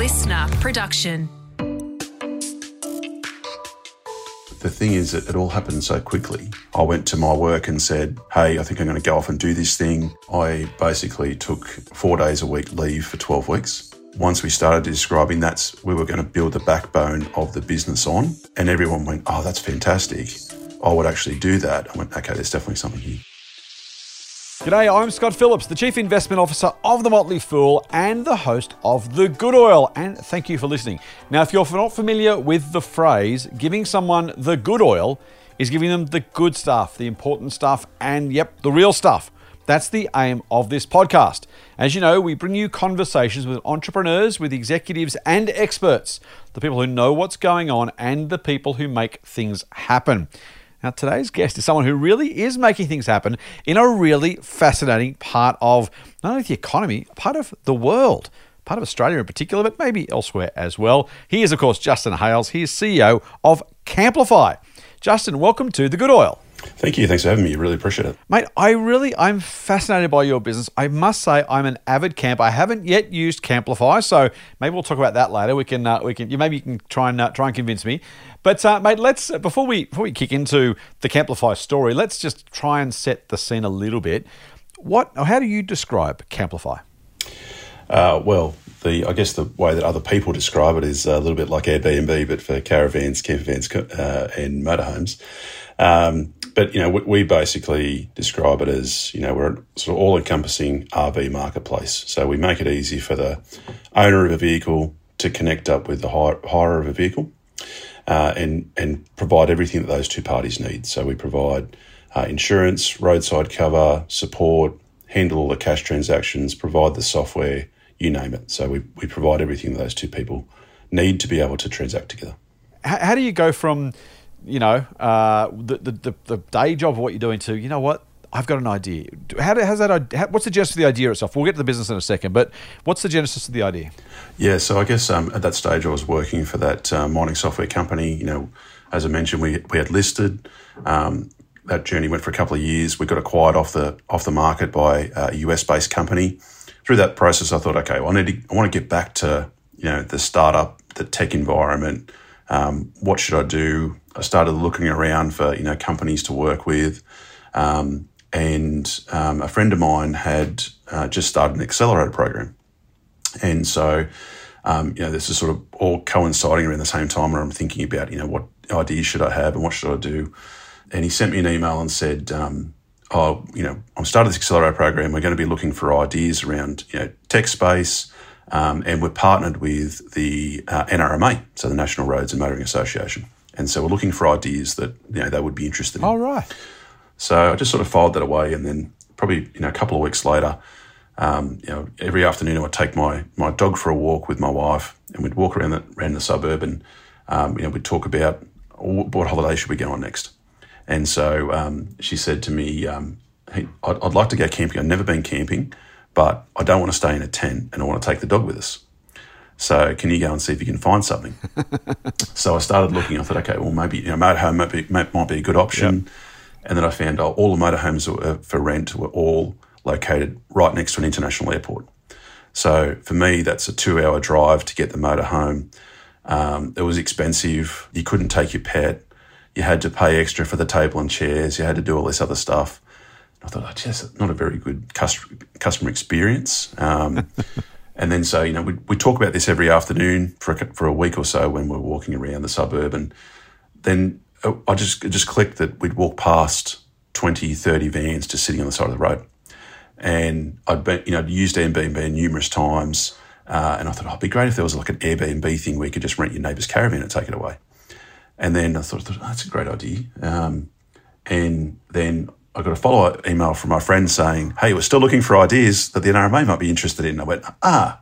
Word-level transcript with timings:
listener 0.00 0.48
production. 0.62 1.28
The 4.60 4.70
thing 4.70 4.94
is 4.94 5.12
that 5.12 5.28
it 5.28 5.36
all 5.36 5.50
happened 5.50 5.84
so 5.84 6.00
quickly. 6.00 6.48
I 6.74 6.80
went 6.80 7.06
to 7.08 7.18
my 7.18 7.34
work 7.34 7.68
and 7.68 7.82
said, 7.82 8.18
Hey, 8.32 8.58
I 8.58 8.62
think 8.62 8.80
I'm 8.80 8.86
going 8.86 8.96
to 8.96 9.02
go 9.02 9.18
off 9.18 9.28
and 9.28 9.38
do 9.38 9.52
this 9.52 9.76
thing. 9.76 10.10
I 10.32 10.66
basically 10.78 11.36
took 11.36 11.66
four 11.92 12.16
days 12.16 12.40
a 12.40 12.46
week 12.46 12.72
leave 12.72 13.04
for 13.04 13.18
12 13.18 13.48
weeks. 13.48 13.90
Once 14.16 14.42
we 14.42 14.48
started 14.48 14.84
describing 14.84 15.38
that's 15.38 15.84
we 15.84 15.94
were 15.94 16.06
going 16.06 16.24
to 16.24 16.30
build 16.30 16.54
the 16.54 16.60
backbone 16.60 17.26
of 17.36 17.52
the 17.52 17.60
business 17.60 18.06
on, 18.06 18.34
and 18.56 18.70
everyone 18.70 19.04
went, 19.04 19.24
Oh, 19.26 19.42
that's 19.42 19.60
fantastic. 19.60 20.30
I 20.82 20.94
would 20.94 21.04
actually 21.04 21.38
do 21.38 21.58
that. 21.58 21.94
I 21.94 21.98
went, 21.98 22.16
Okay, 22.16 22.32
there's 22.32 22.50
definitely 22.50 22.76
something 22.76 23.00
here. 23.02 23.18
G'day, 24.60 24.94
I'm 24.94 25.10
Scott 25.10 25.34
Phillips, 25.34 25.66
the 25.66 25.74
Chief 25.74 25.96
Investment 25.96 26.38
Officer 26.38 26.72
of 26.84 27.02
The 27.02 27.08
Motley 27.08 27.38
Fool 27.38 27.82
and 27.88 28.26
the 28.26 28.36
host 28.36 28.74
of 28.84 29.16
The 29.16 29.26
Good 29.26 29.54
Oil. 29.54 29.90
And 29.96 30.18
thank 30.18 30.50
you 30.50 30.58
for 30.58 30.66
listening. 30.66 31.00
Now, 31.30 31.40
if 31.40 31.54
you're 31.54 31.64
not 31.72 31.94
familiar 31.94 32.38
with 32.38 32.72
the 32.72 32.82
phrase, 32.82 33.46
giving 33.56 33.86
someone 33.86 34.34
the 34.36 34.58
good 34.58 34.82
oil 34.82 35.18
is 35.58 35.70
giving 35.70 35.88
them 35.88 36.04
the 36.04 36.20
good 36.20 36.56
stuff, 36.56 36.98
the 36.98 37.06
important 37.06 37.54
stuff, 37.54 37.86
and 38.02 38.34
yep, 38.34 38.60
the 38.60 38.70
real 38.70 38.92
stuff. 38.92 39.32
That's 39.64 39.88
the 39.88 40.10
aim 40.14 40.42
of 40.50 40.68
this 40.68 40.84
podcast. 40.84 41.46
As 41.78 41.94
you 41.94 42.02
know, 42.02 42.20
we 42.20 42.34
bring 42.34 42.54
you 42.54 42.68
conversations 42.68 43.46
with 43.46 43.60
entrepreneurs, 43.64 44.38
with 44.38 44.52
executives, 44.52 45.16
and 45.24 45.48
experts 45.48 46.20
the 46.52 46.60
people 46.60 46.78
who 46.78 46.86
know 46.86 47.14
what's 47.14 47.38
going 47.38 47.70
on 47.70 47.92
and 47.96 48.28
the 48.28 48.38
people 48.38 48.74
who 48.74 48.88
make 48.88 49.20
things 49.22 49.64
happen. 49.72 50.28
Now, 50.82 50.90
today's 50.90 51.28
guest 51.28 51.58
is 51.58 51.66
someone 51.66 51.84
who 51.84 51.94
really 51.94 52.40
is 52.40 52.56
making 52.56 52.88
things 52.88 53.04
happen 53.04 53.36
in 53.66 53.76
a 53.76 53.86
really 53.86 54.36
fascinating 54.36 55.14
part 55.14 55.58
of 55.60 55.90
not 56.24 56.30
only 56.30 56.42
the 56.42 56.54
economy, 56.54 57.06
part 57.16 57.36
of 57.36 57.52
the 57.64 57.74
world, 57.74 58.30
part 58.64 58.78
of 58.78 58.82
Australia 58.82 59.18
in 59.18 59.26
particular, 59.26 59.62
but 59.62 59.78
maybe 59.78 60.10
elsewhere 60.10 60.52
as 60.56 60.78
well. 60.78 61.06
He 61.28 61.42
is, 61.42 61.52
of 61.52 61.58
course, 61.58 61.78
Justin 61.78 62.14
Hales. 62.14 62.50
He 62.50 62.62
is 62.62 62.70
CEO 62.70 63.22
of 63.44 63.62
Camplify. 63.84 64.56
Justin, 65.02 65.38
welcome 65.38 65.70
to 65.72 65.90
The 65.90 65.98
Good 65.98 66.10
Oil. 66.10 66.40
Thank 66.60 66.98
you. 66.98 67.06
Thanks 67.06 67.22
for 67.22 67.30
having 67.30 67.44
me. 67.44 67.52
I 67.52 67.56
really 67.56 67.74
appreciate 67.74 68.06
it. 68.06 68.16
Mate, 68.28 68.46
I 68.56 68.70
really, 68.70 69.16
I'm 69.16 69.40
fascinated 69.40 70.10
by 70.10 70.22
your 70.22 70.40
business. 70.40 70.70
I 70.76 70.88
must 70.88 71.22
say, 71.22 71.44
I'm 71.48 71.66
an 71.66 71.78
avid 71.86 72.16
camper. 72.16 72.42
I 72.42 72.50
haven't 72.50 72.86
yet 72.86 73.12
used 73.12 73.42
Camplify, 73.42 74.02
so 74.02 74.30
maybe 74.60 74.72
we'll 74.72 74.82
talk 74.82 74.98
about 74.98 75.14
that 75.14 75.30
later. 75.30 75.56
We 75.56 75.64
can, 75.64 75.86
uh, 75.86 76.00
we 76.02 76.14
can, 76.14 76.30
you 76.30 76.38
maybe 76.38 76.56
you 76.56 76.62
can 76.62 76.80
try 76.88 77.10
and 77.10 77.20
uh, 77.20 77.30
try 77.30 77.48
and 77.48 77.54
convince 77.54 77.84
me. 77.84 78.00
But 78.42 78.64
uh, 78.64 78.80
mate, 78.80 78.98
let's 78.98 79.30
before 79.38 79.66
we 79.66 79.84
before 79.84 80.04
we 80.04 80.12
kick 80.12 80.32
into 80.32 80.74
the 81.00 81.08
Camplify 81.08 81.56
story, 81.56 81.92
let's 81.92 82.18
just 82.18 82.46
try 82.52 82.80
and 82.80 82.94
set 82.94 83.28
the 83.28 83.36
scene 83.36 83.64
a 83.64 83.68
little 83.68 84.00
bit. 84.00 84.26
What, 84.78 85.12
how 85.16 85.38
do 85.38 85.46
you 85.46 85.62
describe 85.62 86.26
Camplify? 86.30 86.80
Uh, 87.90 88.22
well, 88.24 88.54
the 88.82 89.04
I 89.04 89.12
guess 89.12 89.34
the 89.34 89.44
way 89.44 89.74
that 89.74 89.84
other 89.84 90.00
people 90.00 90.32
describe 90.32 90.76
it 90.76 90.84
is 90.84 91.04
a 91.06 91.18
little 91.18 91.36
bit 91.36 91.50
like 91.50 91.64
Airbnb, 91.64 92.28
but 92.28 92.40
for 92.40 92.60
caravans, 92.60 93.20
camper 93.20 93.44
vans, 93.44 93.70
uh, 93.74 94.30
and 94.38 94.64
motorhomes. 94.64 95.20
Um, 95.78 96.34
but 96.54 96.74
you 96.74 96.80
know, 96.80 96.90
we, 96.90 97.00
we, 97.02 97.22
basically 97.22 98.10
describe 98.14 98.60
it 98.60 98.68
as 98.68 99.12
you 99.14 99.20
know 99.20 99.34
we're 99.34 99.52
a 99.52 99.62
sort 99.76 99.96
of 99.96 100.02
all-encompassing 100.02 100.86
RV 100.86 101.30
marketplace. 101.30 102.04
So 102.06 102.26
we 102.26 102.36
make 102.36 102.60
it 102.60 102.66
easy 102.66 102.98
for 102.98 103.16
the 103.16 103.40
owner 103.94 104.26
of 104.26 104.32
a 104.32 104.36
vehicle 104.36 104.94
to 105.18 105.30
connect 105.30 105.68
up 105.68 105.88
with 105.88 106.00
the 106.00 106.08
hire 106.08 106.80
of 106.80 106.86
a 106.86 106.92
vehicle, 106.92 107.30
uh, 108.06 108.34
and 108.36 108.70
and 108.76 109.04
provide 109.16 109.50
everything 109.50 109.82
that 109.82 109.88
those 109.88 110.08
two 110.08 110.22
parties 110.22 110.60
need. 110.60 110.86
So 110.86 111.04
we 111.04 111.14
provide 111.14 111.76
uh, 112.14 112.26
insurance, 112.28 113.00
roadside 113.00 113.50
cover, 113.50 114.04
support, 114.08 114.74
handle 115.06 115.38
all 115.38 115.48
the 115.48 115.56
cash 115.56 115.82
transactions, 115.82 116.54
provide 116.54 116.94
the 116.94 117.02
software, 117.02 117.68
you 117.98 118.10
name 118.10 118.34
it. 118.34 118.50
So 118.50 118.68
we 118.68 118.82
we 118.96 119.06
provide 119.06 119.40
everything 119.40 119.72
that 119.72 119.78
those 119.78 119.94
two 119.94 120.08
people 120.08 120.46
need 120.90 121.20
to 121.20 121.28
be 121.28 121.40
able 121.40 121.56
to 121.58 121.68
transact 121.68 122.08
together. 122.08 122.34
How, 122.82 122.98
how 122.98 123.14
do 123.14 123.20
you 123.20 123.32
go 123.32 123.52
from 123.52 123.92
you 124.44 124.58
know, 124.58 124.86
uh, 124.98 125.48
the, 125.52 125.78
the, 125.78 126.14
the 126.24 126.36
day 126.50 126.74
job 126.74 126.94
of 126.94 126.98
what 126.98 127.12
you're 127.12 127.18
doing 127.18 127.38
to, 127.40 127.56
you 127.56 127.68
know 127.68 127.80
what, 127.80 128.04
I've 128.32 128.46
got 128.46 128.58
an 128.58 128.66
idea. 128.66 129.10
How 129.38 129.54
do, 129.54 129.62
how's 129.62 129.80
that? 129.80 130.12
How, 130.12 130.28
what's 130.28 130.44
the 130.44 130.50
genesis 130.52 130.76
of 130.76 130.78
the 130.78 130.86
idea 130.86 131.10
itself? 131.10 131.34
We'll 131.34 131.44
get 131.44 131.52
to 131.52 131.58
the 131.58 131.64
business 131.64 131.90
in 131.90 131.96
a 131.96 132.00
second, 132.00 132.32
but 132.32 132.52
what's 132.84 133.02
the 133.02 133.08
genesis 133.08 133.48
of 133.48 133.54
the 133.54 133.62
idea? 133.62 133.90
Yeah, 134.38 134.58
so 134.58 134.78
I 134.78 134.84
guess 134.84 135.10
um, 135.10 135.32
at 135.34 135.42
that 135.42 135.54
stage 135.54 135.84
I 135.84 135.88
was 135.88 136.06
working 136.06 136.44
for 136.44 136.56
that 136.58 136.92
uh, 136.92 137.08
mining 137.08 137.34
software 137.34 137.66
company. 137.66 138.14
You 138.14 138.24
know, 138.24 138.50
as 138.92 139.04
I 139.04 139.08
mentioned, 139.08 139.42
we 139.42 139.62
we 139.70 139.78
had 139.78 139.90
listed. 139.90 140.48
Um, 140.86 141.30
that 141.64 141.84
journey 141.84 142.08
went 142.08 142.22
for 142.22 142.30
a 142.30 142.32
couple 142.32 142.56
of 142.56 142.62
years. 142.62 142.98
We 142.98 143.06
got 143.06 143.18
acquired 143.18 143.56
off 143.56 143.72
the 143.72 143.98
off 144.08 144.24
the 144.24 144.30
market 144.30 144.70
by 144.70 145.10
a 145.16 145.34
US 145.34 145.64
based 145.64 145.90
company. 145.90 146.38
Through 146.84 146.96
that 146.96 147.16
process, 147.16 147.52
I 147.52 147.58
thought, 147.58 147.76
okay, 147.76 148.00
well, 148.00 148.16
I 148.16 148.22
need 148.22 148.26
to, 148.26 148.54
I 148.54 148.56
want 148.56 148.72
to 148.72 148.78
get 148.78 148.88
back 148.88 149.14
to 149.16 149.50
you 149.76 149.84
know 149.84 150.02
the 150.02 150.20
startup, 150.20 150.80
the 150.94 151.04
tech 151.04 151.34
environment. 151.34 152.12
Um, 152.48 152.92
what 153.00 153.18
should 153.18 153.38
I 153.38 153.42
do? 153.42 153.99
I 154.16 154.22
started 154.22 154.52
looking 154.52 154.88
around 154.88 155.34
for 155.34 155.54
you 155.54 155.62
know 155.62 155.76
companies 155.76 156.22
to 156.24 156.32
work 156.32 156.66
with, 156.66 157.02
um, 157.54 158.08
and 158.32 159.00
um, 159.10 159.40
a 159.40 159.48
friend 159.48 159.72
of 159.72 159.78
mine 159.78 160.14
had 160.14 160.64
uh, 160.90 161.08
just 161.08 161.28
started 161.28 161.56
an 161.56 161.62
accelerator 161.62 162.10
program, 162.10 162.56
and 163.42 163.66
so 163.66 164.06
um, 164.64 164.94
you 164.96 165.02
know 165.02 165.10
this 165.10 165.30
is 165.30 165.38
sort 165.38 165.50
of 165.50 165.62
all 165.74 166.02
coinciding 166.02 166.66
around 166.66 166.78
the 166.78 166.86
same 166.86 167.08
time 167.08 167.32
where 167.32 167.42
I'm 167.42 167.50
thinking 167.50 167.84
about 167.84 168.10
you 168.10 168.18
know 168.18 168.26
what 168.26 168.44
ideas 168.70 169.06
should 169.06 169.22
I 169.22 169.30
have 169.30 169.54
and 169.54 169.62
what 169.62 169.72
should 169.72 169.92
I 169.92 169.96
do, 169.96 170.32
and 170.90 171.04
he 171.04 171.10
sent 171.10 171.32
me 171.32 171.38
an 171.38 171.46
email 171.46 171.80
and 171.80 171.90
said. 171.90 172.32
Um, 172.32 172.74
oh, 173.12 173.44
you 173.54 173.64
know, 173.64 173.82
I'm 173.96 174.04
starting 174.04 174.28
this 174.28 174.36
accelerator 174.36 174.72
program. 174.76 175.10
We're 175.10 175.20
going 175.20 175.36
to 175.36 175.42
be 175.42 175.48
looking 175.48 175.72
for 175.72 175.92
ideas 175.98 176.44
around, 176.44 176.84
you 176.90 177.00
know, 177.00 177.10
tech 177.28 177.48
space, 177.48 178.12
um, 178.52 178.84
and 178.86 179.02
we're 179.02 179.10
partnered 179.10 179.56
with 179.56 180.12
the 180.12 180.62
uh, 180.68 180.84
NRMA, 180.84 181.42
so 181.56 181.68
the 181.68 181.74
National 181.74 182.06
Roads 182.06 182.32
and 182.32 182.38
Motoring 182.38 182.62
Association. 182.62 183.26
And 183.54 183.68
so 183.68 183.82
we're 183.82 183.88
looking 183.88 184.12
for 184.12 184.28
ideas 184.28 184.76
that 184.76 184.94
you 185.12 185.20
know 185.20 185.30
they 185.30 185.40
would 185.40 185.54
be 185.54 185.66
interested 185.66 185.98
in. 185.98 186.04
All 186.04 186.18
right. 186.18 186.46
So 187.16 187.52
I 187.52 187.56
just 187.56 187.70
sort 187.70 187.80
of 187.80 187.88
filed 187.88 188.14
that 188.14 188.22
away, 188.22 188.52
and 188.54 188.64
then 188.64 188.92
probably 189.16 189.50
you 189.54 189.60
know 189.60 189.68
a 189.68 189.72
couple 189.72 189.96
of 189.96 190.02
weeks 190.02 190.24
later, 190.24 190.58
um, 191.18 191.58
you 191.62 191.68
know, 191.68 191.88
every 191.98 192.24
afternoon 192.24 192.56
I 192.56 192.60
would 192.60 192.72
take 192.72 192.96
my 192.96 193.24
my 193.36 193.50
dog 193.50 193.76
for 193.76 193.90
a 193.90 193.94
walk 193.94 194.28
with 194.28 194.40
my 194.40 194.50
wife, 194.50 194.98
and 195.14 195.22
we'd 195.22 195.34
walk 195.34 195.56
around 195.56 195.70
the 195.70 195.84
around 195.98 196.14
the 196.14 196.20
suburb, 196.20 196.62
and 196.62 196.82
um, 197.28 197.56
you 197.58 197.64
know 197.64 197.70
we'd 197.70 197.84
talk 197.84 198.06
about 198.06 198.44
what 198.76 199.28
holiday 199.28 199.54
should 199.54 199.68
we 199.68 199.76
go 199.76 199.92
on 199.92 200.00
next. 200.00 200.30
And 200.86 201.08
so 201.08 201.52
um, 201.52 201.94
she 202.00 202.16
said 202.16 202.42
to 202.44 202.50
me, 202.50 202.86
um, 202.86 203.18
hey, 203.52 203.68
I'd, 203.84 204.02
I'd 204.02 204.14
like 204.14 204.30
to 204.30 204.36
go 204.36 204.48
camping. 204.48 204.78
I've 204.78 204.86
never 204.86 205.04
been 205.04 205.22
camping, 205.22 205.72
but 206.14 206.46
I 206.56 206.64
don't 206.64 206.80
want 206.80 206.90
to 206.90 206.96
stay 206.96 207.14
in 207.14 207.22
a 207.22 207.28
tent, 207.28 207.68
and 207.72 207.82
I 207.82 207.84
want 207.84 208.02
to 208.02 208.08
take 208.08 208.20
the 208.20 208.26
dog 208.26 208.44
with 208.44 208.56
us. 208.56 208.84
So 209.60 209.94
can 209.94 210.08
you 210.08 210.18
go 210.18 210.32
and 210.32 210.40
see 210.40 210.54
if 210.54 210.60
you 210.60 210.64
can 210.64 210.78
find 210.78 211.04
something? 211.04 211.34
so 212.34 212.54
I 212.54 212.58
started 212.60 212.92
looking. 212.92 213.18
I 213.18 213.22
thought, 213.22 213.36
okay, 213.36 213.58
well 213.58 213.72
maybe 213.72 213.98
you 213.98 214.06
know 214.06 214.16
motorhome 214.16 214.56
might 214.56 214.72
be, 214.72 214.86
might 214.88 215.28
be 215.28 215.38
a 215.38 215.42
good 215.42 215.54
option. 215.54 215.96
Yep. 215.96 216.08
And 216.64 216.78
then 216.78 216.84
I 216.86 216.90
found 216.90 217.20
oh, 217.20 217.32
all 217.32 217.54
the 217.54 217.62
motorhomes 217.62 218.42
for 218.42 218.58
rent 218.58 218.94
were 218.94 219.08
all 219.08 219.54
located 219.84 220.40
right 220.48 220.74
next 220.74 220.94
to 220.94 221.02
an 221.02 221.04
international 221.04 221.52
airport. 221.52 221.86
So 222.54 222.96
for 223.02 223.12
me, 223.12 223.42
that's 223.42 223.68
a 223.68 223.74
two-hour 223.74 224.20
drive 224.20 224.64
to 224.64 224.74
get 224.74 224.90
the 224.90 224.98
motorhome. 224.98 225.74
Um, 226.24 226.72
it 226.78 226.82
was 226.82 226.96
expensive. 226.96 227.86
You 227.92 228.02
couldn't 228.02 228.28
take 228.28 228.54
your 228.54 228.62
pet. 228.62 229.02
You 229.54 229.62
had 229.62 229.82
to 229.82 229.90
pay 229.90 230.18
extra 230.18 230.46
for 230.46 230.56
the 230.56 230.64
table 230.64 231.00
and 231.00 231.10
chairs. 231.10 231.58
You 231.58 231.66
had 231.66 231.76
to 231.76 231.82
do 231.82 231.98
all 231.98 232.04
this 232.04 232.22
other 232.22 232.34
stuff. 232.34 232.80
I 233.42 233.48
thought, 233.48 233.64
oh, 233.66 233.72
just 233.74 234.18
not 234.18 234.30
a 234.30 234.34
very 234.34 234.56
good 234.56 234.94
customer 234.94 235.90
experience. 235.90 236.74
Um, 236.78 237.28
And 238.00 238.10
then 238.10 238.24
so, 238.24 238.42
you 238.42 238.54
know, 238.54 238.62
we 238.62 238.72
we 238.88 238.96
talk 238.96 239.20
about 239.20 239.34
this 239.34 239.46
every 239.46 239.68
afternoon 239.68 240.34
for 240.40 240.52
a, 240.52 240.74
for 240.74 240.86
a 240.86 240.92
week 240.92 241.18
or 241.18 241.24
so 241.24 241.50
when 241.50 241.68
we're 241.68 241.78
walking 241.78 242.14
around 242.14 242.40
the 242.40 242.48
suburb. 242.48 242.94
And 242.94 243.12
then 243.82 244.22
uh, 244.42 244.54
I 244.66 244.74
just, 244.74 245.02
just 245.02 245.26
clicked 245.26 245.58
that 245.58 245.80
we'd 245.80 245.92
walk 245.92 246.16
past 246.16 246.78
20, 247.12 247.52
30 247.52 247.88
vans 247.88 248.26
just 248.26 248.44
sitting 248.44 248.62
on 248.62 248.66
the 248.66 248.72
side 248.72 248.86
of 248.86 248.92
the 248.92 248.98
road. 248.98 249.26
And 249.98 250.60
I'd 250.66 250.82
been, 250.82 251.02
you 251.04 251.12
know, 251.12 251.18
I'd 251.18 251.28
used 251.28 251.56
Airbnb 251.56 252.12
numerous 252.12 252.48
times. 252.48 253.18
Uh, 253.46 253.76
and 253.78 253.86
I 253.86 253.92
thought, 253.92 254.06
oh, 254.06 254.10
it'd 254.10 254.20
be 254.20 254.28
great 254.28 254.48
if 254.48 254.56
there 254.56 254.64
was 254.64 254.74
like 254.74 254.88
an 254.88 254.96
Airbnb 254.96 255.60
thing 255.60 255.76
where 255.76 255.84
you 255.84 255.92
could 255.92 256.00
just 256.00 256.18
rent 256.18 256.32
your 256.32 256.40
neighbour's 256.40 256.66
caravan 256.66 257.02
and 257.02 257.10
take 257.10 257.28
it 257.28 257.34
away. 257.34 257.58
And 258.38 258.56
then 258.56 258.78
I 258.78 258.80
thought, 258.80 259.10
oh, 259.10 259.18
that's 259.20 259.44
a 259.44 259.50
great 259.50 259.68
idea. 259.68 260.04
Um, 260.22 260.70
and 261.26 261.78
then 261.90 262.30
I 262.54 262.62
got 262.62 262.72
a 262.72 262.76
follow 262.76 263.04
up 263.04 263.26
email 263.28 263.54
from 263.54 263.70
my 263.70 263.80
friend 263.80 264.10
saying, 264.10 264.54
Hey, 264.60 264.74
we're 264.74 264.80
still 264.80 265.00
looking 265.00 265.22
for 265.22 265.36
ideas 265.36 265.90
that 265.90 266.00
the 266.00 266.10
NRMA 266.10 266.46
might 266.46 266.58
be 266.58 266.68
interested 266.68 267.04
in. 267.04 267.20
I 267.20 267.24
went, 267.24 267.44
Ah, 267.62 268.00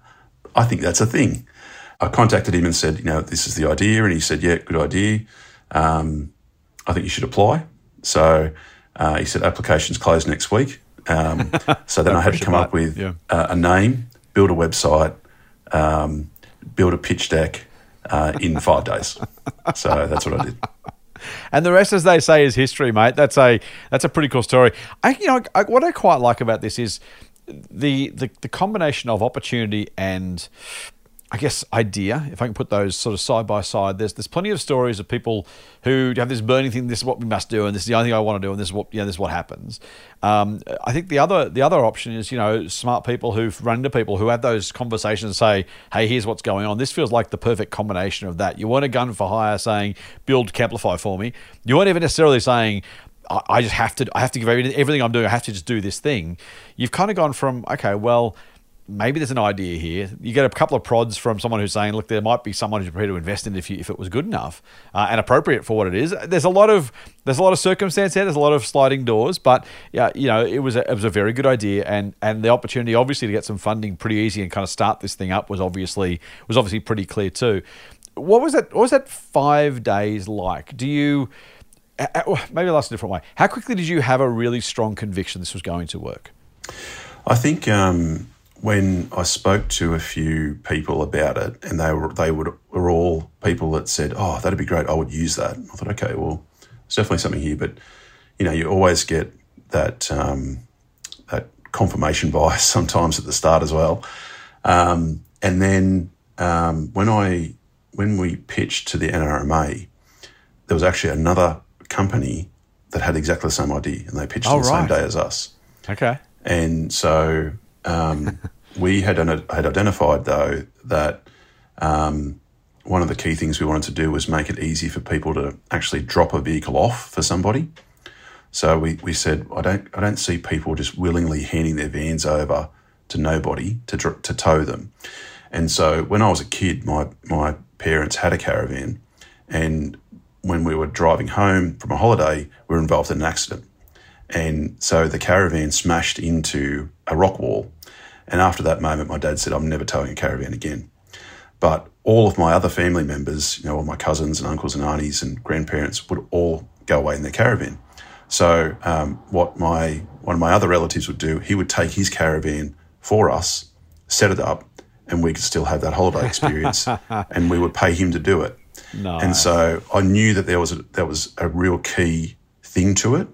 I 0.54 0.64
think 0.64 0.80
that's 0.80 1.00
a 1.00 1.06
thing. 1.06 1.46
I 2.00 2.08
contacted 2.08 2.54
him 2.54 2.64
and 2.64 2.74
said, 2.74 2.98
You 2.98 3.04
know, 3.04 3.20
this 3.20 3.46
is 3.46 3.56
the 3.56 3.68
idea. 3.68 4.04
And 4.04 4.12
he 4.12 4.20
said, 4.20 4.42
Yeah, 4.42 4.56
good 4.56 4.76
idea. 4.76 5.20
Um, 5.70 6.32
I 6.86 6.94
think 6.94 7.04
you 7.04 7.10
should 7.10 7.24
apply. 7.24 7.64
So 8.02 8.50
uh, 8.96 9.18
he 9.18 9.26
said, 9.26 9.42
Applications 9.42 9.98
close 9.98 10.26
next 10.26 10.50
week. 10.50 10.80
Um, 11.08 11.50
so 11.86 12.02
then 12.02 12.16
I 12.16 12.22
had 12.22 12.32
to 12.34 12.44
come 12.44 12.54
up 12.54 12.72
with 12.72 12.96
yeah. 12.96 13.14
uh, 13.28 13.48
a 13.50 13.56
name, 13.56 14.08
build 14.32 14.50
a 14.50 14.54
website, 14.54 15.14
um, 15.72 16.30
build 16.74 16.94
a 16.94 16.98
pitch 16.98 17.28
deck 17.28 17.66
uh, 18.08 18.32
in 18.40 18.58
five 18.60 18.84
days. 18.84 19.18
So 19.74 20.06
that's 20.06 20.24
what 20.24 20.40
I 20.40 20.44
did 20.46 20.56
and 21.52 21.64
the 21.64 21.72
rest, 21.72 21.92
as 21.92 22.04
they 22.04 22.20
say, 22.20 22.44
is 22.44 22.54
history, 22.54 22.92
mate. 22.92 23.16
That's 23.16 23.38
a 23.38 23.60
that's 23.90 24.04
a 24.04 24.08
pretty 24.08 24.28
cool 24.28 24.42
story. 24.42 24.72
I, 25.02 25.10
you 25.20 25.26
know, 25.26 25.42
I, 25.54 25.64
what 25.64 25.84
I 25.84 25.92
quite 25.92 26.16
like 26.16 26.40
about 26.40 26.60
this 26.60 26.78
is 26.78 27.00
the, 27.46 28.10
the 28.10 28.30
the 28.40 28.48
combination 28.48 29.10
of 29.10 29.22
opportunity 29.22 29.88
and 29.96 30.48
I 31.30 31.36
guess, 31.36 31.62
idea, 31.74 32.26
if 32.32 32.40
I 32.40 32.46
can 32.46 32.54
put 32.54 32.70
those 32.70 32.96
sort 32.96 33.12
of 33.12 33.20
side 33.20 33.46
by 33.46 33.60
side, 33.60 33.98
there's 33.98 34.14
there's 34.14 34.26
plenty 34.26 34.48
of 34.48 34.62
stories 34.62 34.98
of 34.98 35.08
people 35.08 35.46
who 35.84 36.14
have 36.16 36.30
this 36.30 36.40
burning 36.40 36.70
thing. 36.70 36.86
This 36.86 37.00
is 37.00 37.04
what 37.04 37.20
we 37.20 37.26
must 37.26 37.50
do, 37.50 37.66
and 37.66 37.74
this 37.74 37.82
is 37.82 37.86
the 37.86 37.94
only 37.94 38.06
thing 38.06 38.14
I 38.14 38.20
want 38.20 38.40
to 38.40 38.46
do, 38.46 38.50
and 38.50 38.58
this 38.58 38.68
is 38.68 38.72
what 38.72 38.94
know, 38.94 39.04
this 39.04 39.16
is 39.16 39.18
what 39.18 39.30
happens. 39.30 39.78
Um, 40.22 40.60
I 40.84 40.94
think 40.94 41.08
the 41.08 41.18
other 41.18 41.50
the 41.50 41.60
other 41.60 41.84
option 41.84 42.14
is 42.14 42.32
you 42.32 42.38
know 42.38 42.66
smart 42.68 43.04
people 43.04 43.32
who've 43.32 43.62
run 43.62 43.76
into 43.76 43.90
people 43.90 44.16
who 44.16 44.28
have 44.28 44.40
those 44.40 44.72
conversations 44.72 45.36
say, 45.36 45.66
hey, 45.92 46.06
here's 46.06 46.26
what's 46.26 46.40
going 46.40 46.64
on. 46.64 46.78
This 46.78 46.92
feels 46.92 47.12
like 47.12 47.28
the 47.28 47.38
perfect 47.38 47.72
combination 47.72 48.26
of 48.26 48.38
that. 48.38 48.58
You 48.58 48.66
want 48.66 48.86
a 48.86 48.88
gun 48.88 49.12
for 49.12 49.28
hire 49.28 49.58
saying, 49.58 49.96
build 50.24 50.54
Camplify 50.54 50.98
for 50.98 51.18
me. 51.18 51.34
You 51.66 51.76
weren't 51.76 51.90
even 51.90 52.00
necessarily 52.00 52.40
saying. 52.40 52.82
I 53.30 53.60
just 53.60 53.74
have 53.74 53.94
to. 53.96 54.06
I 54.14 54.20
have 54.20 54.30
to 54.30 54.38
give 54.38 54.48
everything 54.48 55.02
I'm 55.02 55.12
doing. 55.12 55.26
I 55.26 55.28
have 55.28 55.42
to 55.42 55.52
just 55.52 55.66
do 55.66 55.82
this 55.82 56.00
thing. 56.00 56.38
You've 56.76 56.92
kind 56.92 57.10
of 57.10 57.16
gone 57.16 57.34
from 57.34 57.66
okay, 57.68 57.94
well, 57.94 58.34
maybe 58.88 59.20
there's 59.20 59.30
an 59.30 59.38
idea 59.38 59.78
here. 59.78 60.10
You 60.20 60.32
get 60.32 60.46
a 60.46 60.48
couple 60.48 60.76
of 60.76 60.82
prods 60.82 61.18
from 61.18 61.38
someone 61.38 61.60
who's 61.60 61.74
saying, 61.74 61.92
look, 61.92 62.08
there 62.08 62.22
might 62.22 62.42
be 62.42 62.52
someone 62.52 62.80
who's 62.80 62.90
prepared 62.90 63.10
to 63.10 63.16
invest 63.16 63.46
in 63.46 63.54
it 63.54 63.58
if, 63.58 63.68
you, 63.68 63.76
if 63.76 63.90
it 63.90 63.98
was 63.98 64.08
good 64.08 64.24
enough 64.24 64.62
uh, 64.94 65.08
and 65.10 65.20
appropriate 65.20 65.64
for 65.64 65.76
what 65.76 65.86
it 65.86 65.94
is. 65.94 66.14
There's 66.24 66.44
a 66.44 66.48
lot 66.48 66.70
of 66.70 66.90
there's 67.24 67.38
a 67.38 67.42
lot 67.42 67.52
of 67.52 67.58
circumstance 67.58 68.14
there. 68.14 68.24
There's 68.24 68.36
a 68.36 68.40
lot 68.40 68.54
of 68.54 68.64
sliding 68.64 69.04
doors, 69.04 69.38
but 69.38 69.66
yeah, 69.92 70.10
you 70.14 70.26
know, 70.26 70.44
it 70.44 70.60
was 70.60 70.74
a, 70.74 70.90
it 70.90 70.94
was 70.94 71.04
a 71.04 71.10
very 71.10 71.34
good 71.34 71.46
idea, 71.46 71.84
and 71.84 72.14
and 72.22 72.42
the 72.42 72.48
opportunity 72.48 72.94
obviously 72.94 73.28
to 73.28 73.32
get 73.32 73.44
some 73.44 73.58
funding 73.58 73.96
pretty 73.96 74.16
easy 74.16 74.40
and 74.42 74.50
kind 74.50 74.64
of 74.64 74.70
start 74.70 75.00
this 75.00 75.14
thing 75.14 75.30
up 75.30 75.50
was 75.50 75.60
obviously 75.60 76.20
was 76.48 76.56
obviously 76.56 76.80
pretty 76.80 77.04
clear 77.04 77.28
too. 77.28 77.62
What 78.14 78.40
was 78.40 78.54
that? 78.54 78.72
What 78.72 78.82
was 78.82 78.90
that 78.90 79.08
five 79.08 79.82
days 79.82 80.26
like? 80.26 80.76
Do 80.76 80.88
you 80.88 81.28
maybe 81.98 82.68
I'll 82.68 82.78
ask 82.78 82.90
a 82.90 82.94
different 82.94 83.12
way. 83.12 83.20
How 83.34 83.48
quickly 83.48 83.74
did 83.74 83.88
you 83.88 84.00
have 84.00 84.20
a 84.20 84.28
really 84.28 84.60
strong 84.60 84.94
conviction 84.94 85.40
this 85.40 85.52
was 85.52 85.62
going 85.62 85.88
to 85.88 85.98
work? 85.98 86.30
I 87.26 87.34
think. 87.34 87.68
Um 87.68 88.28
when 88.60 89.08
I 89.16 89.22
spoke 89.22 89.68
to 89.68 89.94
a 89.94 90.00
few 90.00 90.56
people 90.64 91.02
about 91.02 91.38
it, 91.38 91.62
and 91.62 91.78
they 91.78 91.92
were 91.92 92.12
they 92.12 92.30
would 92.30 92.52
were 92.70 92.90
all 92.90 93.30
people 93.42 93.70
that 93.72 93.88
said, 93.88 94.12
"Oh, 94.16 94.40
that'd 94.40 94.58
be 94.58 94.64
great. 94.64 94.88
I 94.88 94.94
would 94.94 95.12
use 95.12 95.36
that." 95.36 95.56
I 95.56 95.76
thought, 95.76 95.88
okay, 95.92 96.14
well, 96.14 96.44
there's 96.60 96.96
definitely 96.96 97.18
something 97.18 97.40
here, 97.40 97.56
but 97.56 97.72
you 98.38 98.44
know, 98.44 98.52
you 98.52 98.68
always 98.68 99.04
get 99.04 99.32
that 99.70 100.10
um, 100.10 100.58
that 101.30 101.48
confirmation 101.72 102.30
bias 102.32 102.62
sometimes 102.62 103.18
at 103.18 103.24
the 103.24 103.32
start 103.32 103.62
as 103.62 103.72
well. 103.72 104.04
Um, 104.64 105.24
and 105.40 105.62
then 105.62 106.10
um, 106.38 106.88
when 106.92 107.08
I 107.08 107.54
when 107.92 108.18
we 108.18 108.36
pitched 108.36 108.88
to 108.88 108.96
the 108.96 109.08
NRMA, 109.08 109.86
there 110.66 110.74
was 110.74 110.82
actually 110.82 111.12
another 111.12 111.60
company 111.88 112.50
that 112.90 113.02
had 113.02 113.16
exactly 113.16 113.48
the 113.48 113.52
same 113.52 113.72
idea, 113.72 114.00
and 114.06 114.18
they 114.18 114.26
pitched 114.26 114.48
oh, 114.48 114.56
on 114.56 114.62
the 114.62 114.68
right. 114.68 114.80
same 114.80 114.88
day 114.88 115.04
as 115.04 115.16
us. 115.16 115.54
Okay. 115.88 116.18
And 116.44 116.92
so 116.92 117.52
um, 117.84 118.38
we 118.78 119.02
had, 119.02 119.18
had 119.18 119.50
identified, 119.50 120.24
though, 120.24 120.66
that 120.84 121.22
um, 121.78 122.40
one 122.84 123.02
of 123.02 123.08
the 123.08 123.14
key 123.14 123.34
things 123.34 123.60
we 123.60 123.66
wanted 123.66 123.84
to 123.84 123.92
do 123.92 124.10
was 124.10 124.28
make 124.28 124.48
it 124.48 124.58
easy 124.58 124.88
for 124.88 125.00
people 125.00 125.34
to 125.34 125.56
actually 125.70 126.02
drop 126.02 126.32
a 126.32 126.40
vehicle 126.40 126.76
off 126.76 127.10
for 127.10 127.22
somebody. 127.22 127.68
So 128.50 128.78
we, 128.78 128.94
we 129.02 129.12
said, 129.12 129.46
I 129.54 129.60
don't, 129.60 129.88
I 129.94 130.00
don't 130.00 130.16
see 130.18 130.38
people 130.38 130.74
just 130.74 130.96
willingly 130.96 131.42
handing 131.42 131.76
their 131.76 131.88
vans 131.88 132.24
over 132.24 132.70
to 133.08 133.18
nobody 133.18 133.78
to, 133.86 133.96
to 133.96 134.34
tow 134.34 134.64
them. 134.64 134.92
And 135.50 135.70
so 135.70 136.02
when 136.02 136.22
I 136.22 136.30
was 136.30 136.40
a 136.40 136.44
kid, 136.44 136.84
my, 136.84 137.08
my 137.24 137.56
parents 137.78 138.16
had 138.16 138.32
a 138.32 138.38
caravan. 138.38 139.00
And 139.48 139.96
when 140.42 140.64
we 140.64 140.74
were 140.74 140.86
driving 140.86 141.28
home 141.28 141.76
from 141.76 141.90
a 141.90 141.96
holiday, 141.96 142.48
we 142.68 142.76
were 142.76 142.80
involved 142.80 143.10
in 143.10 143.18
an 143.18 143.24
accident. 143.24 143.64
And 144.30 144.76
so 144.78 145.08
the 145.08 145.18
caravan 145.18 145.70
smashed 145.70 146.18
into 146.18 146.90
a 147.08 147.16
rock 147.16 147.38
wall 147.38 147.72
and 148.28 148.40
after 148.40 148.62
that 148.64 148.80
moment, 148.80 149.08
my 149.08 149.18
dad 149.18 149.38
said, 149.38 149.52
I'm 149.52 149.68
never 149.68 149.84
towing 149.84 150.12
a 150.12 150.14
caravan 150.14 150.52
again. 150.52 150.90
But 151.60 151.88
all 152.04 152.28
of 152.28 152.38
my 152.38 152.52
other 152.52 152.68
family 152.68 153.02
members, 153.02 153.58
you 153.58 153.64
know, 153.64 153.76
all 153.76 153.84
my 153.84 153.96
cousins 153.96 154.38
and 154.38 154.48
uncles 154.48 154.74
and 154.74 154.84
aunties 154.84 155.22
and 155.22 155.42
grandparents 155.42 156.08
would 156.08 156.24
all 156.30 156.68
go 156.86 156.98
away 156.98 157.16
in 157.16 157.22
their 157.22 157.32
caravan. 157.32 157.78
So 158.28 158.76
um, 158.82 159.14
what 159.30 159.58
my 159.58 160.02
one 160.20 160.34
of 160.34 160.40
my 160.40 160.52
other 160.52 160.68
relatives 160.68 161.08
would 161.08 161.18
do, 161.18 161.38
he 161.38 161.54
would 161.54 161.70
take 161.70 161.92
his 161.92 162.10
caravan 162.10 162.76
for 163.00 163.30
us, 163.30 163.72
set 164.08 164.30
it 164.30 164.38
up, 164.38 164.68
and 165.06 165.22
we 165.22 165.32
could 165.32 165.42
still 165.42 165.64
have 165.64 165.80
that 165.80 165.94
holiday 165.94 166.26
experience, 166.26 166.86
and 167.08 167.50
we 167.50 167.58
would 167.58 167.72
pay 167.72 167.94
him 167.94 168.12
to 168.12 168.18
do 168.18 168.42
it. 168.42 168.56
Nice. 168.94 169.22
And 169.22 169.34
so 169.34 169.82
I 169.92 170.02
knew 170.02 170.34
that 170.34 170.46
there 170.46 170.60
was 170.60 170.72
a, 170.72 170.82
that 170.92 171.08
was 171.08 171.34
a 171.38 171.48
real 171.48 171.78
key 171.78 172.36
thing 172.62 172.94
to 172.96 173.16
it 173.16 173.26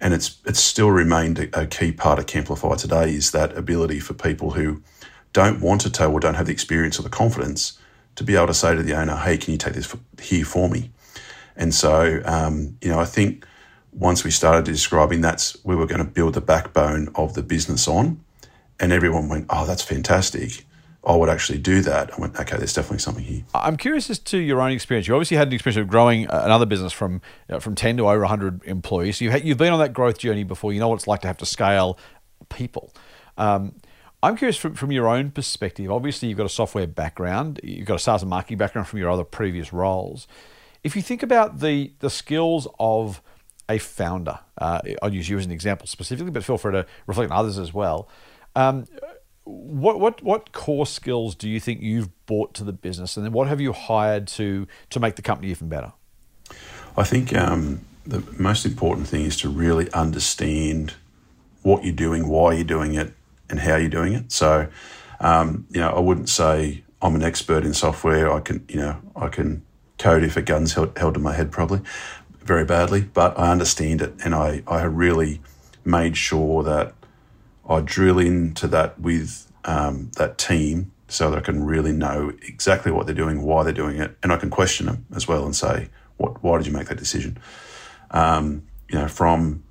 and 0.00 0.14
it's 0.14 0.38
it's 0.46 0.60
still 0.60 0.90
remained 0.90 1.38
a, 1.38 1.62
a 1.62 1.66
key 1.66 1.92
part 1.92 2.18
of 2.18 2.26
Camplify 2.26 2.76
today 2.76 3.14
is 3.14 3.30
that 3.32 3.56
ability 3.56 4.00
for 4.00 4.14
people 4.14 4.52
who 4.52 4.82
don't 5.32 5.60
want 5.60 5.82
to 5.82 5.90
tow 5.90 6.10
or 6.10 6.20
don't 6.20 6.34
have 6.34 6.46
the 6.46 6.52
experience 6.52 6.98
or 6.98 7.02
the 7.02 7.10
confidence 7.10 7.78
to 8.16 8.24
be 8.24 8.34
able 8.34 8.48
to 8.48 8.54
say 8.54 8.74
to 8.74 8.82
the 8.82 8.94
owner, 8.94 9.16
"Hey, 9.16 9.36
can 9.36 9.52
you 9.52 9.58
take 9.58 9.74
this 9.74 9.86
for, 9.86 9.98
here 10.20 10.44
for 10.44 10.68
me?" 10.68 10.90
And 11.56 11.74
so, 11.74 12.22
um, 12.24 12.78
you 12.80 12.88
know, 12.88 12.98
I 12.98 13.04
think 13.04 13.46
once 13.92 14.24
we 14.24 14.30
started 14.30 14.64
describing 14.64 15.20
that's 15.20 15.56
we 15.64 15.76
were 15.76 15.86
going 15.86 16.04
to 16.04 16.10
build 16.10 16.34
the 16.34 16.40
backbone 16.40 17.10
of 17.14 17.34
the 17.34 17.42
business 17.42 17.86
on, 17.86 18.20
and 18.78 18.92
everyone 18.92 19.28
went, 19.28 19.46
"Oh, 19.50 19.66
that's 19.66 19.82
fantastic." 19.82 20.64
I 21.02 21.16
would 21.16 21.30
actually 21.30 21.58
do 21.58 21.80
that. 21.82 22.12
I 22.12 22.20
went, 22.20 22.38
okay, 22.38 22.58
there's 22.58 22.74
definitely 22.74 22.98
something 22.98 23.24
here. 23.24 23.42
I'm 23.54 23.78
curious 23.78 24.10
as 24.10 24.18
to 24.18 24.38
your 24.38 24.60
own 24.60 24.70
experience. 24.70 25.08
You 25.08 25.14
obviously 25.14 25.38
had 25.38 25.48
an 25.48 25.54
experience 25.54 25.80
of 25.80 25.88
growing 25.88 26.26
another 26.26 26.66
business 26.66 26.92
from 26.92 27.14
you 27.14 27.54
know, 27.54 27.60
from 27.60 27.74
10 27.74 27.96
to 27.98 28.08
over 28.08 28.20
100 28.20 28.64
employees. 28.64 29.18
So 29.18 29.24
you've, 29.24 29.32
had, 29.32 29.44
you've 29.44 29.56
been 29.56 29.72
on 29.72 29.78
that 29.78 29.94
growth 29.94 30.18
journey 30.18 30.44
before. 30.44 30.72
You 30.74 30.80
know 30.80 30.88
what 30.88 30.96
it's 30.96 31.06
like 31.06 31.22
to 31.22 31.26
have 31.26 31.38
to 31.38 31.46
scale 31.46 31.98
people. 32.50 32.92
Um, 33.38 33.76
I'm 34.22 34.36
curious 34.36 34.58
from, 34.58 34.74
from 34.74 34.92
your 34.92 35.08
own 35.08 35.30
perspective. 35.30 35.90
Obviously, 35.90 36.28
you've 36.28 36.36
got 36.36 36.44
a 36.44 36.50
software 36.50 36.86
background, 36.86 37.60
you've 37.62 37.86
got 37.86 37.94
a 37.94 37.98
sales 37.98 38.22
and 38.22 38.28
marketing 38.28 38.58
background 38.58 38.86
from 38.86 38.98
your 38.98 39.10
other 39.10 39.24
previous 39.24 39.72
roles. 39.72 40.28
If 40.84 40.94
you 40.96 41.02
think 41.02 41.22
about 41.22 41.60
the, 41.60 41.92
the 42.00 42.10
skills 42.10 42.68
of 42.78 43.22
a 43.70 43.78
founder, 43.78 44.40
uh, 44.58 44.80
I'll 45.02 45.14
use 45.14 45.30
you 45.30 45.38
as 45.38 45.46
an 45.46 45.52
example 45.52 45.86
specifically, 45.86 46.30
but 46.30 46.44
feel 46.44 46.58
free 46.58 46.72
to 46.72 46.86
reflect 47.06 47.30
on 47.30 47.38
others 47.38 47.58
as 47.58 47.72
well. 47.72 48.08
Um, 48.54 48.86
what 49.50 50.00
what 50.00 50.22
what 50.22 50.52
core 50.52 50.86
skills 50.86 51.34
do 51.34 51.48
you 51.48 51.60
think 51.60 51.80
you've 51.82 52.08
brought 52.26 52.54
to 52.54 52.64
the 52.64 52.72
business, 52.72 53.16
and 53.16 53.24
then 53.24 53.32
what 53.32 53.48
have 53.48 53.60
you 53.60 53.72
hired 53.72 54.26
to 54.28 54.66
to 54.90 55.00
make 55.00 55.16
the 55.16 55.22
company 55.22 55.50
even 55.50 55.68
better? 55.68 55.92
I 56.96 57.04
think 57.04 57.34
um, 57.34 57.80
the 58.06 58.22
most 58.38 58.66
important 58.66 59.06
thing 59.08 59.24
is 59.24 59.36
to 59.38 59.48
really 59.48 59.90
understand 59.92 60.94
what 61.62 61.84
you're 61.84 61.94
doing, 61.94 62.28
why 62.28 62.54
you're 62.54 62.64
doing 62.64 62.94
it, 62.94 63.12
and 63.48 63.60
how 63.60 63.76
you're 63.76 63.88
doing 63.88 64.14
it. 64.14 64.32
So, 64.32 64.68
um, 65.20 65.66
you 65.70 65.80
know, 65.80 65.90
I 65.90 66.00
wouldn't 66.00 66.28
say 66.28 66.82
I'm 67.02 67.14
an 67.14 67.22
expert 67.22 67.64
in 67.64 67.74
software. 67.74 68.32
I 68.32 68.40
can, 68.40 68.64
you 68.68 68.76
know, 68.76 68.96
I 69.14 69.28
can 69.28 69.62
code 69.98 70.22
if 70.22 70.36
a 70.36 70.42
gun's 70.42 70.74
held, 70.74 70.96
held 70.96 71.14
to 71.14 71.20
my 71.20 71.34
head 71.34 71.52
probably 71.52 71.80
very 72.40 72.64
badly, 72.64 73.02
but 73.02 73.38
I 73.38 73.50
understand 73.50 74.02
it, 74.02 74.14
and 74.24 74.34
I 74.34 74.62
I 74.66 74.82
really 74.82 75.40
made 75.84 76.16
sure 76.16 76.62
that 76.62 76.94
I 77.70 77.80
drill 77.80 78.18
into 78.18 78.66
that 78.68 79.00
with 79.00 79.50
um, 79.64 80.10
that 80.16 80.36
team 80.38 80.90
so 81.06 81.30
that 81.30 81.38
I 81.38 81.40
can 81.40 81.64
really 81.64 81.92
know 81.92 82.32
exactly 82.42 82.90
what 82.90 83.06
they're 83.06 83.14
doing, 83.14 83.42
why 83.42 83.62
they're 83.62 83.72
doing 83.72 83.98
it, 83.98 84.16
and 84.22 84.32
I 84.32 84.36
can 84.36 84.50
question 84.50 84.86
them 84.86 85.06
as 85.14 85.28
well 85.28 85.44
and 85.44 85.54
say, 85.54 85.88
"What? 86.16 86.42
Why 86.42 86.58
did 86.58 86.66
you 86.66 86.72
make 86.72 86.88
that 86.88 86.98
decision?" 86.98 87.38
Um, 88.10 88.64
you 88.88 88.98
know, 88.98 89.06
from 89.06 89.62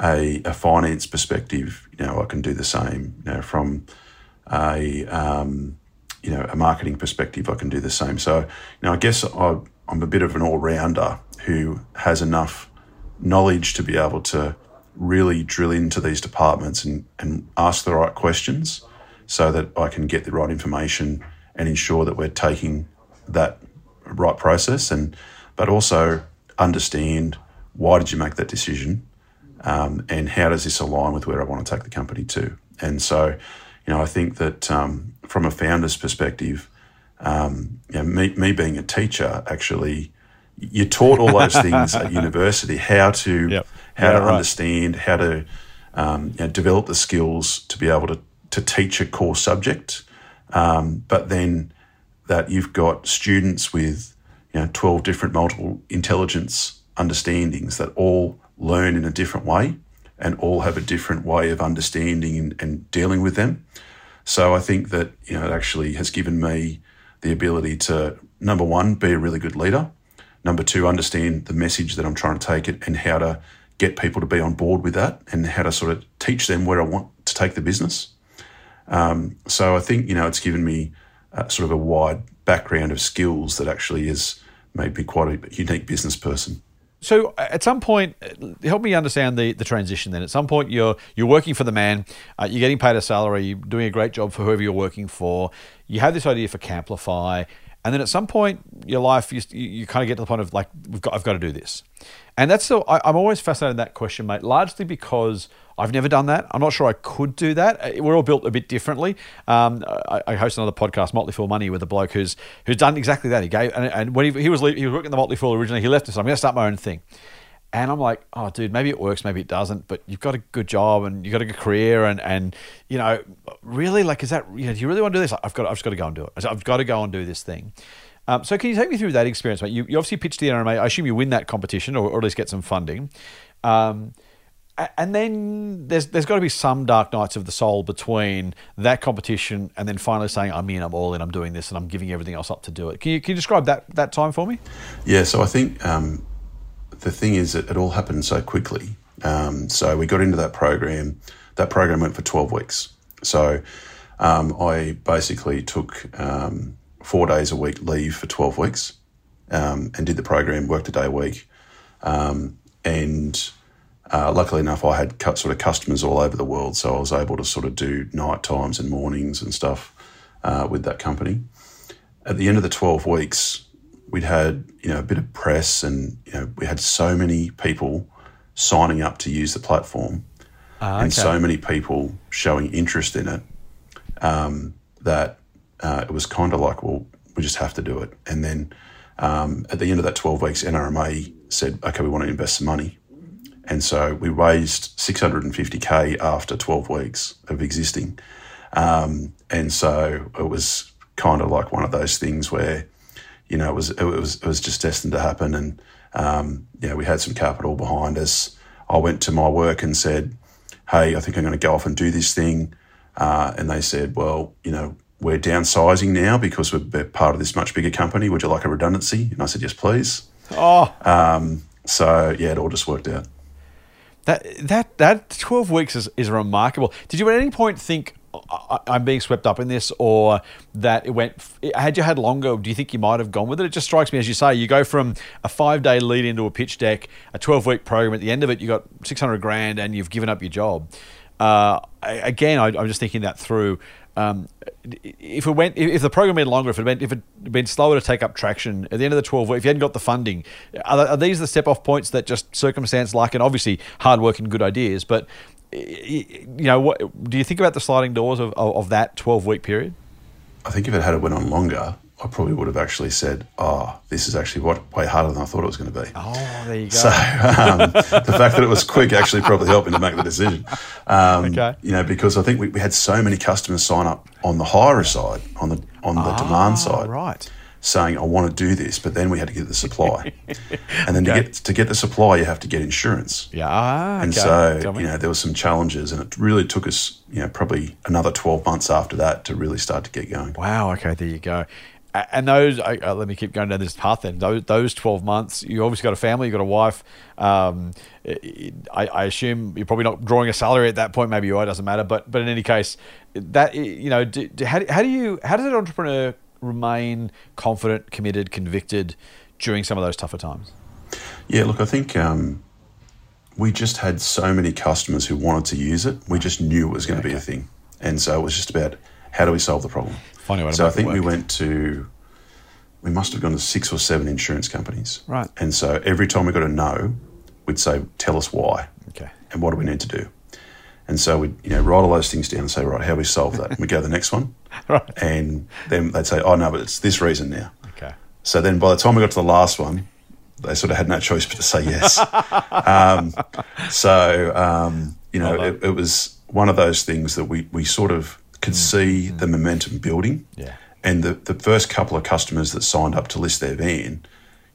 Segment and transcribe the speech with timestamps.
[0.00, 3.22] a, a, finance perspective, you know, I can do the same.
[3.26, 3.86] You know, from
[4.50, 5.78] a um,
[6.22, 8.18] you know a marketing perspective, I can do the same.
[8.18, 8.46] So, you
[8.82, 12.70] know, I guess I, I'm a bit of an all rounder who has enough
[13.18, 14.54] knowledge to be able to
[15.00, 18.82] really drill into these departments and, and ask the right questions
[19.26, 21.24] so that I can get the right information
[21.56, 22.86] and ensure that we're taking
[23.26, 23.58] that
[24.04, 25.16] right process and
[25.56, 26.22] but also
[26.58, 27.38] understand
[27.72, 29.06] why did you make that decision
[29.62, 32.58] um, and how does this align with where I want to take the company to?
[32.82, 33.28] And so
[33.86, 36.68] you know I think that um, from a founder's perspective
[37.20, 40.12] um, you know, me, me being a teacher actually
[40.60, 43.66] you taught all those things at university how to yep
[44.00, 44.32] how yeah, to right.
[44.32, 45.44] understand, how to
[45.94, 48.18] um, you know, develop the skills to be able to,
[48.50, 50.02] to teach a core subject.
[50.52, 51.72] Um, but then
[52.28, 54.16] that you've got students with
[54.54, 59.76] you know 12 different multiple intelligence understandings that all learn in a different way
[60.18, 63.64] and all have a different way of understanding and, and dealing with them.
[64.24, 66.80] So I think that you know it actually has given me
[67.20, 69.90] the ability to number one be a really good leader,
[70.44, 73.40] number two understand the message that I'm trying to take it and how to
[73.78, 76.66] get people to be on board with that and how to sort of teach them
[76.66, 78.08] where I want to take the business.
[78.88, 80.92] Um, so I think you know it's given me
[81.32, 84.40] uh, sort of a wide background of skills that actually has
[84.74, 86.62] made me quite a unique business person.
[87.00, 90.12] So uh, at some point, uh, help me understand the, the transition.
[90.12, 92.04] Then at some point, you're you're working for the man,
[92.38, 95.08] uh, you're getting paid a salary, you're doing a great job for whoever you're working
[95.08, 95.50] for.
[95.86, 97.46] You have this idea for Camplify,
[97.84, 100.40] and then at some point, your life you, you kind of get to the point
[100.40, 101.82] of like, we've got I've got to do this,
[102.36, 104.42] and that's so I, I'm always fascinated in that question, mate.
[104.42, 106.46] Largely because I've never done that.
[106.50, 107.98] I'm not sure I could do that.
[107.98, 109.16] Uh, we're all built a bit differently.
[109.48, 112.96] Um, I, I, host another podcast, Motley Fool Money, with a bloke who's who's done
[112.98, 113.42] exactly that.
[113.42, 115.80] He gave and, and when he, he was he was working the Motley Fool originally,
[115.80, 116.16] he left us.
[116.16, 117.00] I'm going to start my own thing.
[117.72, 119.86] And I'm like, oh, dude, maybe it works, maybe it doesn't.
[119.86, 122.56] But you've got a good job and you've got a good career, and and
[122.88, 123.22] you know,
[123.62, 125.32] really, like, is that you know, do you really want to do this?
[125.44, 126.44] I've got, I've just got to go and do it.
[126.44, 127.72] I've got to go and do this thing.
[128.26, 129.72] Um, so, can you take me through that experience, mate?
[129.72, 130.80] You, you obviously pitched the NRMA.
[130.80, 133.10] I assume you win that competition, or, or at least get some funding.
[133.62, 134.14] Um,
[134.96, 139.00] and then there's there's got to be some dark nights of the soul between that
[139.00, 141.88] competition and then finally saying I'm in, I'm all in, I'm doing this, and I'm
[141.88, 143.00] giving everything else up to do it.
[143.00, 144.58] Can you can you describe that that time for me?
[145.04, 146.24] Yeah, so I think um,
[147.00, 148.96] the thing is that it all happened so quickly.
[149.22, 151.20] Um, so we got into that program.
[151.56, 152.88] That program went for twelve weeks.
[153.22, 153.60] So
[154.18, 158.94] um, I basically took um, four days a week leave for twelve weeks
[159.50, 161.48] um, and did the program, worked a day a week,
[162.02, 163.50] um, and
[164.12, 167.12] uh, luckily enough, I had sort of customers all over the world, so I was
[167.12, 169.94] able to sort of do night times and mornings and stuff
[170.42, 171.42] uh, with that company.
[172.26, 173.66] At the end of the twelve weeks,
[174.10, 177.50] we'd had you know a bit of press, and you know we had so many
[177.50, 178.06] people
[178.54, 180.24] signing up to use the platform,
[180.80, 181.04] uh, okay.
[181.04, 183.42] and so many people showing interest in it
[184.20, 185.38] um, that
[185.80, 188.12] uh, it was kind of like, well, we just have to do it.
[188.26, 188.72] And then
[189.18, 192.58] um, at the end of that twelve weeks, NRMA said, okay, we want to invest
[192.58, 192.98] some money.
[193.64, 198.18] And so we raised 650K after 12 weeks of existing.
[198.72, 202.88] Um, and so it was kind of like one of those things where,
[203.50, 205.54] you know, it was, it was, it was just destined to happen.
[205.54, 205.82] And,
[206.14, 208.56] um, know, we had some capital behind us.
[208.88, 210.36] I went to my work and said,
[210.88, 212.74] Hey, I think I'm going to go off and do this thing.
[213.16, 217.54] Uh, and they said, well, you know, we're downsizing now because we're part of this
[217.54, 218.28] much bigger company.
[218.28, 219.28] Would you like a redundancy?
[219.30, 220.22] And I said, yes, please.
[220.52, 220.92] Oh.
[221.02, 223.26] Um, so yeah, it all just worked out.
[224.24, 226.92] That that that twelve weeks is, is remarkable.
[227.08, 228.14] Did you at any point think
[228.86, 230.40] I'm being swept up in this, or
[230.74, 231.34] that it went?
[231.74, 233.66] Had you had longer, do you think you might have gone with it?
[233.66, 235.14] It just strikes me as you say, you go from
[235.44, 238.14] a five day lead into a pitch deck, a twelve week program.
[238.14, 240.50] At the end of it, you got six hundred grand, and you've given up your
[240.50, 240.88] job.
[241.38, 243.78] Uh, again, I, I'm just thinking that through.
[244.16, 244.48] Um,
[245.02, 247.66] if it went, if the program had longer, if it been, if it had been
[247.66, 249.80] slower to take up traction at the end of the twelve weeks, if you hadn't
[249.80, 250.44] got the funding,
[250.84, 254.38] are, are these the step off points that just circumstance like and obviously hard work
[254.38, 255.26] and good ideas, but
[255.72, 259.46] you know, what do you think about the sliding doors of, of, of that twelve
[259.46, 259.94] week period?
[260.64, 263.98] I think if it had went on longer, I probably would have actually said, "Oh,
[264.08, 266.64] this is actually what way harder than I thought it was going to be." Oh,
[266.66, 266.90] there you go.
[266.90, 270.22] So um, the fact that it was quick actually probably helped me to make the
[270.22, 270.66] decision.
[271.06, 271.76] Um, okay.
[271.82, 274.64] You know, because I think we, we, had so many customers sign up on the
[274.64, 277.50] hire side, on the on the demand side, right,
[277.80, 280.32] saying, "I want to do this," but then we had to get the supply,
[281.06, 281.38] and then okay.
[281.38, 283.48] to get to get the supply, you have to get insurance.
[283.52, 284.40] Yeah, ah, and okay.
[284.82, 287.96] so you know there were some challenges, and it really took us, you know, probably
[288.06, 290.54] another twelve months after that to really start to get going.
[290.54, 290.92] Wow.
[290.92, 291.66] Okay, there you go
[292.14, 294.22] and those, uh, let me keep going down this path.
[294.22, 297.04] Then those, those twelve months, you obviously got a family, you got a wife.
[297.38, 297.92] Um,
[298.26, 301.30] I, I, assume you're probably not drawing a salary at that point.
[301.30, 302.04] Maybe you are, it doesn't matter.
[302.04, 302.96] But but in any case,
[303.34, 308.10] that you know, do, do, how, how do you how does an entrepreneur remain confident,
[308.10, 309.16] committed, convicted
[309.58, 310.72] during some of those tougher times?
[311.48, 312.62] Yeah, look, I think um,
[313.56, 316.18] we just had so many customers who wanted to use it.
[316.28, 317.34] We just knew it was going to okay.
[317.34, 317.68] be a thing,
[318.00, 318.96] and so it was just about
[319.32, 320.14] how do we solve the problem.
[320.34, 322.08] Funny way so I think we went to,
[323.02, 325.22] we must have gone to six or seven insurance companies.
[325.26, 325.48] Right.
[325.58, 327.14] And so every time we got a no,
[327.66, 328.88] we'd say, tell us why.
[329.10, 329.30] Okay.
[329.52, 330.28] And what do we need to do?
[331.10, 333.24] And so we'd you know, write all those things down and say, right, how we
[333.24, 333.70] solve that?
[333.70, 334.54] And we go to the next one.
[334.88, 335.02] right.
[335.20, 337.72] And then they'd say, oh, no, but it's this reason now.
[337.88, 338.14] Okay.
[338.44, 340.06] So then by the time we got to the last one,
[340.62, 342.24] they sort of had no choice but to say yes.
[342.70, 343.34] um,
[343.90, 348.12] so, um, you know, it, it, was one of those things that we, we sort
[348.12, 348.76] of could mm.
[348.76, 350.46] see the momentum building.
[350.54, 350.76] Yeah.
[351.02, 354.24] And the, the first couple of customers that signed up to list their van,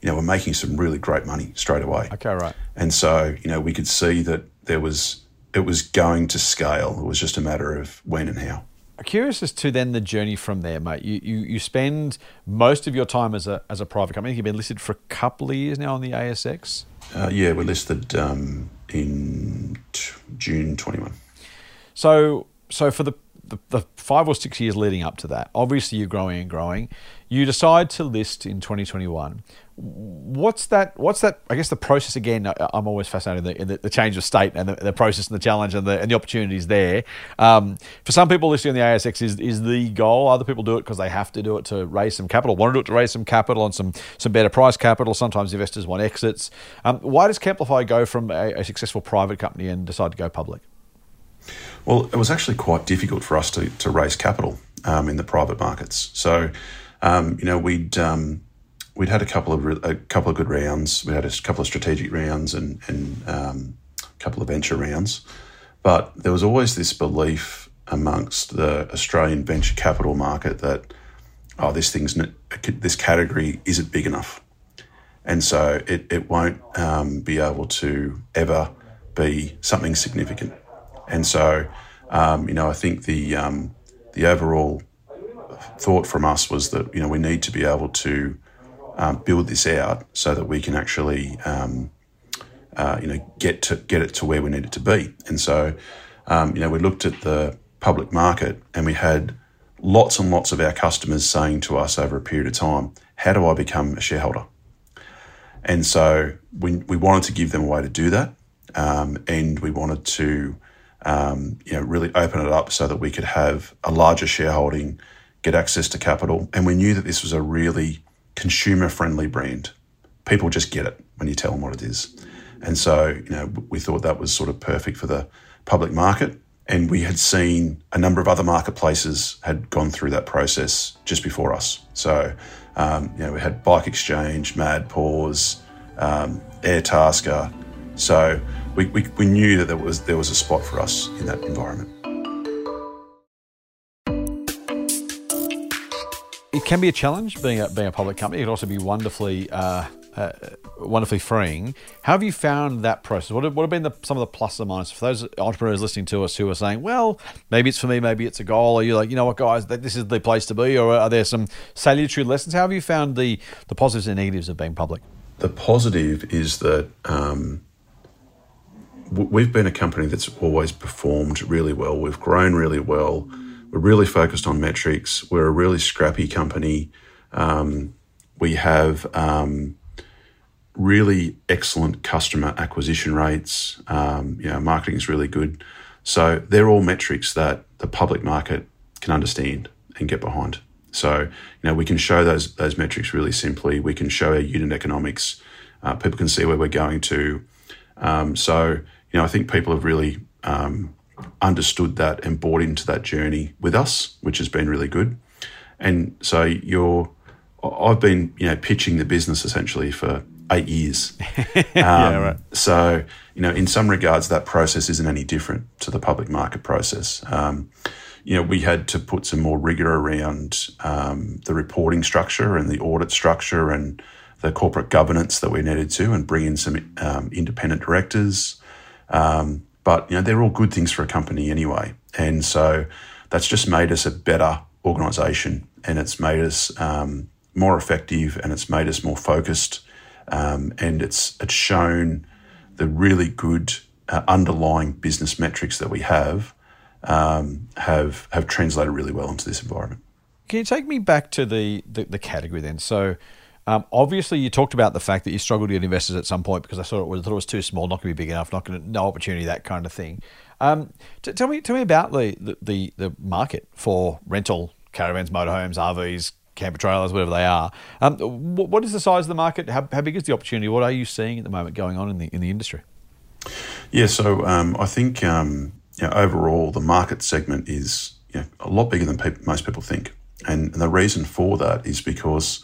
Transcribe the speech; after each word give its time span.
you 0.02 0.10
know, 0.10 0.16
were 0.16 0.22
making 0.22 0.56
some 0.56 0.76
really 0.76 0.98
great 0.98 1.26
money 1.26 1.54
straight 1.56 1.84
away. 1.84 2.10
Okay, 2.12 2.34
right. 2.34 2.56
And 2.76 2.94
so, 2.94 3.38
you 3.42 3.50
know, 3.50 3.62
we 3.62 3.72
could 3.72 3.88
see 3.88 4.22
that 4.24 4.44
there 4.66 4.82
was 4.82 5.22
it 5.56 5.66
was 5.66 5.82
going 5.82 6.28
to 6.28 6.38
scale. 6.38 6.98
It 7.00 7.06
was 7.06 7.20
just 7.20 7.38
a 7.38 7.42
matter 7.42 7.74
of 7.74 8.02
when 8.06 8.28
and 8.28 8.38
how. 8.38 8.66
curious 9.06 9.42
as 9.42 9.54
to 9.54 9.72
then 9.72 9.94
the 9.94 10.02
journey 10.02 10.36
from 10.36 10.62
there, 10.62 10.80
mate. 10.80 11.04
You, 11.04 11.20
you 11.24 11.38
you 11.40 11.60
spend 11.60 12.18
most 12.46 12.88
of 12.88 12.96
your 12.96 13.06
time 13.06 13.34
as 13.34 13.48
a 13.48 13.62
as 13.70 13.80
a 13.82 13.86
private 13.86 14.14
company. 14.14 14.36
You've 14.36 14.44
been 14.44 14.58
listed 14.58 14.82
for 14.82 14.92
a 14.92 15.00
couple 15.10 15.50
of 15.50 15.56
years 15.56 15.80
now 15.80 15.96
on 15.96 16.02
the 16.02 16.12
ASX. 16.12 16.84
Uh, 17.16 17.30
yeah, 17.32 17.54
we're 17.54 17.64
listed 17.64 18.16
um, 18.16 18.70
in 18.90 19.78
t- 19.94 20.14
June 20.38 20.76
twenty 20.76 21.00
one. 21.00 21.14
So 21.94 22.48
so 22.70 22.92
for 22.92 23.04
the, 23.04 23.14
the 23.48 23.60
the 23.70 23.82
five 23.98 24.28
or 24.28 24.36
six 24.36 24.60
years 24.60 24.76
leading 24.76 25.04
up 25.04 25.18
to 25.18 25.28
that, 25.28 25.50
obviously 25.54 25.98
you're 25.98 26.08
growing 26.08 26.40
and 26.42 26.50
growing. 26.50 26.90
You 27.28 27.46
decide 27.46 27.90
to 27.92 28.04
list 28.04 28.46
in 28.46 28.62
2021 28.62 29.44
what's 29.78 30.68
that 30.68 30.98
what's 30.98 31.20
that 31.20 31.42
i 31.50 31.56
guess 31.56 31.68
the 31.68 31.76
process 31.76 32.16
again 32.16 32.50
i'm 32.74 32.88
always 32.88 33.10
fascinated 33.10 33.46
in 33.46 33.54
the, 33.54 33.62
in 33.62 33.68
the, 33.68 33.78
the 33.80 33.90
change 33.90 34.16
of 34.16 34.24
state 34.24 34.54
and 34.56 34.70
the, 34.70 34.76
the, 34.76 34.94
process 34.94 35.28
and 35.28 35.36
the 35.36 35.40
challenge 35.40 35.76
and 35.76 35.86
the, 35.86 36.00
and 36.00 36.10
the 36.10 36.16
opportunities 36.16 36.68
there. 36.68 37.04
Um, 37.38 37.78
for 38.06 38.14
some 38.14 38.30
people 38.30 38.50
listing 38.50 38.70
on 38.70 38.76
the 38.76 38.82
asx 38.82 39.22
is, 39.22 39.38
is 39.38 39.64
the 39.64 39.90
goal. 39.90 40.30
Other 40.30 40.46
people 40.46 40.64
do 40.64 40.78
it 40.78 40.82
because 40.82 40.98
they 40.98 41.10
have 41.10 41.32
to 41.34 41.44
do 41.44 41.58
it 41.58 41.66
to 41.66 41.86
raise 41.86 42.16
some 42.16 42.30
capital 42.30 42.56
want 42.56 42.72
to 42.72 42.78
do 42.78 42.80
it 42.80 42.86
to 42.86 42.94
raise 42.94 43.12
some 43.12 43.26
capital 43.26 43.66
and 43.66 43.76
some 43.76 43.92
some 44.18 44.32
better 44.32 44.50
price 44.50 44.78
capital. 44.78 45.14
Sometimes 45.14 45.54
investors 45.54 45.86
want 45.86 46.02
exits. 46.02 46.52
Um, 46.86 47.00
why 47.00 47.28
does 47.28 47.38
camplify 47.38 47.86
go 47.86 48.06
from 48.06 48.32
a, 48.32 48.54
a 48.54 48.64
successful 48.64 49.02
private 49.02 49.40
company 49.40 49.68
and 49.68 49.86
decide 49.86 50.12
to 50.12 50.18
go 50.18 50.30
public 50.30 50.62
well 51.86 52.06
it 52.06 52.16
was 52.16 52.30
actually 52.30 52.56
quite 52.56 52.86
difficult 52.86 53.24
for 53.24 53.38
us 53.38 53.52
to, 53.52 53.70
to 53.78 53.90
raise 53.90 54.16
capital 54.16 54.60
um, 54.86 55.10
in 55.10 55.18
the 55.18 55.24
private 55.24 55.60
markets. 55.60 56.12
So 56.14 56.52
um, 57.02 57.38
you 57.40 57.46
know 57.46 57.58
we'd 57.58 57.98
um, 57.98 58.42
we'd 58.96 59.10
had 59.10 59.22
a 59.22 59.26
couple 59.26 59.54
of 59.54 59.84
a 59.84 59.96
couple 59.96 60.30
of 60.30 60.38
good 60.38 60.50
rounds. 60.50 61.06
We 61.06 61.14
had 61.14 61.26
a 61.26 61.30
couple 61.30 61.62
of 61.62 61.68
strategic 61.68 62.12
rounds 62.12 62.54
and 62.54 62.80
and 62.88 63.28
um, 63.28 63.78
a 64.02 64.24
couple 64.24 64.42
of 64.42 64.48
venture 64.48 64.76
rounds, 64.76 65.26
but 65.84 66.14
there 66.16 66.32
was 66.32 66.44
always 66.44 66.76
this 66.76 66.94
belief 66.94 67.70
amongst 67.88 68.56
the 68.56 68.92
Australian 68.92 69.46
venture 69.46 69.76
capital 69.76 70.16
market 70.16 70.60
that 70.60 70.94
oh 71.60 71.72
this 71.72 71.92
thing's 71.92 72.18
this 72.64 72.96
category 72.96 73.62
isn't 73.66 73.92
big 73.92 74.06
enough, 74.06 74.42
and 75.24 75.44
so 75.44 75.82
it 75.88 76.12
it 76.12 76.30
won't 76.30 76.62
um, 76.78 77.22
be 77.22 77.40
able 77.40 77.66
to 77.66 78.22
ever 78.34 78.72
be 79.16 79.58
something 79.62 79.96
significant, 79.96 80.54
and 81.08 81.26
so 81.26 81.68
um, 82.10 82.48
you 82.48 82.54
know 82.54 82.70
I 82.70 82.74
think 82.74 83.06
the 83.06 83.36
um, 83.36 83.76
the 84.14 84.26
overall 84.26 84.82
thought 85.78 86.08
from 86.08 86.26
us 86.26 86.50
was 86.50 86.70
that 86.72 86.94
you 86.94 87.02
know 87.02 87.08
we 87.08 87.20
need 87.20 87.44
to 87.44 87.52
be 87.52 87.64
able 87.64 87.90
to 87.90 88.38
um, 88.98 89.22
build 89.26 89.48
this 89.48 89.68
out 89.68 90.06
so 90.14 90.34
that 90.34 90.46
we 90.46 90.62
can 90.62 90.76
actually, 90.76 91.38
um, 91.46 91.92
uh, 92.76 92.98
you 93.02 93.08
know, 93.08 93.34
get 93.40 93.62
to 93.64 93.76
get 93.76 94.02
it 94.02 94.14
to 94.16 94.26
where 94.26 94.42
we 94.42 94.50
need 94.50 94.66
it 94.66 94.72
to 94.74 94.80
be. 94.80 95.14
And 95.28 95.40
so, 95.40 95.76
um, 96.28 96.56
you 96.56 96.62
know, 96.62 96.70
we 96.70 96.80
looked 96.80 97.06
at 97.06 97.22
the 97.22 97.58
public 97.80 98.12
market 98.12 98.62
and 98.74 98.86
we 98.86 98.94
had 98.94 99.36
lots 99.82 100.18
and 100.20 100.32
lots 100.32 100.52
of 100.52 100.60
our 100.60 100.72
customers 100.72 101.26
saying 101.26 101.62
to 101.62 101.78
us 101.78 102.00
over 102.00 102.18
a 102.18 102.22
period 102.22 102.48
of 102.48 102.54
time, 102.54 102.94
"How 103.16 103.34
do 103.34 103.46
I 103.46 103.54
become 103.54 103.98
a 103.98 104.02
shareholder?" 104.02 104.46
And 105.64 105.86
so 105.86 106.34
we 106.58 106.78
we 106.78 106.98
wanted 106.98 107.24
to 107.24 107.34
give 107.34 107.52
them 107.52 107.64
a 107.64 107.68
way 107.68 107.82
to 107.82 107.90
do 107.90 108.10
that, 108.12 108.34
um, 108.76 109.24
and 109.28 109.60
we 109.60 109.72
wanted 109.72 110.06
to. 110.06 110.58
Um, 111.04 111.60
you 111.66 111.74
know, 111.74 111.82
really 111.82 112.12
open 112.16 112.42
it 112.42 112.52
up 112.52 112.72
so 112.72 112.88
that 112.88 112.98
we 112.98 113.12
could 113.12 113.24
have 113.26 113.76
a 113.84 113.92
larger 113.92 114.26
shareholding, 114.26 115.00
get 115.44 115.54
access 115.54 115.88
to 115.90 116.00
capital, 116.00 116.50
and 116.52 116.66
we 116.66 116.74
knew 116.74 116.96
that 116.96 117.06
this 117.06 117.22
was 117.22 117.32
a 117.32 117.42
really 117.42 118.00
consumer 118.36 118.90
friendly 118.90 119.28
brand. 119.28 119.72
People 120.26 120.50
just 120.50 120.72
get 120.72 120.86
it 120.86 121.00
when 121.18 121.28
you 121.28 121.36
tell 121.36 121.52
them 121.52 121.62
what 121.62 121.74
it 121.74 121.84
is. 121.84 122.16
And 122.62 122.78
so, 122.78 123.10
you 123.10 123.30
know, 123.30 123.46
we 123.70 123.80
thought 123.80 124.02
that 124.02 124.20
was 124.20 124.34
sort 124.34 124.50
of 124.50 124.60
perfect 124.60 124.98
for 124.98 125.08
the 125.08 125.28
public 125.66 125.92
market. 125.92 126.40
And 126.68 126.90
we 126.90 127.02
had 127.02 127.20
seen 127.20 127.84
a 127.92 127.98
number 127.98 128.20
of 128.22 128.28
other 128.28 128.44
marketplaces 128.44 129.38
had 129.44 129.70
gone 129.70 129.92
through 129.92 130.10
that 130.12 130.26
process 130.26 130.98
just 131.06 131.24
before 131.24 131.54
us. 131.54 131.86
So, 131.94 132.36
um, 132.76 133.12
you 133.18 133.26
know, 133.26 133.34
we 133.34 133.40
had 133.40 133.64
Bike 133.64 133.86
Exchange, 133.86 134.56
Mad 134.56 134.90
Paws, 134.90 135.62
um, 135.98 136.42
Airtasker. 136.62 137.54
So 137.96 138.42
we, 138.76 138.86
we, 138.88 139.08
we 139.18 139.26
knew 139.26 139.58
that 139.58 139.66
there 139.66 139.78
was 139.78 140.02
there 140.02 140.18
was 140.18 140.30
a 140.30 140.36
spot 140.36 140.64
for 140.64 140.80
us 140.80 141.08
in 141.20 141.26
that 141.26 141.44
environment. 141.44 141.90
it 146.56 146.64
can 146.64 146.80
be 146.80 146.88
a 146.88 146.92
challenge 146.92 147.42
being 147.42 147.60
a, 147.60 147.70
being 147.70 147.88
a 147.88 147.92
public 147.92 148.16
company. 148.16 148.42
It 148.42 148.46
can 148.46 148.50
also 148.50 148.66
be 148.66 148.78
wonderfully 148.78 149.50
uh, 149.50 149.86
uh, 150.16 150.32
wonderfully 150.80 151.20
freeing. 151.20 151.76
How 152.04 152.14
have 152.14 152.24
you 152.24 152.32
found 152.32 152.86
that 152.86 153.04
process? 153.04 153.32
What 153.32 153.44
have, 153.44 153.56
what 153.56 153.64
have 153.64 153.70
been 153.70 153.84
the, 153.84 153.92
some 154.04 154.18
of 154.18 154.22
the 154.22 154.38
pluses 154.38 154.62
and 154.62 154.72
minuses 154.72 154.94
for 154.94 155.06
those 155.08 155.28
entrepreneurs 155.38 155.82
listening 155.82 156.06
to 156.06 156.24
us 156.24 156.38
who 156.38 156.50
are 156.50 156.56
saying, 156.56 156.82
"Well, 156.82 157.20
maybe 157.52 157.70
it's 157.70 157.78
for 157.78 157.88
me, 157.88 158.00
maybe 158.00 158.26
it's 158.26 158.40
a 158.40 158.46
goal," 158.46 158.76
or 158.76 158.84
you're 158.84 158.96
like, 158.96 159.10
"You 159.10 159.18
know 159.18 159.26
what, 159.26 159.36
guys, 159.36 159.66
this 159.66 159.98
is 159.98 160.08
the 160.08 160.20
place 160.22 160.46
to 160.46 160.54
be," 160.54 160.78
or 160.78 160.94
are 160.94 161.10
there 161.10 161.26
some 161.26 161.48
salutary 161.74 162.24
lessons? 162.24 162.54
How 162.54 162.62
have 162.62 162.72
you 162.72 162.82
found 162.82 163.18
the 163.18 163.38
the 163.68 163.76
positives 163.76 164.08
and 164.08 164.16
negatives 164.16 164.48
of 164.48 164.56
being 164.56 164.76
public? 164.76 165.02
The 165.40 165.50
positive 165.50 166.34
is 166.34 166.60
that. 166.60 166.88
Um, 167.04 167.65
we've 169.24 169.52
been 169.52 169.68
a 169.68 169.72
company 169.72 170.08
that's 170.08 170.30
always 170.40 170.72
performed 170.72 171.42
really 171.44 171.74
well. 171.74 172.00
We've 172.00 172.20
grown 172.20 172.54
really 172.54 172.80
well 172.80 173.30
we're 173.76 173.82
really 173.82 174.06
focused 174.06 174.48
on 174.48 174.62
metrics. 174.62 175.30
We're 175.30 175.48
a 175.48 175.52
really 175.52 175.80
scrappy 175.80 176.30
company. 176.30 176.92
Um, 177.34 177.94
we 178.40 178.56
have 178.56 179.06
um, 179.14 179.76
really 180.78 181.36
excellent 181.50 182.02
customer 182.02 182.54
acquisition 182.58 183.16
rates. 183.16 183.82
Um, 183.88 184.38
you 184.40 184.50
know, 184.50 184.62
marketing 184.62 184.96
is 184.96 185.10
really 185.10 185.28
good. 185.28 185.62
So 186.04 186.42
they're 186.48 186.70
all 186.70 186.82
metrics 186.82 187.34
that 187.34 187.66
the 187.80 187.88
public 187.88 188.24
market 188.24 188.66
can 189.02 189.14
understand 189.14 189.68
and 190.00 190.08
get 190.08 190.22
behind. 190.22 190.62
So 190.94 191.24
you 191.24 191.30
know, 191.62 191.74
we 191.74 191.84
can 191.84 191.98
show 191.98 192.24
those 192.24 192.56
those 192.56 192.78
metrics 192.78 193.14
really 193.14 193.34
simply. 193.34 193.82
We 193.82 193.94
can 193.94 194.08
show 194.08 194.30
our 194.30 194.40
unit 194.40 194.72
economics. 194.72 195.42
Uh, 195.84 195.96
people 195.96 196.18
can 196.18 196.30
see 196.30 196.46
where 196.46 196.56
we're 196.56 196.70
going 196.70 197.02
to. 197.02 197.44
Um, 197.98 198.38
so 198.38 198.80
you 199.16 199.22
know, 199.22 199.24
I 199.24 199.30
think 199.30 199.50
people 199.50 199.74
have 199.74 199.86
really 199.86 200.20
um, 200.44 200.94
understood 201.42 201.96
that 201.96 202.26
and 202.26 202.38
bought 202.38 202.62
into 202.62 202.86
that 202.88 203.04
journey 203.04 203.54
with 203.62 203.74
us, 203.74 204.18
which 204.20 204.40
has 204.40 204.50
been 204.50 204.70
really 204.70 204.90
good. 204.90 205.18
And 205.80 206.18
so 206.20 206.44
you're, 206.44 207.10
I've 207.64 208.02
been, 208.02 208.34
you 208.38 208.48
know, 208.48 208.58
pitching 208.58 208.98
the 208.98 209.06
business 209.06 209.46
essentially 209.46 209.90
for 209.90 210.22
eight 210.52 210.68
years. 210.68 211.18
yeah, 211.74 212.08
um, 212.08 212.24
right. 212.24 212.38
So, 212.52 213.06
you 213.36 213.42
know, 213.42 213.52
in 213.52 213.68
some 213.68 213.90
regards, 213.90 214.28
that 214.28 214.46
process 214.46 214.90
isn't 214.90 215.08
any 215.08 215.24
different 215.24 215.66
to 215.80 215.92
the 215.92 216.00
public 216.00 216.28
market 216.28 216.64
process. 216.64 217.24
Um, 217.28 217.70
you 218.26 218.36
know, 218.36 218.42
we 218.42 218.60
had 218.60 218.86
to 218.90 219.00
put 219.00 219.26
some 219.26 219.40
more 219.40 219.58
rigor 219.58 219.94
around 219.94 220.72
um, 220.82 221.40
the 221.46 221.54
reporting 221.54 222.04
structure 222.04 222.58
and 222.58 222.70
the 222.70 222.80
audit 222.80 223.12
structure 223.12 223.72
and 223.72 224.02
the 224.42 224.52
corporate 224.52 224.90
governance 224.90 225.40
that 225.40 225.52
we 225.52 225.62
needed 225.62 225.90
to, 225.92 226.12
and 226.12 226.28
bring 226.28 226.46
in 226.46 226.58
some 226.58 226.94
um, 226.98 227.30
independent 227.32 227.82
directors. 227.82 228.62
Um, 229.10 229.66
but 229.84 230.10
you 230.10 230.18
know, 230.18 230.22
they're 230.22 230.42
all 230.42 230.50
good 230.50 230.74
things 230.74 230.92
for 230.92 231.04
a 231.04 231.08
company 231.08 231.50
anyway. 231.50 231.94
And 232.18 232.44
so 232.44 232.86
that's 233.30 233.48
just 233.48 233.68
made 233.68 233.92
us 233.92 234.06
a 234.06 234.12
better 234.12 234.62
organization 234.84 235.68
and 235.84 236.00
it's 236.00 236.20
made 236.20 236.40
us 236.40 236.78
um, 236.80 237.30
more 237.54 237.78
effective 237.78 238.40
and 238.44 238.52
it's 238.52 238.70
made 238.70 238.88
us 238.88 239.04
more 239.04 239.18
focused. 239.18 239.82
Um, 240.28 240.74
and 240.80 241.02
it's 241.02 241.38
it's 241.40 241.54
shown 241.54 242.26
the 242.76 242.88
really 242.88 243.30
good 243.30 243.74
uh, 244.10 244.24
underlying 244.28 244.94
business 244.94 245.38
metrics 245.40 245.78
that 245.78 245.90
we 245.90 246.00
have 246.00 246.56
um, 247.04 247.68
have 247.78 248.28
have 248.32 248.48
translated 248.48 248.92
really 248.92 249.12
well 249.12 249.30
into 249.30 249.46
this 249.46 249.62
environment. 249.62 250.02
Can 250.48 250.60
you 250.60 250.66
take 250.66 250.86
me 250.86 251.00
back 251.00 251.32
to 251.32 251.46
the, 251.46 251.84
the, 251.92 252.06
the 252.06 252.20
category 252.20 252.62
then? 252.62 252.78
So 252.78 253.16
um, 253.68 253.86
obviously, 253.92 254.38
you 254.40 254.50
talked 254.50 254.74
about 254.74 254.94
the 254.94 255.00
fact 255.00 255.24
that 255.26 255.32
you 255.32 255.40
struggled 255.40 255.70
to 255.70 255.74
get 255.74 255.84
investors 255.84 256.16
at 256.16 256.26
some 256.26 256.44
point 256.44 256.64
because 256.64 256.78
I 256.78 256.84
thought 256.84 257.02
it 257.02 257.08
was, 257.08 257.22
thought 257.24 257.32
it 257.32 257.36
was 257.36 257.46
too 257.46 257.62
small, 257.62 257.88
not 257.88 258.02
going 258.02 258.14
to 258.14 258.16
be 258.16 258.24
big 258.26 258.30
enough, 258.30 258.52
not 258.52 258.66
going 258.66 258.80
to 258.80 258.90
no 258.90 259.06
opportunity, 259.06 259.46
that 259.46 259.64
kind 259.64 259.86
of 259.86 259.92
thing. 259.92 260.22
Um, 260.62 260.94
t- 261.24 261.34
tell 261.34 261.48
me, 261.48 261.62
tell 261.62 261.76
me 261.76 261.82
about 261.82 262.12
the, 262.12 262.38
the, 262.40 262.58
the 262.62 262.94
the 262.98 263.16
market 263.20 263.68
for 263.74 264.20
rental 264.28 264.74
caravans, 264.92 265.32
motorhomes, 265.32 265.76
RVs, 265.76 266.34
camper 266.54 266.78
trailers, 266.78 267.12
whatever 267.12 267.32
they 267.32 267.46
are. 267.46 267.72
Um, 268.02 268.56
what, 268.56 268.84
is 268.84 268.94
the 268.94 269.00
size 269.00 269.26
of 269.26 269.30
the 269.30 269.36
market? 269.36 269.70
How, 269.70 269.88
how 269.92 270.02
big 270.02 270.16
is 270.16 270.24
the 270.24 270.34
opportunity? 270.34 270.68
What 270.68 270.84
are 270.84 270.92
you 270.92 271.06
seeing 271.06 271.38
at 271.38 271.44
the 271.44 271.50
moment 271.50 271.76
going 271.76 271.98
on 271.98 272.10
in 272.10 272.18
the 272.18 272.28
in 272.28 272.42
the 272.42 272.50
industry? 272.50 272.82
Yeah, 273.92 274.08
so 274.08 274.46
um, 274.46 274.76
I 274.80 274.86
think 274.86 275.24
um, 275.24 275.74
you 276.00 276.08
know, 276.08 276.14
overall 276.14 276.72
the 276.72 276.80
market 276.80 277.22
segment 277.22 277.68
is 277.68 278.14
you 278.34 278.42
know, 278.42 278.48
a 278.60 278.70
lot 278.70 278.86
bigger 278.86 279.06
than 279.06 279.18
pe- 279.18 279.36
most 279.46 279.66
people 279.66 279.82
think, 279.82 280.14
and, 280.48 280.72
and 280.72 280.82
the 280.82 280.90
reason 280.90 281.26
for 281.26 281.58
that 281.58 281.86
is 281.86 282.02
because 282.02 282.64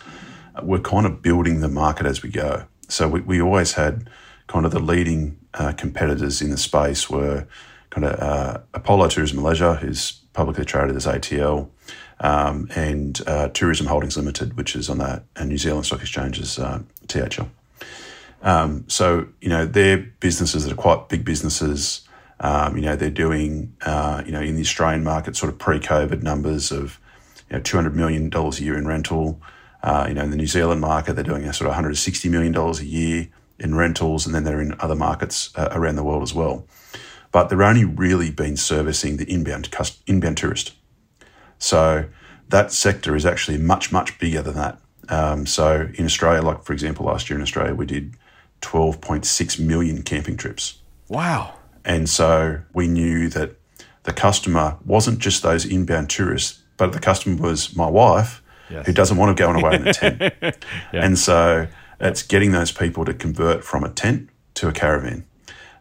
we're 0.64 0.80
kind 0.80 1.06
of 1.06 1.22
building 1.22 1.62
the 1.62 1.70
market 1.70 2.06
as 2.06 2.22
we 2.24 2.30
go. 2.30 2.66
So 2.88 3.08
we, 3.08 3.22
we 3.22 3.42
always 3.42 3.74
had 3.74 4.10
kind 4.48 4.66
of 4.66 4.72
the 4.72 4.80
leading 4.80 5.38
uh, 5.54 5.72
competitors 5.74 6.42
in 6.42 6.50
the 6.50 6.58
space 6.58 7.10
were 7.10 7.48
kind 7.90 8.06
of 8.06 8.20
uh, 8.20 8.60
Apollo 8.74 9.10
Tourism 9.10 9.42
Leisure, 9.44 9.76
who's 9.76 10.12
publicly 10.34 10.66
traded 10.66 10.96
as 10.96 11.06
ATL, 11.06 11.70
um, 12.20 12.68
and 12.76 13.22
uh, 13.28 13.50
Tourism 13.50 13.88
Holdings 13.88 14.18
Limited, 14.18 14.56
which 14.58 14.76
is 14.76 14.90
on 14.90 15.00
the 15.00 15.24
New 15.44 15.58
Zealand 15.58 15.86
Stock 15.86 16.02
Exchange 16.02 16.40
as 16.40 16.60
uh, 16.60 16.82
THL. 17.08 17.48
Um, 18.44 18.86
so, 18.88 19.28
you 19.40 19.50
know, 19.50 19.66
they're 19.66 19.98
businesses 20.20 20.64
that 20.64 20.74
are 20.74 20.82
quite 20.82 21.10
big 21.10 21.24
businesses. 21.24 22.08
Um, 22.40 22.76
you 22.76 22.82
know, 22.82 22.96
they're 22.96 23.10
doing, 23.10 23.76
uh, 23.86 24.24
you 24.26 24.32
know, 24.32 24.42
in 24.42 24.56
the 24.56 24.62
Australian 24.62 25.04
market, 25.04 25.36
sort 25.36 25.52
of 25.52 25.60
pre-COVID 25.60 26.24
numbers 26.24 26.72
of, 26.72 27.00
you 27.50 27.58
know, 27.58 27.62
two 27.62 27.78
hundred 27.78 27.96
million 27.96 28.30
dollars 28.30 28.60
a 28.60 28.64
year 28.64 28.78
in 28.78 28.88
rental. 28.88 29.40
Uh, 29.84 30.06
you 30.08 30.14
know, 30.14 30.24
in 30.24 30.30
the 30.30 30.38
New 30.38 30.48
Zealand 30.48 30.82
market, 30.82 31.14
they're 31.14 31.24
doing 31.24 31.44
a 31.44 31.54
sort 31.54 31.68
of 31.68 31.70
one 31.70 31.76
hundred 31.76 31.96
sixty 31.98 32.30
million 32.30 32.52
dollars 32.52 32.80
a 32.80 32.86
year 32.86 33.28
in 33.60 33.76
rentals, 33.76 34.26
and 34.26 34.34
then 34.34 34.44
they're 34.44 34.62
in 34.62 34.76
other 34.80 34.96
markets 34.96 35.52
uh, 35.56 35.70
around 35.72 35.96
the 35.96 36.04
world 36.04 36.24
as 36.24 36.34
well. 36.34 36.66
But 37.32 37.50
they're 37.50 37.64
only 37.64 37.86
really 37.86 38.30
been 38.30 38.58
servicing 38.58 39.18
the 39.18 39.32
inbound 39.32 39.70
inbound 40.06 40.38
tourist. 40.38 40.74
So 41.58 42.06
that 42.50 42.72
sector 42.72 43.16
is 43.16 43.26
actually 43.26 43.58
much 43.58 43.92
much 43.92 44.20
bigger 44.20 44.42
than 44.42 44.56
that. 44.56 44.80
Um, 45.10 45.46
so 45.46 45.90
in 45.96 46.06
Australia, 46.06 46.42
like 46.42 46.64
for 46.64 46.74
example, 46.74 47.06
last 47.06 47.30
year 47.30 47.38
in 47.38 47.44
Australia, 47.44 47.74
we 47.74 47.86
did 47.86 48.16
12.6 48.62 49.60
million 49.60 50.04
camping 50.04 50.38
trips. 50.38 50.80
Wow. 51.08 51.56
And 51.84 52.10
so 52.10 52.62
we 52.74 52.88
knew 52.88 53.28
that 53.30 53.56
the 54.04 54.14
customer 54.14 54.78
wasn't 54.86 55.20
just 55.20 55.44
those 55.44 55.66
inbound 55.66 56.10
tourists, 56.10 56.62
but 56.78 56.94
the 56.94 57.00
customer 57.00 57.42
was 57.42 57.76
my 57.76 57.88
wife 57.88 58.42
yes. 58.72 58.86
who 58.86 58.94
doesn't 58.94 59.18
want 59.18 59.36
to 59.36 59.42
go 59.42 59.50
on 59.50 59.56
away 59.56 59.76
in 59.76 59.88
a 59.88 59.94
tent. 60.20 60.34
yeah. 60.42 60.54
And 60.94 61.18
so 61.18 61.68
it's 62.00 62.24
getting 62.24 62.52
those 62.52 62.72
people 62.72 63.06
to 63.06 63.14
convert 63.14 63.64
from 63.64 63.84
a 63.84 63.90
tent 63.90 64.30
to 64.56 64.68
a 64.68 64.72
caravan 64.72 65.26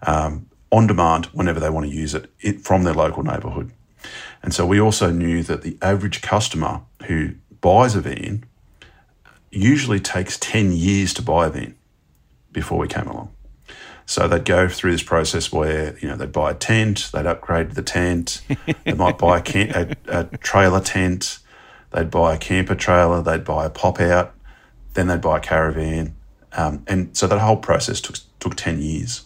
um, 0.02 0.46
on 0.70 0.86
demand 0.86 1.26
whenever 1.26 1.60
they 1.60 1.70
want 1.70 1.86
to 1.86 1.92
use 1.92 2.14
it, 2.14 2.30
it 2.40 2.60
from 2.60 2.84
their 2.84 2.94
local 2.94 3.22
neighbourhood. 3.22 3.72
And 4.42 4.54
so 4.54 4.64
we 4.64 4.80
also 4.80 5.10
knew 5.10 5.42
that 5.42 5.62
the 5.62 5.76
average 5.82 6.22
customer 6.22 6.82
who 7.06 7.32
buys 7.60 7.94
a 7.94 8.00
van 8.00 8.44
usually 9.50 10.00
takes 10.00 10.38
10 10.38 10.72
years 10.72 11.12
to 11.14 11.22
buy 11.22 11.46
a 11.46 11.50
van 11.50 11.74
before 12.52 12.78
we 12.78 12.88
came 12.88 13.06
along. 13.06 13.32
So 14.06 14.26
they'd 14.26 14.44
go 14.44 14.68
through 14.68 14.90
this 14.90 15.04
process 15.04 15.52
where 15.52 15.96
you 16.00 16.08
know 16.08 16.16
they'd 16.16 16.32
buy 16.32 16.50
a 16.50 16.54
tent, 16.54 17.10
they'd 17.12 17.26
upgrade 17.26 17.72
the 17.72 17.82
tent, 17.82 18.42
they 18.84 18.94
might 18.94 19.18
buy 19.18 19.38
a, 19.38 19.40
can- 19.40 19.70
a, 20.08 20.20
a, 20.20 20.24
trailer 20.38 20.80
tent, 20.80 21.38
they'd 21.92 22.10
buy 22.10 22.34
a 22.34 22.38
camper 22.38 22.74
trailer, 22.74 23.22
they'd 23.22 23.44
buy 23.44 23.66
a 23.66 23.70
pop 23.70 24.00
out, 24.00 24.34
then 24.94 25.06
they'd 25.06 25.20
buy 25.20 25.38
a 25.38 25.40
caravan, 25.40 26.14
um, 26.52 26.82
and 26.86 27.16
so 27.16 27.26
that 27.26 27.38
whole 27.38 27.56
process 27.56 28.00
took 28.00 28.16
took 28.38 28.54
ten 28.56 28.80
years, 28.80 29.24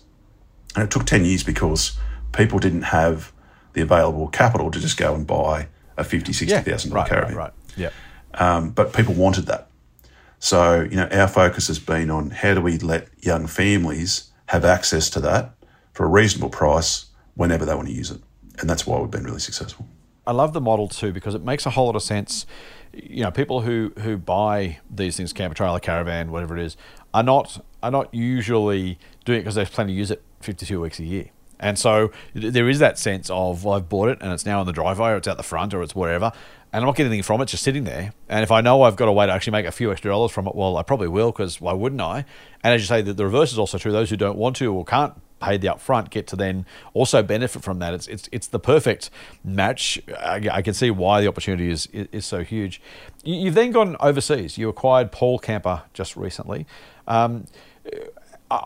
and 0.74 0.85
it 0.85 0.90
took 0.90 1.07
ten 1.07 1.24
years 1.24 1.42
because 1.42 1.98
people 2.33 2.59
didn't 2.59 2.83
have 2.83 3.33
the 3.72 3.81
available 3.81 4.29
capital 4.29 4.70
to 4.70 4.81
just 4.81 4.96
go 4.96 5.14
and 5.14 5.27
buy 5.27 5.68
a 5.96 6.05
fifty 6.05 6.33
sixty 6.33 6.59
thousand 6.59 6.90
yeah, 6.90 6.96
right, 6.96 7.09
caravan. 7.09 7.35
Right, 7.35 7.44
right, 7.44 7.53
yeah. 7.77 7.90
Um, 8.35 8.70
but 8.70 8.92
people 8.92 9.14
wanted 9.14 9.46
that. 9.46 9.68
So, 10.44 10.83
you 10.83 10.96
know, 10.96 11.09
our 11.11 11.29
focus 11.29 11.68
has 11.68 11.79
been 11.79 12.11
on 12.11 12.29
how 12.31 12.53
do 12.53 12.61
we 12.61 12.77
let 12.79 13.09
young 13.24 13.46
families 13.46 14.31
have 14.46 14.64
access 14.64 15.09
to 15.11 15.20
that 15.20 15.55
for 15.94 16.05
a 16.05 16.09
reasonable 16.09 16.50
price 16.50 17.07
whenever 17.35 17.64
they 17.64 17.74
want 17.74 17.88
to 17.88 17.94
use 17.94 18.11
it. 18.11 18.20
And 18.59 18.68
that's 18.68 18.87
why 18.87 19.00
we've 19.00 19.11
been 19.11 19.24
really 19.24 19.40
successful. 19.40 19.88
I 20.26 20.32
love 20.32 20.52
the 20.52 20.60
model 20.60 20.88
too 20.88 21.12
because 21.12 21.34
it 21.34 21.42
makes 21.42 21.66
a 21.66 21.70
whole 21.70 21.87
lot 21.87 21.96
of 21.96 22.02
sense. 22.02 22.46
You 22.92 23.24
know, 23.24 23.30
people 23.30 23.62
who 23.62 23.92
who 24.00 24.16
buy 24.16 24.78
these 24.90 25.16
things, 25.16 25.32
camper 25.32 25.54
trailer, 25.54 25.80
caravan, 25.80 26.30
whatever 26.30 26.56
it 26.56 26.64
is, 26.64 26.76
are 27.12 27.22
not 27.22 27.64
are 27.82 27.90
not 27.90 28.12
usually 28.14 28.98
doing 29.24 29.38
it 29.38 29.42
because 29.42 29.56
they 29.56 29.64
plan 29.64 29.88
to 29.88 29.92
use 29.92 30.10
it 30.10 30.22
52 30.40 30.80
weeks 30.80 30.98
a 30.98 31.04
year. 31.04 31.30
And 31.60 31.78
so 31.78 32.10
there 32.34 32.68
is 32.68 32.78
that 32.80 32.98
sense 32.98 33.30
of 33.30 33.64
well, 33.64 33.74
I've 33.74 33.88
bought 33.88 34.08
it 34.08 34.18
and 34.20 34.32
it's 34.32 34.44
now 34.44 34.60
in 34.60 34.66
the 34.66 34.72
driveway 34.72 35.10
or 35.10 35.16
it's 35.16 35.28
out 35.28 35.37
the 35.37 35.42
front 35.42 35.72
or 35.72 35.82
it's 35.82 35.94
whatever 35.94 36.32
and 36.74 36.82
I'm 36.82 36.87
not 36.87 36.96
getting 36.96 37.12
anything 37.12 37.22
from 37.22 37.40
it, 37.40 37.46
just 37.46 37.62
sitting 37.62 37.84
there. 37.84 38.12
And 38.28 38.42
if 38.42 38.50
I 38.50 38.60
know 38.60 38.82
I've 38.82 38.96
got 38.96 39.06
a 39.06 39.12
way 39.12 39.26
to 39.26 39.32
actually 39.32 39.52
make 39.52 39.64
a 39.64 39.70
few 39.70 39.92
extra 39.92 40.10
dollars 40.10 40.32
from 40.32 40.48
it, 40.48 40.56
well, 40.56 40.76
I 40.76 40.82
probably 40.82 41.06
will 41.06 41.30
because 41.30 41.60
why 41.60 41.72
wouldn't 41.72 42.00
I? 42.00 42.24
And 42.64 42.74
as 42.74 42.80
you 42.80 42.88
say, 42.88 43.00
the, 43.00 43.12
the 43.12 43.24
reverse 43.24 43.52
is 43.52 43.60
also 43.60 43.78
true. 43.78 43.92
Those 43.92 44.10
who 44.10 44.16
don't 44.16 44.37
want 44.37 44.56
to 44.56 44.74
or 44.74 44.84
can't 44.84 45.14
pay 45.40 45.56
the 45.56 45.68
upfront 45.68 46.10
get 46.10 46.26
to 46.28 46.36
then 46.36 46.66
also 46.92 47.22
benefit 47.22 47.62
from 47.62 47.78
that. 47.78 47.94
It's 47.94 48.06
it's 48.06 48.28
it's 48.32 48.46
the 48.46 48.58
perfect 48.58 49.10
match. 49.44 50.00
I, 50.18 50.48
I 50.50 50.62
can 50.62 50.74
see 50.74 50.90
why 50.90 51.20
the 51.20 51.28
opportunity 51.28 51.70
is, 51.70 51.86
is, 51.92 52.08
is 52.12 52.26
so 52.26 52.42
huge. 52.42 52.80
You, 53.24 53.46
have 53.46 53.54
then 53.54 53.70
gone 53.70 53.96
overseas. 54.00 54.58
You 54.58 54.68
acquired 54.68 55.12
Paul 55.12 55.38
Camper 55.38 55.82
just 55.92 56.16
recently. 56.16 56.66
Um, 57.06 57.46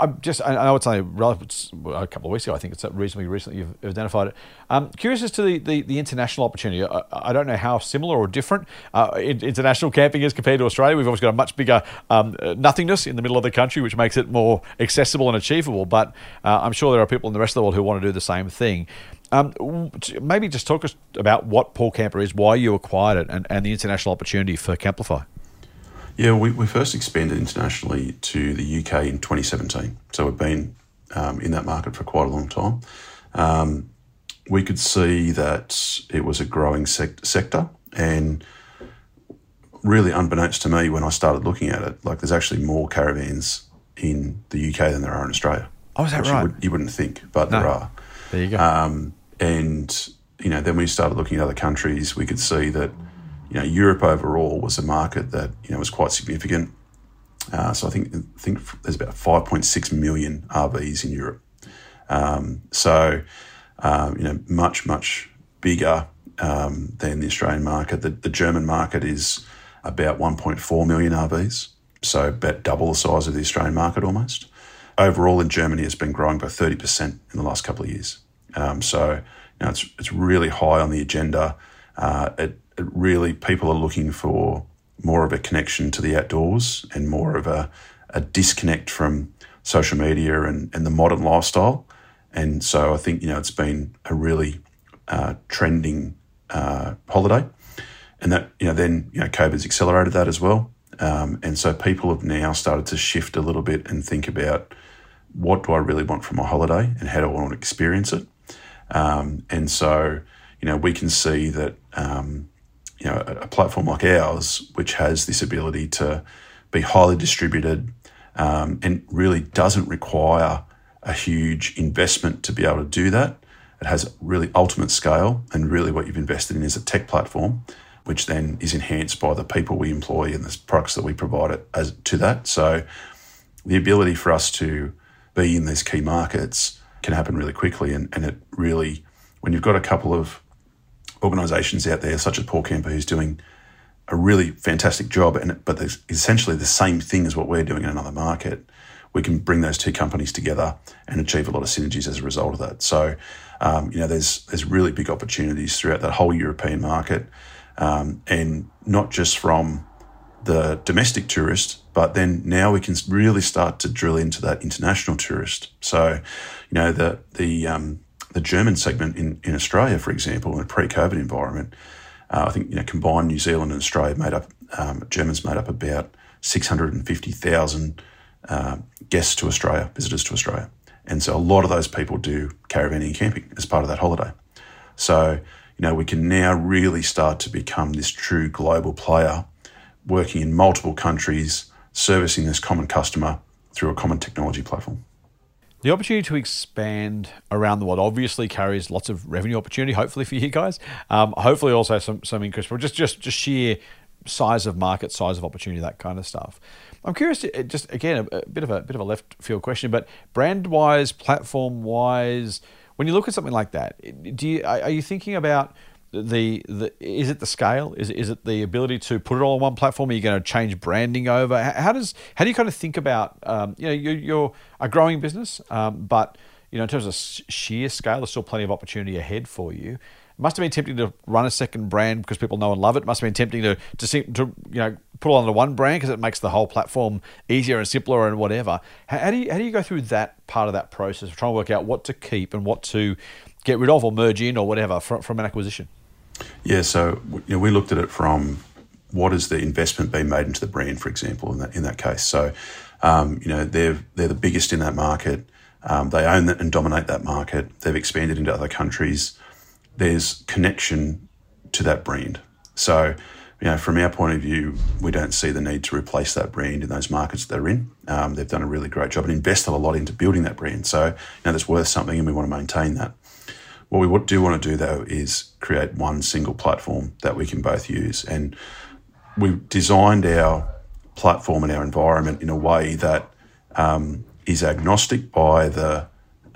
I'm 0.00 0.20
just, 0.20 0.40
I 0.44 0.54
know 0.54 0.76
it's 0.76 0.86
only 0.86 1.00
a 1.00 2.06
couple 2.06 2.30
of 2.30 2.32
weeks 2.32 2.46
ago, 2.46 2.54
I 2.54 2.58
think 2.58 2.74
it's 2.74 2.84
reasonably 2.84 3.26
recently 3.26 3.60
you've 3.60 3.76
identified 3.84 4.28
it. 4.28 4.34
Um, 4.70 4.90
curious 4.90 5.22
as 5.22 5.30
to 5.32 5.42
the, 5.42 5.58
the, 5.58 5.82
the 5.82 5.98
international 5.98 6.46
opportunity. 6.46 6.84
I, 6.84 7.02
I, 7.12 7.32
don't 7.32 7.46
know 7.46 7.56
how 7.56 7.78
similar 7.78 8.16
or 8.16 8.26
different 8.26 8.68
uh, 8.92 9.10
international 9.16 9.90
camping 9.90 10.22
is 10.22 10.32
compared 10.32 10.58
to 10.58 10.64
Australia. 10.64 10.96
We've 10.96 11.06
obviously 11.06 11.26
got 11.26 11.30
a 11.30 11.36
much 11.36 11.56
bigger 11.56 11.82
um, 12.10 12.36
nothingness 12.40 13.06
in 13.06 13.16
the 13.16 13.22
middle 13.22 13.36
of 13.36 13.42
the 13.42 13.50
country, 13.50 13.80
which 13.82 13.96
makes 13.96 14.16
it 14.16 14.30
more 14.30 14.62
accessible 14.78 15.28
and 15.28 15.36
achievable. 15.36 15.86
But 15.86 16.08
uh, 16.44 16.60
I'm 16.62 16.72
sure 16.72 16.92
there 16.92 17.00
are 17.00 17.06
people 17.06 17.28
in 17.28 17.34
the 17.34 17.40
rest 17.40 17.52
of 17.52 17.54
the 17.54 17.62
world 17.62 17.74
who 17.74 17.82
want 17.82 18.02
to 18.02 18.08
do 18.08 18.12
the 18.12 18.20
same 18.20 18.48
thing. 18.48 18.86
Um, 19.30 19.90
maybe 20.20 20.48
just 20.48 20.66
talk 20.66 20.84
us 20.84 20.96
about 21.16 21.46
what 21.46 21.74
Paul 21.74 21.90
Camper 21.90 22.20
is, 22.20 22.34
why 22.34 22.54
you 22.54 22.74
acquired 22.74 23.18
it, 23.18 23.26
and, 23.30 23.46
and 23.50 23.64
the 23.64 23.72
international 23.72 24.12
opportunity 24.12 24.56
for 24.56 24.76
Camplify. 24.76 25.26
Yeah, 26.18 26.32
we, 26.32 26.50
we 26.50 26.66
first 26.66 26.96
expanded 26.96 27.38
internationally 27.38 28.12
to 28.12 28.52
the 28.52 28.78
UK 28.80 29.06
in 29.06 29.20
2017. 29.20 29.96
So 30.12 30.26
we've 30.26 30.36
been 30.36 30.74
um, 31.14 31.40
in 31.40 31.52
that 31.52 31.64
market 31.64 31.94
for 31.94 32.02
quite 32.02 32.26
a 32.26 32.30
long 32.30 32.48
time. 32.48 32.80
Um, 33.34 33.90
we 34.50 34.64
could 34.64 34.80
see 34.80 35.30
that 35.30 36.00
it 36.10 36.24
was 36.24 36.40
a 36.40 36.44
growing 36.44 36.86
sec- 36.86 37.24
sector, 37.24 37.68
and 37.92 38.44
really 39.84 40.10
unbeknownst 40.10 40.60
to 40.62 40.68
me 40.68 40.88
when 40.88 41.04
I 41.04 41.10
started 41.10 41.44
looking 41.44 41.68
at 41.68 41.82
it, 41.82 42.04
like 42.04 42.18
there's 42.18 42.32
actually 42.32 42.64
more 42.64 42.88
caravans 42.88 43.68
in 43.96 44.42
the 44.50 44.70
UK 44.70 44.90
than 44.90 45.02
there 45.02 45.12
are 45.12 45.24
in 45.24 45.30
Australia. 45.30 45.68
Oh, 45.94 46.04
is 46.04 46.10
that 46.10 46.26
right? 46.26 46.42
You, 46.60 46.70
would, 46.70 46.80
wouldn't 46.80 46.90
think, 46.90 47.22
but 47.30 47.52
no. 47.52 47.60
there 47.60 47.68
are. 47.68 47.90
There 48.32 48.42
you 48.42 48.50
go. 48.50 48.58
Um, 48.58 49.14
and 49.38 50.08
you 50.40 50.50
know, 50.50 50.60
then 50.60 50.76
we 50.76 50.88
started 50.88 51.16
looking 51.16 51.38
at 51.38 51.44
other 51.44 51.54
countries. 51.54 52.16
We 52.16 52.26
could 52.26 52.40
see 52.40 52.70
that 52.70 52.90
you 53.50 53.56
know, 53.56 53.62
Europe 53.62 54.02
overall 54.02 54.60
was 54.60 54.78
a 54.78 54.82
market 54.82 55.30
that 55.30 55.50
you 55.64 55.70
know 55.70 55.78
was 55.78 55.90
quite 55.90 56.12
significant. 56.12 56.70
Uh, 57.52 57.72
so 57.72 57.86
I 57.86 57.90
think 57.90 58.14
I 58.14 58.20
think 58.38 58.82
there's 58.82 58.96
about 58.96 59.14
5.6 59.14 59.92
million 59.92 60.44
RVs 60.50 61.04
in 61.04 61.12
Europe. 61.12 61.40
Um, 62.08 62.62
so 62.70 63.22
um, 63.80 64.16
you 64.16 64.24
know, 64.24 64.38
much 64.48 64.86
much 64.86 65.30
bigger 65.60 66.06
um, 66.38 66.94
than 66.98 67.20
the 67.20 67.26
Australian 67.26 67.64
market. 67.64 68.02
The, 68.02 68.10
the 68.10 68.28
German 68.28 68.66
market 68.66 69.04
is 69.04 69.46
about 69.84 70.18
1.4 70.18 70.86
million 70.86 71.12
RVs, 71.12 71.68
so 72.02 72.28
about 72.28 72.62
double 72.62 72.88
the 72.88 72.94
size 72.94 73.26
of 73.26 73.34
the 73.34 73.40
Australian 73.40 73.74
market 73.74 74.04
almost. 74.04 74.46
Overall, 74.96 75.40
in 75.40 75.48
Germany, 75.48 75.84
has 75.84 75.94
been 75.94 76.10
growing 76.12 76.38
by 76.38 76.48
30% 76.48 77.02
in 77.02 77.20
the 77.32 77.42
last 77.42 77.62
couple 77.62 77.84
of 77.84 77.90
years. 77.90 78.18
Um, 78.54 78.82
so 78.82 79.12
you 79.12 79.64
know, 79.64 79.70
it's 79.70 79.88
it's 79.98 80.12
really 80.12 80.48
high 80.48 80.80
on 80.80 80.90
the 80.90 81.00
agenda. 81.00 81.56
Uh, 81.96 82.30
it 82.38 82.60
really 82.92 83.32
people 83.32 83.70
are 83.70 83.78
looking 83.78 84.12
for 84.12 84.64
more 85.02 85.24
of 85.24 85.32
a 85.32 85.38
connection 85.38 85.90
to 85.92 86.02
the 86.02 86.16
outdoors 86.16 86.84
and 86.94 87.08
more 87.08 87.36
of 87.36 87.46
a, 87.46 87.70
a 88.10 88.20
disconnect 88.20 88.90
from 88.90 89.32
social 89.62 89.98
media 89.98 90.42
and, 90.42 90.74
and 90.74 90.84
the 90.84 90.90
modern 90.90 91.22
lifestyle. 91.22 91.86
And 92.32 92.62
so 92.62 92.94
I 92.94 92.96
think, 92.96 93.22
you 93.22 93.28
know, 93.28 93.38
it's 93.38 93.50
been 93.50 93.94
a 94.04 94.14
really 94.14 94.60
uh, 95.06 95.34
trending 95.48 96.16
uh, 96.50 96.94
holiday. 97.08 97.46
And 98.20 98.32
that, 98.32 98.50
you 98.58 98.66
know, 98.66 98.74
then, 98.74 99.10
you 99.12 99.20
know, 99.20 99.28
COVID's 99.28 99.64
accelerated 99.64 100.12
that 100.14 100.26
as 100.26 100.40
well. 100.40 100.72
Um, 100.98 101.38
and 101.42 101.56
so 101.56 101.72
people 101.72 102.10
have 102.10 102.24
now 102.24 102.52
started 102.52 102.86
to 102.86 102.96
shift 102.96 103.36
a 103.36 103.40
little 103.40 103.62
bit 103.62 103.88
and 103.88 104.04
think 104.04 104.26
about 104.26 104.74
what 105.32 105.62
do 105.62 105.72
I 105.72 105.78
really 105.78 106.02
want 106.02 106.24
from 106.24 106.38
my 106.38 106.46
holiday 106.46 106.92
and 106.98 107.08
how 107.08 107.20
do 107.20 107.26
I 107.26 107.30
want 107.30 107.50
to 107.50 107.56
experience 107.56 108.12
it. 108.12 108.26
Um, 108.90 109.44
and 109.50 109.70
so, 109.70 110.20
you 110.60 110.66
know, 110.66 110.76
we 110.76 110.92
can 110.92 111.08
see 111.08 111.50
that 111.50 111.76
um, 111.92 112.48
you 112.98 113.06
know, 113.06 113.22
a, 113.26 113.46
platform 113.46 113.86
like 113.86 114.04
ours, 114.04 114.70
which 114.74 114.94
has 114.94 115.26
this 115.26 115.42
ability 115.42 115.88
to 115.88 116.22
be 116.70 116.80
highly 116.80 117.16
distributed 117.16 117.92
um, 118.36 118.80
and 118.82 119.04
really 119.10 119.40
doesn't 119.40 119.88
require 119.88 120.64
a 121.02 121.12
huge 121.12 121.78
investment 121.78 122.42
to 122.44 122.52
be 122.52 122.64
able 122.64 122.78
to 122.78 122.84
do 122.84 123.10
that. 123.10 123.36
It 123.80 123.86
has 123.86 124.12
really 124.20 124.50
ultimate 124.54 124.90
scale, 124.90 125.44
and 125.52 125.70
really 125.70 125.92
what 125.92 126.06
you've 126.06 126.16
invested 126.16 126.56
in 126.56 126.62
is 126.62 126.76
a 126.76 126.84
tech 126.84 127.06
platform, 127.06 127.64
which 128.04 128.26
then 128.26 128.58
is 128.60 128.74
enhanced 128.74 129.20
by 129.20 129.34
the 129.34 129.44
people 129.44 129.78
we 129.78 129.90
employ 129.90 130.32
and 130.34 130.44
the 130.44 130.58
products 130.66 130.96
that 130.96 131.04
we 131.04 131.12
provide 131.12 131.52
it 131.52 131.68
as 131.74 131.92
to 132.04 132.16
that. 132.16 132.46
So, 132.46 132.82
the 133.64 133.76
ability 133.76 134.14
for 134.14 134.32
us 134.32 134.50
to 134.52 134.92
be 135.34 135.54
in 135.54 135.66
these 135.66 135.82
key 135.82 136.00
markets 136.00 136.80
can 137.02 137.14
happen 137.14 137.36
really 137.36 137.52
quickly, 137.52 137.92
and, 137.92 138.08
and 138.12 138.24
it 138.24 138.36
really, 138.50 139.04
when 139.40 139.52
you've 139.52 139.62
got 139.62 139.76
a 139.76 139.80
couple 139.80 140.12
of 140.12 140.40
organisations 141.22 141.86
out 141.86 142.00
there, 142.00 142.18
such 142.18 142.38
as 142.38 142.44
Paul 142.44 142.62
Camper, 142.62 142.90
who's 142.90 143.06
doing 143.06 143.40
a 144.08 144.16
really 144.16 144.50
fantastic 144.52 145.08
job, 145.08 145.36
and 145.36 145.62
but 145.64 145.76
there's 145.76 145.98
essentially 146.08 146.56
the 146.56 146.66
same 146.66 147.00
thing 147.00 147.26
as 147.26 147.36
what 147.36 147.48
we're 147.48 147.64
doing 147.64 147.84
in 147.84 147.90
another 147.90 148.12
market. 148.12 148.64
We 149.12 149.22
can 149.22 149.38
bring 149.38 149.62
those 149.62 149.78
two 149.78 149.92
companies 149.92 150.32
together 150.32 150.76
and 151.06 151.20
achieve 151.20 151.48
a 151.48 151.50
lot 151.50 151.62
of 151.62 151.68
synergies 151.68 152.06
as 152.06 152.18
a 152.18 152.22
result 152.22 152.54
of 152.54 152.60
that. 152.60 152.82
So, 152.82 153.16
um, 153.60 153.90
you 153.92 153.98
know, 153.98 154.06
there's 154.06 154.44
there's 154.46 154.64
really 154.64 154.92
big 154.92 155.10
opportunities 155.10 155.78
throughout 155.78 156.00
that 156.00 156.12
whole 156.12 156.32
European 156.32 156.80
market, 156.80 157.26
um, 157.76 158.22
and 158.26 158.68
not 158.86 159.10
just 159.10 159.38
from 159.38 159.86
the 160.44 160.80
domestic 160.84 161.26
tourist, 161.26 161.82
but 161.92 162.14
then 162.14 162.42
now 162.44 162.72
we 162.72 162.80
can 162.80 162.94
really 163.08 163.40
start 163.40 163.78
to 163.80 163.88
drill 163.88 164.16
into 164.16 164.40
that 164.40 164.62
international 164.62 165.16
tourist. 165.16 165.72
So, 165.80 166.20
you 166.70 166.74
know, 166.74 166.92
the 166.92 167.18
the 167.34 167.66
um, 167.66 168.00
the 168.32 168.40
German 168.40 168.76
segment 168.76 169.16
in, 169.16 169.40
in 169.42 169.54
Australia, 169.54 169.98
for 169.98 170.10
example, 170.10 170.54
in 170.54 170.60
a 170.60 170.66
pre-COVID 170.66 171.12
environment, 171.12 171.74
uh, 172.30 172.44
I 172.48 172.50
think 172.50 172.70
you 172.70 172.76
know 172.76 172.84
combined 172.84 173.28
New 173.28 173.38
Zealand 173.38 173.72
and 173.72 173.80
Australia 173.80 174.14
made 174.16 174.34
up 174.34 174.50
um, 174.76 175.06
Germans 175.10 175.44
made 175.44 175.56
up 175.56 175.68
about 175.68 176.14
six 176.40 176.66
hundred 176.66 176.92
and 176.92 177.06
fifty 177.06 177.32
thousand 177.32 178.02
uh, 178.48 178.78
guests 179.08 179.34
to 179.36 179.46
Australia, 179.46 179.90
visitors 179.94 180.24
to 180.24 180.34
Australia, 180.34 180.70
and 181.06 181.22
so 181.22 181.34
a 181.34 181.38
lot 181.38 181.64
of 181.64 181.70
those 181.70 181.88
people 181.88 182.18
do 182.18 182.50
caravanning 182.68 183.06
and 183.06 183.14
camping 183.14 183.50
as 183.56 183.64
part 183.64 183.82
of 183.82 183.88
that 183.88 183.98
holiday. 183.98 184.30
So 184.96 185.40
you 185.78 185.82
know 185.82 185.94
we 185.94 186.04
can 186.04 186.28
now 186.28 186.52
really 186.52 187.02
start 187.02 187.40
to 187.40 187.50
become 187.50 187.94
this 187.94 188.10
true 188.10 188.50
global 188.50 188.92
player, 188.92 189.46
working 190.06 190.42
in 190.42 190.52
multiple 190.52 190.92
countries, 190.92 191.72
servicing 191.92 192.44
this 192.44 192.60
common 192.60 192.86
customer 192.86 193.40
through 193.72 193.90
a 193.90 193.94
common 193.94 194.18
technology 194.18 194.62
platform. 194.62 195.04
The 195.82 195.92
opportunity 195.92 196.26
to 196.26 196.34
expand 196.36 197.28
around 197.52 197.78
the 197.78 197.86
world 197.86 198.00
obviously 198.00 198.48
carries 198.48 198.90
lots 198.90 199.08
of 199.08 199.30
revenue 199.30 199.56
opportunity, 199.56 199.92
hopefully 199.92 200.24
for 200.24 200.34
you 200.34 200.48
guys. 200.48 200.80
Um, 201.08 201.34
hopefully 201.36 201.72
also 201.72 201.98
some 201.98 202.22
some 202.24 202.42
increase, 202.42 202.66
but 202.66 202.80
just 202.80 202.94
just 202.94 203.20
just 203.20 203.38
sheer 203.38 203.76
size 204.26 204.66
of 204.66 204.76
market, 204.76 205.12
size 205.12 205.38
of 205.38 205.44
opportunity, 205.44 205.80
that 205.80 205.98
kind 205.98 206.18
of 206.18 206.26
stuff. 206.26 206.60
I'm 207.04 207.14
curious, 207.14 207.40
to, 207.40 207.62
just 207.62 207.92
again 207.92 208.26
a, 208.32 208.38
a 208.38 208.48
bit 208.48 208.64
of 208.64 208.70
a 208.70 208.80
bit 208.80 208.96
of 208.96 209.00
a 209.00 209.04
left 209.04 209.36
field 209.40 209.62
question, 209.62 209.90
but 209.90 210.08
brand 210.32 210.66
wise, 210.66 211.12
platform 211.12 211.84
wise, 211.84 212.60
when 212.96 213.06
you 213.06 213.14
look 213.14 213.28
at 213.28 213.34
something 213.34 213.52
like 213.52 213.70
that, 213.70 214.00
do 214.36 214.48
you 214.48 214.64
are 214.64 214.90
you 214.90 215.00
thinking 215.00 215.36
about 215.36 215.76
the, 216.12 216.62
the 216.68 216.92
is 217.00 217.28
it 217.28 217.40
the 217.40 217.46
scale? 217.46 217.94
Is, 217.96 218.10
is 218.10 218.30
it 218.30 218.44
the 218.44 218.62
ability 218.62 218.98
to 219.00 219.20
put 219.20 219.38
it 219.38 219.42
all 219.42 219.54
on 219.54 219.60
one 219.60 219.74
platform? 219.74 220.10
Are 220.10 220.14
you 220.14 220.20
going 220.20 220.38
to 220.38 220.44
change 220.44 220.80
branding 220.80 221.28
over? 221.28 221.62
How 221.62 221.92
does 221.92 222.14
how 222.34 222.44
do 222.44 222.50
you 222.50 222.54
kind 222.54 222.68
of 222.68 222.74
think 222.74 222.96
about 222.96 223.38
um, 223.42 223.74
you 223.78 223.86
know 223.86 223.92
you're, 223.92 224.14
you're, 224.14 224.52
a 224.80 224.88
growing 224.88 225.20
business, 225.20 225.60
um, 225.70 226.06
but 226.06 226.38
you 226.70 226.78
know 226.78 226.84
in 226.84 226.88
terms 226.88 227.06
of 227.06 227.14
sheer 227.14 227.88
scale, 227.88 228.18
there's 228.18 228.30
still 228.30 228.42
plenty 228.42 228.64
of 228.64 228.70
opportunity 228.70 229.16
ahead 229.16 229.48
for 229.48 229.72
you. 229.72 229.92
It 229.92 230.42
must 230.42 230.56
have 230.56 230.62
been 230.62 230.70
tempting 230.70 230.96
to 230.96 231.12
run 231.26 231.44
a 231.44 231.50
second 231.50 231.88
brand 231.88 232.22
because 232.22 232.38
people 232.38 232.58
know 232.58 232.72
and 232.72 232.80
love 232.80 232.96
it. 232.96 233.00
it 233.00 233.06
must 233.06 233.20
have 233.20 233.26
been 233.26 233.34
tempting 233.34 233.62
to 233.62 233.76
to, 233.98 234.22
to 234.32 234.54
you 234.70 234.78
know 234.78 234.96
put 235.20 235.32
it 235.32 235.36
under 235.36 235.52
one 235.52 235.74
brand 235.74 236.00
because 236.00 236.10
it 236.10 236.20
makes 236.20 236.38
the 236.38 236.50
whole 236.50 236.66
platform 236.66 237.20
easier 237.50 237.76
and 237.76 237.86
simpler 237.86 238.26
and 238.26 238.38
whatever. 238.38 238.80
How, 239.08 239.18
how 239.18 239.30
do 239.30 239.36
you 239.36 239.52
how 239.52 239.58
do 239.58 239.64
you 239.64 239.72
go 239.72 239.82
through 239.82 240.02
that 240.02 240.46
part 240.46 240.68
of 240.68 240.72
that 240.72 240.90
process 240.90 241.28
of 241.28 241.36
trying 241.36 241.50
to 241.50 241.56
work 241.56 241.70
out 241.70 241.84
what 241.84 242.04
to 242.04 242.14
keep 242.14 242.54
and 242.54 242.64
what 242.64 242.82
to 242.84 243.16
get 243.64 243.78
rid 243.78 243.90
of 243.90 244.04
or 244.04 244.12
merge 244.12 244.40
in 244.40 244.56
or 244.56 244.66
whatever 244.66 245.00
from, 245.00 245.20
from 245.20 245.38
an 245.38 245.44
acquisition? 245.44 245.88
Yeah, 246.64 246.82
so 246.82 247.20
you 247.32 247.42
know, 247.48 247.58
we 247.58 247.70
looked 247.70 247.92
at 247.92 247.98
it 247.98 248.10
from 248.10 248.58
what 249.10 249.32
is 249.32 249.48
the 249.48 249.58
investment 249.58 250.12
being 250.12 250.28
made 250.28 250.46
into 250.46 250.60
the 250.60 250.66
brand, 250.66 251.00
for 251.00 251.08
example, 251.08 251.52
in 251.52 251.58
that 251.58 251.74
in 251.74 251.82
that 251.82 251.98
case. 251.98 252.22
So, 252.22 252.52
um, 253.02 253.40
you 253.42 253.48
know, 253.48 253.64
they're 253.64 253.98
they're 254.14 254.28
the 254.28 254.34
biggest 254.34 254.72
in 254.72 254.80
that 254.80 254.94
market. 254.94 255.48
Um, 255.82 256.10
they 256.10 256.26
own 256.26 256.48
and 256.48 256.72
dominate 256.72 257.06
that 257.06 257.24
market. 257.24 257.80
They've 257.80 257.96
expanded 257.96 258.38
into 258.38 258.52
other 258.52 258.68
countries. 258.68 259.38
There's 259.96 260.44
connection 260.46 261.28
to 261.72 261.82
that 261.84 262.04
brand. 262.04 262.40
So, 262.74 263.14
you 263.60 263.66
know, 263.66 263.76
from 263.76 263.96
our 263.96 264.10
point 264.10 264.34
of 264.34 264.40
view, 264.40 264.74
we 265.00 265.10
don't 265.10 265.32
see 265.32 265.50
the 265.50 265.60
need 265.60 265.84
to 265.84 265.96
replace 265.96 266.34
that 266.34 266.52
brand 266.52 266.82
in 266.82 266.88
those 266.88 267.10
markets 267.10 267.46
that 267.46 267.54
they're 267.54 267.68
in. 267.68 267.90
Um, 268.06 268.34
they've 268.34 268.46
done 268.46 268.62
a 268.62 268.66
really 268.66 268.88
great 268.88 269.10
job 269.10 269.24
and 269.24 269.32
invested 269.32 269.72
a 269.72 269.76
lot 269.76 269.96
into 269.96 270.12
building 270.12 270.42
that 270.42 270.56
brand. 270.56 270.86
So, 270.86 271.06
you 271.06 271.12
know, 271.44 271.52
that's 271.52 271.68
worth 271.68 271.88
something, 271.88 272.18
and 272.18 272.26
we 272.26 272.32
want 272.32 272.48
to 272.48 272.56
maintain 272.56 272.94
that. 272.94 273.14
What 273.88 274.06
we 274.06 274.18
do 274.26 274.42
want 274.42 274.62
to 274.62 274.68
do 274.68 274.76
though 274.76 275.04
is 275.08 275.52
create 275.60 275.94
one 275.94 276.22
single 276.22 276.54
platform 276.54 277.14
that 277.22 277.36
we 277.36 277.46
can 277.46 277.62
both 277.62 277.88
use. 277.88 278.24
And 278.24 278.56
we've 279.36 279.66
designed 279.68 280.26
our 280.26 280.68
platform 281.14 281.64
and 281.64 281.72
our 281.72 281.82
environment 281.82 282.42
in 282.42 282.48
a 282.48 282.56
way 282.56 282.94
that 282.96 283.30
um, 283.76 284.24
is 284.46 284.62
agnostic 284.62 285.32
by 285.32 285.68
the 285.68 286.06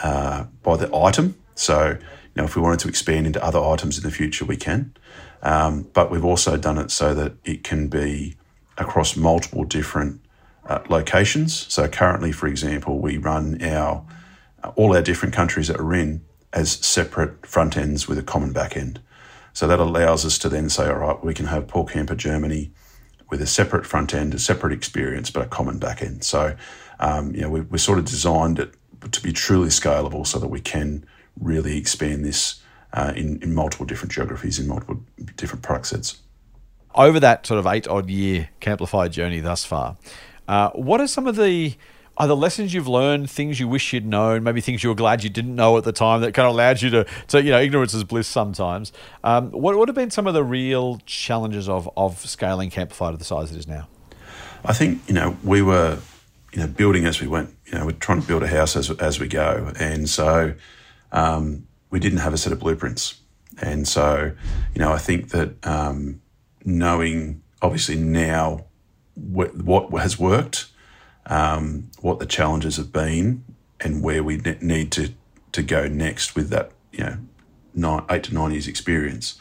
uh, 0.01 0.45
by 0.63 0.77
the 0.77 0.95
item. 0.95 1.37
So, 1.55 1.91
you 1.91 2.35
know, 2.37 2.45
if 2.45 2.57
we 2.57 2.63
wanted 2.63 2.81
to 2.81 2.89
expand 2.89 3.27
into 3.27 3.43
other 3.45 3.61
items 3.61 3.99
in 3.99 4.05
the 4.05 4.11
future, 4.11 4.45
we 4.45 4.57
can. 4.57 4.95
Um, 5.43 5.89
but 5.93 6.11
we've 6.11 6.25
also 6.25 6.57
done 6.57 6.79
it 6.79 6.91
so 6.91 7.15
that 7.15 7.35
it 7.45 7.65
can 7.65 7.89
be 7.89 8.37
across 8.79 9.17
multiple 9.17 9.65
different 9.65 10.21
uh, 10.67 10.81
locations. 10.89 11.67
So 11.73 11.89
currently, 11.89 12.33
for 12.33 12.47
example, 12.47 12.99
we 12.99 13.17
run 13.17 13.63
our 13.63 14.05
all 14.77 14.95
our 14.95 15.03
different 15.03 15.35
countries 15.35 15.69
that 15.69 15.79
we're 15.79 15.95
in 15.95 16.23
as 16.53 16.73
separate 16.73 17.47
front 17.47 17.77
ends 17.77 18.07
with 18.07 18.19
a 18.19 18.23
common 18.23 18.53
back 18.53 18.77
end. 18.77 19.01
So 19.53 19.67
that 19.67 19.81
allows 19.81 20.25
us 20.25 20.39
to 20.39 20.49
then 20.49 20.69
say, 20.71 20.89
all 20.89 20.97
right, 20.97 21.25
we 21.25 21.35
can 21.35 21.47
have 21.47 21.69
Paul 21.69 21.85
Camper 21.85 22.15
Germany 22.15 22.71
with 23.31 23.41
a 23.41 23.47
separate 23.47 23.87
front 23.87 24.15
end, 24.15 24.35
a 24.35 24.39
separate 24.39 24.73
experience, 24.73 25.31
but 25.31 25.43
a 25.43 25.49
common 25.49 25.79
back 25.79 26.03
end. 26.03 26.25
So, 26.25 26.55
um, 27.01 27.35
you 27.35 27.43
know, 27.43 27.51
we, 27.51 27.61
we 27.63 27.79
sort 27.79 27.99
of 27.99 28.05
designed 28.05 28.59
it 28.59 28.75
to 29.11 29.23
be 29.23 29.33
truly 29.33 29.69
scalable 29.69 30.27
so 30.27 30.39
that 30.39 30.49
we 30.49 30.61
can 30.61 31.05
really 31.41 31.77
expand 31.77 32.25
this 32.25 32.63
uh, 32.93 33.13
in, 33.17 33.43
in 33.43 33.55
multiple 33.55 33.87
different 33.87 34.13
geographies, 34.13 34.59
in 34.59 34.69
multiple 34.69 35.01
different 35.37 35.63
product 35.63 35.87
sets. 35.87 36.19
Over 36.95 37.19
that 37.21 37.47
sort 37.47 37.59
of 37.59 37.67
eight 37.67 37.89
odd 37.89 38.11
year 38.11 38.51
Camplify 38.61 39.11
journey 39.11 39.41
thus 39.41 39.65
far, 39.65 39.97
uh, 40.47 40.71
what 40.71 41.01
are 41.01 41.07
some 41.07 41.27
of 41.27 41.37
the 41.37 41.75
are 42.17 42.27
the 42.27 42.37
lessons 42.37 42.75
you've 42.75 42.89
learned 42.89 43.31
things 43.31 43.59
you 43.59 43.67
wish 43.67 43.93
you'd 43.93 44.07
known, 44.07 44.43
maybe 44.43 44.61
things 44.61 44.83
you 44.83 44.91
were 44.91 44.95
glad 44.95 45.25
you 45.25 45.31
didn't 45.31 45.55
know 45.55 45.77
at 45.79 45.85
the 45.85 45.93
time 45.93 46.21
that 46.21 46.35
kind 46.35 46.47
of 46.47 46.55
allowed 46.55 46.83
you 46.83 46.91
to, 46.91 47.07
to 47.29 47.43
you 47.43 47.51
know, 47.51 47.61
ignorance 47.61 47.95
is 47.95 48.05
bliss 48.05 48.29
sometimes. 48.29 48.93
Um, 49.25 49.51
what 49.51 49.77
would 49.77 49.89
have 49.89 49.95
been 49.95 50.11
some 50.11 50.27
of 50.27 50.35
the 50.35 50.45
real 50.45 50.99
challenges 51.07 51.69
of, 51.69 51.89
of 51.97 52.19
scaling 52.19 52.71
Camplify 52.71 53.13
to 53.13 53.17
the 53.17 53.25
size 53.25 53.51
it 53.51 53.59
is 53.59 53.67
now? 53.67 53.89
I 54.65 54.73
think, 54.75 55.01
you 55.09 55.15
know, 55.15 55.37
we 55.43 55.63
were, 55.63 55.99
you 56.53 56.61
know, 56.61 56.67
building 56.67 57.07
as 57.07 57.21
we 57.21 57.27
went, 57.27 57.57
you 57.67 57.79
know, 57.79 57.87
we're 57.87 57.93
trying 57.93 58.21
to 58.21 58.29
build 58.29 58.43
a 58.43 58.49
house 58.49 58.77
as, 58.77 58.91
as 58.91 59.19
we 59.19 59.27
go. 59.27 59.73
And 59.81 60.09
so 60.09 60.55
um, 61.13 61.67
we 61.91 61.99
didn't 61.99 62.19
have 62.19 62.35
a 62.35 62.39
set 62.39 62.53
of 62.53 62.61
blueprints. 62.61 63.21
And 63.61 63.89
so, 63.89 64.33
you 64.75 64.79
know, 64.81 64.93
I 64.93 64.99
think 64.99 65.31
that 65.31 65.67
um, 65.67 66.21
knowing 66.65 67.43
obviously 67.63 67.97
now 67.97 68.67
what, 69.15 69.57
what 69.57 69.91
has 70.03 70.19
worked 70.19 70.67
um, 71.27 71.91
what 72.01 72.19
the 72.19 72.27
challenges 72.27 72.77
have 72.77 72.93
been 72.93 73.45
and 73.81 74.03
where 74.03 74.23
we 74.23 74.39
need 74.61 74.93
to 74.93 75.13
to 75.53 75.63
go 75.63 75.87
next 75.87 76.35
with 76.35 76.49
that, 76.49 76.73
you 76.93 77.05
know, 77.05 77.19
nine, 77.75 78.05
eight 78.11 78.25
to 78.25 78.35
nine 78.35 78.53
years 78.53 78.67
experience. 78.67 79.39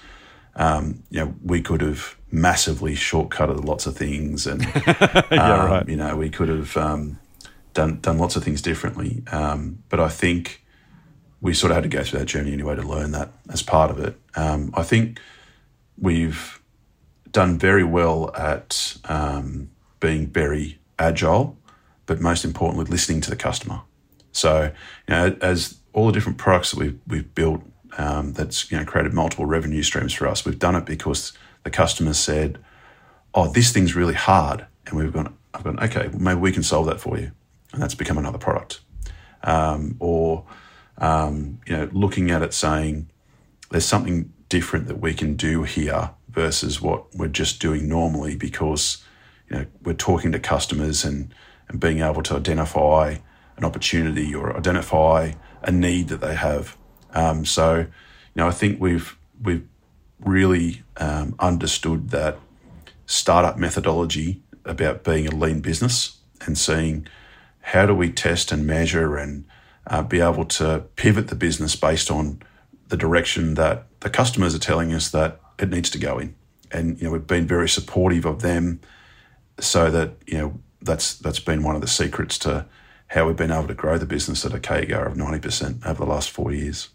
Um, 0.55 1.03
you 1.09 1.21
know, 1.21 1.33
we 1.43 1.61
could 1.61 1.81
have 1.81 2.17
massively 2.31 2.95
shortcutted 2.95 3.63
lots 3.63 3.85
of 3.85 3.95
things, 3.95 4.45
and 4.45 4.61
yeah, 4.87 5.23
um, 5.31 5.71
right. 5.71 5.87
you 5.87 5.95
know, 5.95 6.17
we 6.17 6.29
could 6.29 6.49
have 6.49 6.75
um, 6.75 7.19
done 7.73 7.99
done 8.01 8.17
lots 8.17 8.35
of 8.35 8.43
things 8.43 8.61
differently. 8.61 9.23
Um, 9.31 9.83
but 9.89 9.99
I 9.99 10.09
think 10.09 10.63
we 11.39 11.53
sort 11.53 11.71
of 11.71 11.75
had 11.75 11.83
to 11.83 11.89
go 11.89 12.03
through 12.03 12.19
that 12.19 12.25
journey 12.25 12.53
anyway 12.53 12.75
to 12.75 12.83
learn 12.83 13.11
that 13.11 13.31
as 13.49 13.63
part 13.63 13.89
of 13.89 13.99
it. 13.99 14.19
Um, 14.35 14.71
I 14.75 14.83
think 14.83 15.19
we've 15.97 16.61
done 17.31 17.57
very 17.57 17.83
well 17.83 18.35
at 18.35 18.97
um, 19.05 19.71
being 19.99 20.27
very 20.27 20.79
agile 20.99 21.57
but 22.11 22.19
most 22.19 22.43
importantly, 22.43 22.83
listening 22.91 23.21
to 23.21 23.29
the 23.29 23.37
customer. 23.37 23.83
So, 24.33 24.73
you 25.07 25.15
know, 25.15 25.37
as 25.41 25.77
all 25.93 26.07
the 26.07 26.11
different 26.11 26.37
products 26.37 26.71
that 26.71 26.77
we've, 26.77 26.99
we've 27.07 27.33
built 27.33 27.63
um, 27.97 28.33
that's 28.33 28.69
you 28.69 28.77
know 28.77 28.83
created 28.83 29.13
multiple 29.13 29.45
revenue 29.45 29.81
streams 29.81 30.11
for 30.11 30.27
us, 30.27 30.43
we've 30.43 30.59
done 30.59 30.75
it 30.75 30.85
because 30.85 31.31
the 31.63 31.69
customer 31.69 32.13
said, 32.13 32.59
"Oh, 33.33 33.49
this 33.49 33.71
thing's 33.71 33.95
really 33.95 34.13
hard," 34.13 34.65
and 34.85 34.97
we've 34.97 35.13
gone, 35.13 35.33
"I've 35.53 35.63
gone, 35.63 35.79
okay, 35.79 36.09
well, 36.09 36.19
maybe 36.19 36.41
we 36.41 36.51
can 36.51 36.63
solve 36.63 36.87
that 36.87 36.99
for 36.99 37.17
you," 37.17 37.31
and 37.71 37.81
that's 37.81 37.95
become 37.95 38.17
another 38.17 38.37
product. 38.37 38.81
Um, 39.45 39.95
or 39.99 40.43
um, 40.97 41.61
you 41.65 41.77
know, 41.77 41.89
looking 41.93 42.29
at 42.29 42.41
it 42.41 42.53
saying, 42.53 43.09
"There's 43.69 43.85
something 43.85 44.33
different 44.49 44.87
that 44.87 44.99
we 44.99 45.13
can 45.13 45.37
do 45.37 45.63
here 45.63 46.09
versus 46.27 46.81
what 46.81 47.15
we're 47.15 47.29
just 47.29 47.61
doing 47.61 47.87
normally," 47.87 48.35
because 48.35 49.01
you 49.49 49.55
know 49.55 49.65
we're 49.81 49.93
talking 49.93 50.33
to 50.33 50.39
customers 50.39 51.05
and 51.05 51.33
and 51.71 51.79
being 51.79 51.99
able 51.99 52.21
to 52.21 52.35
identify 52.35 53.15
an 53.55 53.63
opportunity 53.63 54.35
or 54.35 54.55
identify 54.55 55.31
a 55.63 55.71
need 55.71 56.09
that 56.09 56.19
they 56.19 56.35
have. 56.35 56.77
Um, 57.13 57.45
so, 57.45 57.77
you 57.79 57.87
know, 58.35 58.47
I 58.47 58.51
think 58.51 58.79
we've 58.79 59.17
we've 59.41 59.67
really 60.19 60.83
um, 60.97 61.35
understood 61.39 62.09
that 62.09 62.37
startup 63.05 63.57
methodology 63.57 64.43
about 64.65 65.03
being 65.03 65.27
a 65.27 65.31
lean 65.31 65.61
business 65.61 66.19
and 66.45 66.57
seeing 66.57 67.07
how 67.61 67.85
do 67.85 67.95
we 67.95 68.11
test 68.11 68.51
and 68.51 68.67
measure 68.67 69.15
and 69.15 69.45
uh, 69.87 70.01
be 70.01 70.19
able 70.19 70.45
to 70.45 70.83
pivot 70.95 71.29
the 71.29 71.35
business 71.35 71.75
based 71.75 72.11
on 72.11 72.41
the 72.89 72.97
direction 72.97 73.55
that 73.55 73.87
the 74.01 74.09
customers 74.09 74.53
are 74.53 74.59
telling 74.59 74.93
us 74.93 75.09
that 75.09 75.39
it 75.57 75.69
needs 75.69 75.89
to 75.89 75.97
go 75.97 76.19
in. 76.19 76.35
And 76.71 76.99
you 76.99 77.05
know, 77.05 77.13
we've 77.13 77.27
been 77.27 77.47
very 77.47 77.69
supportive 77.69 78.25
of 78.25 78.41
them 78.41 78.81
so 79.59 79.89
that 79.91 80.13
you 80.27 80.37
know 80.37 80.59
that's 80.81 81.15
that's 81.15 81.39
been 81.39 81.63
one 81.63 81.75
of 81.75 81.81
the 81.81 81.87
secrets 81.87 82.37
to 82.39 82.65
how 83.07 83.27
we've 83.27 83.35
been 83.35 83.51
able 83.51 83.67
to 83.67 83.73
grow 83.73 83.97
the 83.97 84.05
business 84.05 84.45
at 84.45 84.53
a 84.53 84.59
CAGR 84.59 85.05
of 85.05 85.15
90% 85.15 85.85
over 85.85 86.05
the 86.05 86.09
last 86.09 86.31
four 86.31 86.53
years. 86.53 86.89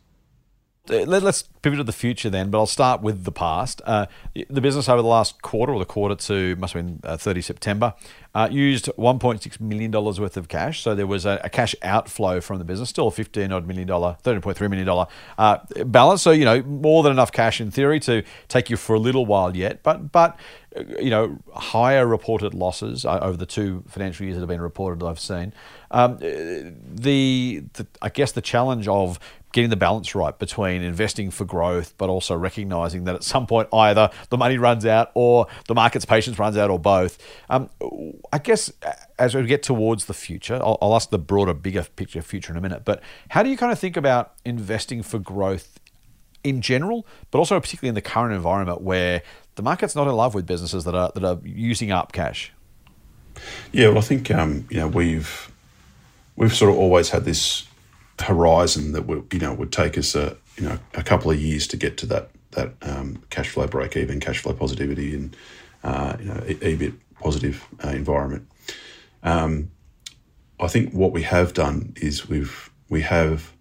Uh, 0.90 1.05
let, 1.05 1.22
us 1.25 1.42
pivot 1.62 1.79
to 1.79 1.85
the 1.85 1.92
future 1.92 2.31
then, 2.31 2.51
but 2.51 2.59
I'll 2.59 2.66
start 2.66 3.03
with 3.03 3.25
the 3.25 3.33
past. 3.33 3.83
Uh, 3.85 4.07
the 4.49 4.61
business 4.61 4.88
over 4.88 5.03
the 5.03 5.09
last 5.09 5.42
quarter, 5.42 5.72
or 5.72 5.79
the 5.79 5.85
quarter 5.85 6.14
to 6.14 6.57
must 6.57 6.75
have 6.75 6.85
been 6.85 7.01
uh, 7.03 7.16
30 7.16 7.40
September, 7.42 7.94
uh, 8.35 8.49
used 8.51 8.87
1.6 8.96 9.61
million 9.61 9.90
dollars 9.90 10.20
worth 10.20 10.37
of 10.37 10.49
cash. 10.49 10.83
So 10.83 10.94
there 10.94 11.07
was 11.07 11.27
a, 11.27 11.40
a, 11.42 11.49
cash 11.49 11.75
outflow 11.83 12.40
from 12.40 12.59
the 12.59 12.64
business, 12.64 12.88
still 12.88 13.09
a 13.09 13.11
15 13.11 13.51
odd 13.53 13.66
million 13.66 13.87
dollar, 13.88 14.16
13.3 14.25 14.61
million 14.70 14.87
dollar 14.87 15.07
uh, 15.38 15.59
balance. 15.85 16.22
So 16.22 16.31
you 16.31 16.44
know 16.44 16.62
more 16.62 17.03
than 17.03 17.12
enough 17.12 17.33
cash 17.33 17.61
in 17.61 17.70
theory 17.70 18.01
to 18.01 18.22
take 18.49 18.70
you 18.70 18.77
for 18.77 18.94
a 18.94 19.01
little 19.01 19.27
while 19.27 19.57
yet, 19.57 19.83
but 19.83 20.12
but 20.12 20.38
you 21.01 21.11
know, 21.11 21.38
higher 21.55 22.07
reported 22.07 22.55
losses 22.55 23.05
uh, 23.05 23.18
over 23.20 23.37
the 23.37 23.46
two 23.46 23.83
financial 23.88 24.25
years 24.25 24.37
that 24.37 24.40
have 24.40 24.49
been 24.49 24.61
reported 24.61 25.05
I've 25.05 25.20
seen. 25.20 25.53
Um, 25.90 26.18
the, 26.18 27.64
the, 27.72 27.87
I 28.03 28.09
guess 28.09 28.33
the 28.33 28.42
challenge 28.42 28.88
of 28.88 29.18
getting 29.57 29.71
the 29.71 29.77
balance 29.77 30.14
right 30.14 30.38
between 30.38 30.83
investing 30.83 31.31
for 31.31 31.47
growth, 31.47 31.95
but 31.97 32.11
also 32.11 32.37
recognizing 32.37 33.05
that 33.05 33.14
at 33.14 33.25
some 33.25 33.47
point 33.47 33.66
either 33.73 34.11
the 34.29 34.37
money 34.37 34.59
runs 34.59 34.85
out 34.85 35.11
or 35.14 35.47
the 35.66 35.75
market's 35.75 36.05
patience 36.05 36.38
runs 36.38 36.59
out, 36.59 36.69
or 36.69 36.79
both. 36.79 37.16
Um, 37.49 37.71
I 38.35 38.37
guess 38.37 38.71
as 39.19 39.35
we 39.35 39.47
get 39.47 39.62
towards 39.62 40.05
the 40.05 40.12
future, 40.12 40.57
I'll, 40.57 40.77
I'll 40.83 40.95
ask 40.95 41.09
the 41.09 41.19
broader, 41.19 41.55
bigger 41.55 41.85
picture 41.85 42.21
future 42.21 42.53
in 42.53 42.59
a 42.59 42.61
minute. 42.61 42.85
But 42.85 43.03
how 43.31 43.42
do 43.42 43.49
you 43.49 43.57
kind 43.57 43.73
of 43.73 43.79
think 43.79 43.97
about 43.97 44.35
investing 44.45 45.03
for 45.03 45.19
growth 45.19 45.81
in 46.45 46.61
general, 46.61 47.07
but 47.31 47.38
also 47.38 47.59
particularly 47.59 47.88
in 47.88 47.95
the 47.95 48.03
current 48.03 48.35
environment 48.35 48.83
where 48.83 49.23
the 49.55 49.62
market's 49.62 49.97
not 49.97 50.07
in 50.07 50.12
love 50.12 50.35
with 50.35 50.47
businesses 50.47 50.85
that 50.85 50.95
are 50.95 51.11
that 51.14 51.25
are 51.25 51.38
using 51.42 51.90
up 51.90 52.12
cash. 52.12 52.53
Yeah, 53.73 53.88
well, 53.88 53.99
I 53.99 54.03
think 54.03 54.31
um, 54.31 54.66
you 54.69 54.81
know 54.81 54.88
we've 54.88 55.51
we've 56.37 56.55
sort 56.55 56.71
of 56.71 56.77
always 56.77 57.09
had 57.09 57.25
this 57.25 57.65
horizon 58.20 58.92
that 58.92 59.07
would 59.07 59.26
you 59.33 59.38
know 59.38 59.52
would 59.55 59.72
take 59.72 59.98
us 59.98 60.14
a 60.14 60.37
you 60.57 60.68
know 60.68 60.79
a 60.94 61.02
couple 61.02 61.31
of 61.31 61.40
years 61.40 61.66
to 61.68 61.76
get 61.76 61.96
to 61.98 62.07
that 62.07 62.31
that 62.52 62.72
um, 62.83 63.22
cash 63.31 63.50
flow 63.50 63.66
break 63.66 63.96
even, 63.96 64.20
cash 64.20 64.38
flow 64.38 64.52
positivity, 64.52 65.14
and 65.14 65.37
uh, 65.85 66.16
you 66.18 66.26
know 66.26 66.40
EBIT 66.40 66.94
positive 67.20 67.66
uh, 67.85 67.88
environment. 67.88 68.48
Um, 69.22 69.70
I 70.59 70.68
think 70.68 70.92
what 70.92 71.12
we 71.12 71.22
have 71.22 71.52
done 71.52 71.92
is 71.96 72.29
we've 72.29 72.70
we 72.88 73.02
have 73.02 73.52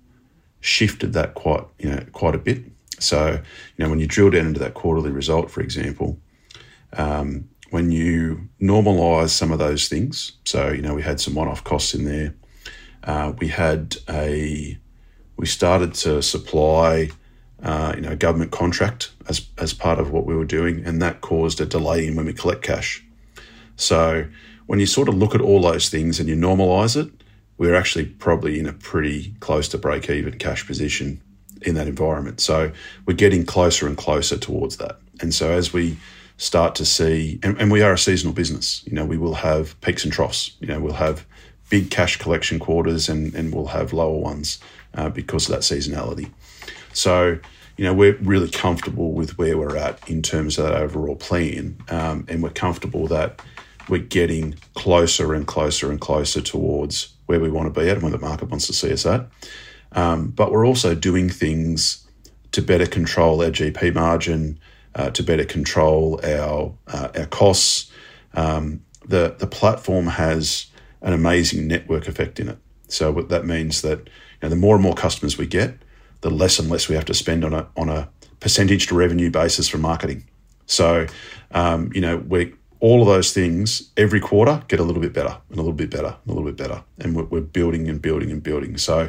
shifted 0.62 1.14
that 1.14 1.34
quite 1.34 1.64
you 1.80 1.90
know 1.90 2.06
quite 2.12 2.36
a 2.36 2.40
bit. 2.40 2.64
So, 3.00 3.42
you 3.78 3.84
know, 3.84 3.90
when 3.90 4.00
you 4.00 4.08
drill 4.08 4.30
down 4.30 4.48
into 4.48 4.60
that 4.62 4.74
quarterly 4.74 5.12
result, 5.12 5.52
for 5.52 5.62
example, 5.62 6.18
um, 6.94 7.50
when 7.72 7.92
you 7.92 8.48
normalize 8.62 9.30
some 9.30 9.52
of 9.52 9.60
those 9.60 9.90
things, 9.90 10.34
so, 10.46 10.70
you 10.70 10.82
know, 10.82 10.94
we 10.94 11.02
had 11.02 11.20
some 11.20 11.36
one 11.36 11.48
off 11.48 11.64
costs 11.64 11.94
in 11.94 12.06
there. 12.06 12.34
Uh, 13.06 13.34
we 13.40 13.48
had 13.48 13.98
a, 14.10 14.78
we 15.38 15.46
started 15.46 15.94
to 15.94 16.22
supply, 16.22 17.10
uh, 17.64 17.94
you 17.96 18.02
know, 18.02 18.16
government 18.16 18.52
contract 18.52 19.12
as, 19.28 19.48
as 19.58 19.74
part 19.74 20.00
of 20.00 20.12
what 20.12 20.26
we 20.26 20.36
were 20.36 20.46
doing, 20.46 20.84
and 20.86 21.02
that 21.02 21.22
caused 21.22 21.62
a 21.62 21.66
delay 21.66 22.08
in 22.08 22.16
when 22.16 22.26
we 22.26 22.34
collect 22.34 22.62
cash. 22.62 23.04
So, 23.76 24.28
when 24.66 24.80
you 24.80 24.86
sort 24.86 25.08
of 25.08 25.16
look 25.16 25.36
at 25.36 25.42
all 25.42 25.62
those 25.62 25.90
things 25.90 26.20
and 26.20 26.28
you 26.28 26.36
normalize 26.36 27.00
it, 27.00 27.12
we're 27.58 27.76
actually 27.76 28.06
probably 28.06 28.60
in 28.60 28.66
a 28.66 28.74
pretty 28.74 29.34
close 29.40 29.68
to 29.70 29.78
break 29.78 30.10
even 30.10 30.38
cash 30.38 30.66
position 30.66 31.22
in 31.62 31.76
that 31.76 31.88
environment. 31.88 32.40
So 32.42 32.72
we're 33.06 33.14
getting 33.16 33.46
closer 33.46 33.88
and 33.88 33.98
closer 33.98 34.38
towards 34.38 34.78
that. 34.78 35.00
And 35.22 35.34
so 35.34 35.52
as 35.52 35.72
we 35.72 35.98
start 36.38 36.76
to 36.76 36.86
see, 36.86 37.40
and, 37.44 37.60
and 37.60 37.72
we 37.72 37.82
are 37.82 37.94
a 37.94 37.98
seasonal 37.98 38.34
business, 38.34 38.84
you 38.86 38.94
know, 38.94 39.06
we 39.06 39.18
will 39.18 39.36
have 39.36 39.80
peaks 39.82 40.04
and 40.04 40.12
troughs. 40.12 40.52
You 40.60 40.68
know, 40.68 40.80
we'll 40.80 40.94
have 40.94 41.26
big 41.70 41.90
cash 41.90 42.18
collection 42.18 42.60
quarters 42.60 43.10
and, 43.10 43.34
and 43.34 43.54
we'll 43.54 43.68
have 43.68 43.94
lower 43.94 44.20
ones 44.20 44.60
uh, 44.94 45.10
because 45.10 45.50
of 45.50 45.56
that 45.56 45.62
seasonality. 45.62 46.32
So, 46.94 47.40
you 47.78 47.84
know, 47.84 47.94
we're 47.94 48.18
really 48.18 48.50
comfortable 48.50 49.12
with 49.12 49.38
where 49.38 49.58
we're 49.58 49.76
at 49.76 50.08
in 50.10 50.22
terms 50.22 50.58
of 50.58 50.66
that 50.66 50.76
overall 50.76 51.16
plan. 51.16 51.78
Um, 51.90 52.26
and 52.30 52.42
we're 52.42 52.52
comfortable 52.52 53.08
that 53.08 53.42
we're 53.90 54.02
getting 54.02 54.56
closer 54.74 55.34
and 55.34 55.46
closer 55.46 55.92
and 55.92 56.00
closer 56.00 56.42
towards 56.42 57.14
where 57.26 57.40
we 57.40 57.50
want 57.50 57.74
to 57.74 57.80
be 57.80 57.90
at 57.90 57.98
and 57.98 58.04
where 58.04 58.12
the 58.12 58.18
market 58.18 58.50
wants 58.50 58.68
to 58.68 58.74
see 58.74 58.92
us 58.92 59.06
at. 59.06 59.28
Um, 59.92 60.30
but 60.30 60.52
we're 60.52 60.66
also 60.66 60.96
doing 60.96 61.30
things 61.30 62.08
to 62.52 62.62
better 62.62 62.86
control 62.86 63.44
our 63.44 63.50
GP 63.50 63.94
margin, 63.94 64.60
uh, 64.96 65.10
to 65.12 65.24
better 65.24 65.46
control 65.46 66.20
our 66.24 66.74
uh, 66.88 67.10
our 67.18 67.26
costs. 67.26 67.92
Um, 68.34 68.84
the 69.06 69.36
the 69.38 69.48
platform 69.48 70.08
has 70.08 70.68
an 71.06 71.14
amazing 71.14 71.68
network 71.68 72.08
effect 72.08 72.40
in 72.40 72.50
it. 72.50 72.58
So 72.90 73.14
that 73.14 73.46
means 73.46 73.82
that 73.84 74.00
you 74.00 74.10
know, 74.44 74.50
the 74.50 74.56
more 74.56 74.76
and 74.76 74.84
more 74.84 74.96
customers 74.96 75.38
we 75.38 75.48
get, 75.48 75.78
the 76.22 76.30
less 76.30 76.60
and 76.60 76.70
less 76.70 76.90
we 76.90 76.96
have 76.96 77.06
to 77.06 77.14
spend 77.14 77.46
on 77.46 77.54
a 77.54 77.68
on 77.78 77.88
a 77.88 78.10
percentage 78.40 78.88
to 78.88 78.96
revenue 78.96 79.32
basis 79.32 79.70
for 79.70 79.78
marketing. 79.78 80.26
So 80.66 81.06
um, 81.52 81.92
you 81.94 82.02
know 82.02 82.18
we 82.18 82.54
all 82.80 83.02
of 83.02 83.08
those 83.08 83.32
things 83.32 83.92
every 83.96 84.20
quarter 84.20 84.62
get 84.68 84.80
a 84.80 84.84
little 84.84 85.02
bit 85.02 85.14
better 85.14 85.38
and 85.50 85.58
a 85.58 85.62
little 85.62 85.74
bit 85.74 85.90
better 85.90 86.18
and 86.24 86.28
a 86.28 86.34
little 86.34 86.44
bit 86.44 86.58
better, 86.58 86.84
and 87.00 87.16
we're, 87.16 87.24
we're 87.26 87.42
building 87.42 87.88
and 87.88 88.02
building 88.02 88.32
and 88.32 88.44
building. 88.44 88.78
So 88.78 89.04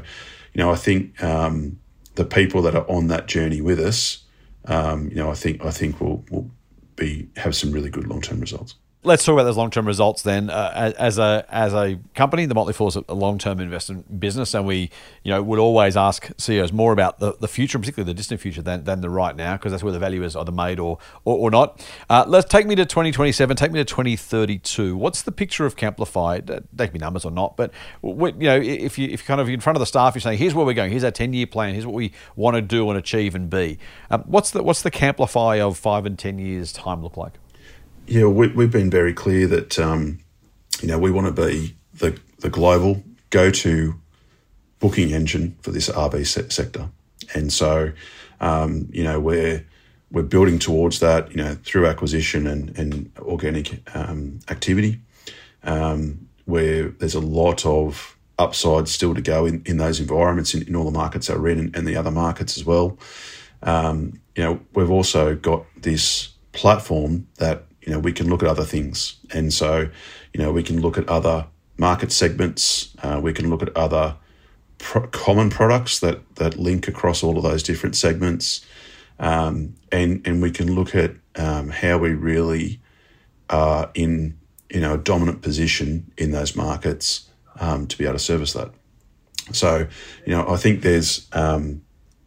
you 0.52 0.62
know, 0.62 0.70
I 0.70 0.76
think 0.76 1.22
um, 1.22 1.78
the 2.14 2.24
people 2.24 2.62
that 2.62 2.74
are 2.74 2.88
on 2.90 3.08
that 3.08 3.26
journey 3.26 3.60
with 3.60 3.80
us, 3.80 4.24
um, 4.66 5.08
you 5.08 5.16
know, 5.16 5.30
I 5.30 5.34
think 5.34 5.64
I 5.64 5.70
think 5.70 6.00
will 6.00 6.24
will 6.30 6.50
be 6.96 7.28
have 7.36 7.56
some 7.56 7.72
really 7.72 7.90
good 7.90 8.06
long 8.06 8.20
term 8.20 8.40
results 8.40 8.74
let's 9.06 9.24
talk 9.24 9.34
about 9.34 9.44
those 9.44 9.56
long-term 9.56 9.86
results 9.86 10.22
then. 10.22 10.50
Uh, 10.50 10.92
as 10.98 11.18
a 11.18 11.46
as 11.48 11.72
a 11.72 11.98
company, 12.14 12.44
the 12.44 12.54
Motley 12.54 12.72
Fool 12.72 12.88
is 12.88 12.96
a 12.96 13.14
long-term 13.14 13.60
investment 13.60 14.20
business, 14.20 14.52
and 14.54 14.66
we 14.66 14.90
you 15.22 15.32
know 15.32 15.42
would 15.42 15.58
always 15.58 15.96
ask 15.96 16.30
CEOs 16.36 16.72
more 16.72 16.92
about 16.92 17.18
the, 17.18 17.34
the 17.40 17.48
future, 17.48 17.78
particularly 17.78 18.12
the 18.12 18.16
distant 18.16 18.40
future, 18.40 18.62
than, 18.62 18.84
than 18.84 19.00
the 19.00 19.08
right 19.08 19.36
now, 19.36 19.56
because 19.56 19.72
that's 19.72 19.82
where 19.82 19.92
the 19.92 19.98
value 19.98 20.22
is 20.22 20.36
either 20.36 20.52
made 20.52 20.78
or 20.78 20.98
or, 21.24 21.38
or 21.38 21.50
not. 21.50 21.84
Uh, 22.10 22.24
let's 22.26 22.48
take 22.48 22.66
me 22.66 22.74
to 22.74 22.84
2027. 22.84 23.56
Take 23.56 23.72
me 23.72 23.78
to 23.78 23.84
2032. 23.84 24.96
What's 24.96 25.22
the 25.22 25.32
picture 25.32 25.64
of 25.64 25.76
Camplify? 25.76 26.64
Take 26.76 26.92
me 26.92 26.98
numbers 26.98 27.24
or 27.24 27.30
not, 27.30 27.56
but 27.56 27.72
you 28.02 28.32
know 28.32 28.60
if 28.60 28.98
you 28.98 29.08
if 29.08 29.24
kind 29.24 29.40
of 29.40 29.48
in 29.48 29.60
front 29.60 29.76
of 29.76 29.80
the 29.80 29.86
staff, 29.86 30.14
you're 30.14 30.20
saying 30.20 30.38
here's 30.38 30.54
where 30.54 30.66
we're 30.66 30.74
going. 30.74 30.90
Here's 30.90 31.04
our 31.04 31.12
10-year 31.12 31.46
plan. 31.46 31.74
Here's 31.74 31.86
what 31.86 31.94
we 31.94 32.12
want 32.34 32.56
to 32.56 32.62
do 32.62 32.90
and 32.90 32.98
achieve 32.98 33.34
and 33.34 33.48
be. 33.48 33.78
Um, 34.10 34.24
what's 34.26 34.50
the 34.50 34.62
what's 34.62 34.82
the 34.82 34.90
Camplify 34.90 35.60
of 35.60 35.78
five 35.78 36.06
and 36.06 36.18
ten 36.18 36.38
years 36.38 36.72
time 36.72 37.02
look 37.02 37.16
like? 37.16 37.34
Yeah, 38.06 38.26
we, 38.26 38.48
have 38.48 38.70
been 38.70 38.90
very 38.90 39.12
clear 39.12 39.48
that 39.48 39.78
um, 39.80 40.20
you 40.80 40.86
know 40.86 40.98
we 40.98 41.10
want 41.10 41.26
to 41.26 41.46
be 41.46 41.76
the 41.94 42.18
the 42.38 42.50
global 42.50 43.02
go 43.30 43.50
to 43.50 43.94
booking 44.78 45.12
engine 45.12 45.56
for 45.60 45.72
this 45.72 45.88
RV 45.88 46.24
se- 46.26 46.50
sector, 46.50 46.88
and 47.34 47.52
so 47.52 47.90
um, 48.40 48.88
you 48.92 49.02
know 49.02 49.18
we're 49.18 49.66
we're 50.12 50.22
building 50.22 50.60
towards 50.60 51.00
that 51.00 51.32
you 51.32 51.36
know 51.38 51.56
through 51.64 51.86
acquisition 51.86 52.46
and 52.46 52.78
and 52.78 53.10
organic 53.18 53.82
um, 53.96 54.38
activity, 54.48 55.00
um, 55.64 56.28
where 56.44 56.90
there's 56.90 57.14
a 57.16 57.20
lot 57.20 57.66
of 57.66 58.16
upside 58.38 58.86
still 58.86 59.14
to 59.14 59.22
go 59.22 59.46
in, 59.46 59.62
in 59.64 59.78
those 59.78 59.98
environments 59.98 60.54
in, 60.54 60.62
in 60.68 60.76
all 60.76 60.84
the 60.84 60.96
markets 60.96 61.26
that 61.26 61.40
we're 61.40 61.48
in 61.48 61.58
and, 61.58 61.76
and 61.76 61.88
the 61.88 61.96
other 61.96 62.10
markets 62.12 62.56
as 62.56 62.64
well. 62.64 62.96
Um, 63.64 64.20
you 64.36 64.44
know 64.44 64.60
we've 64.74 64.90
also 64.90 65.34
got 65.34 65.64
this 65.76 66.28
platform 66.52 67.26
that 67.38 67.65
you 67.86 67.92
know, 67.92 68.00
we 68.00 68.12
can 68.12 68.28
look 68.28 68.42
at 68.42 68.48
other 68.48 68.64
things. 68.64 69.16
And 69.32 69.54
so, 69.54 69.88
you 70.34 70.42
know, 70.42 70.52
we 70.52 70.64
can 70.64 70.80
look 70.80 70.98
at 70.98 71.08
other 71.08 71.46
market 71.78 72.10
segments. 72.10 72.94
Uh, 73.02 73.20
we 73.22 73.32
can 73.32 73.48
look 73.48 73.62
at 73.62 73.74
other 73.76 74.16
pro- 74.78 75.06
common 75.06 75.50
products 75.50 76.00
that, 76.00 76.34
that 76.34 76.58
link 76.58 76.88
across 76.88 77.22
all 77.22 77.36
of 77.36 77.44
those 77.44 77.62
different 77.62 77.96
segments. 77.96 78.66
Um, 79.20 79.76
and, 79.92 80.26
and 80.26 80.42
we 80.42 80.50
can 80.50 80.74
look 80.74 80.94
at 80.94 81.12
um, 81.36 81.70
how 81.70 81.96
we 81.98 82.10
really 82.10 82.80
are 83.48 83.88
in, 83.94 84.36
you 84.68 84.80
know, 84.80 84.94
a 84.94 84.98
dominant 84.98 85.40
position 85.42 86.10
in 86.18 86.32
those 86.32 86.56
markets 86.56 87.30
um, 87.60 87.86
to 87.86 87.96
be 87.96 88.04
able 88.04 88.14
to 88.14 88.18
service 88.18 88.52
that. 88.54 88.72
So, 89.52 89.86
you 90.26 90.32
know, 90.32 90.44
I 90.48 90.56
think 90.56 90.82
there's 90.82 91.28
um, 91.32 91.82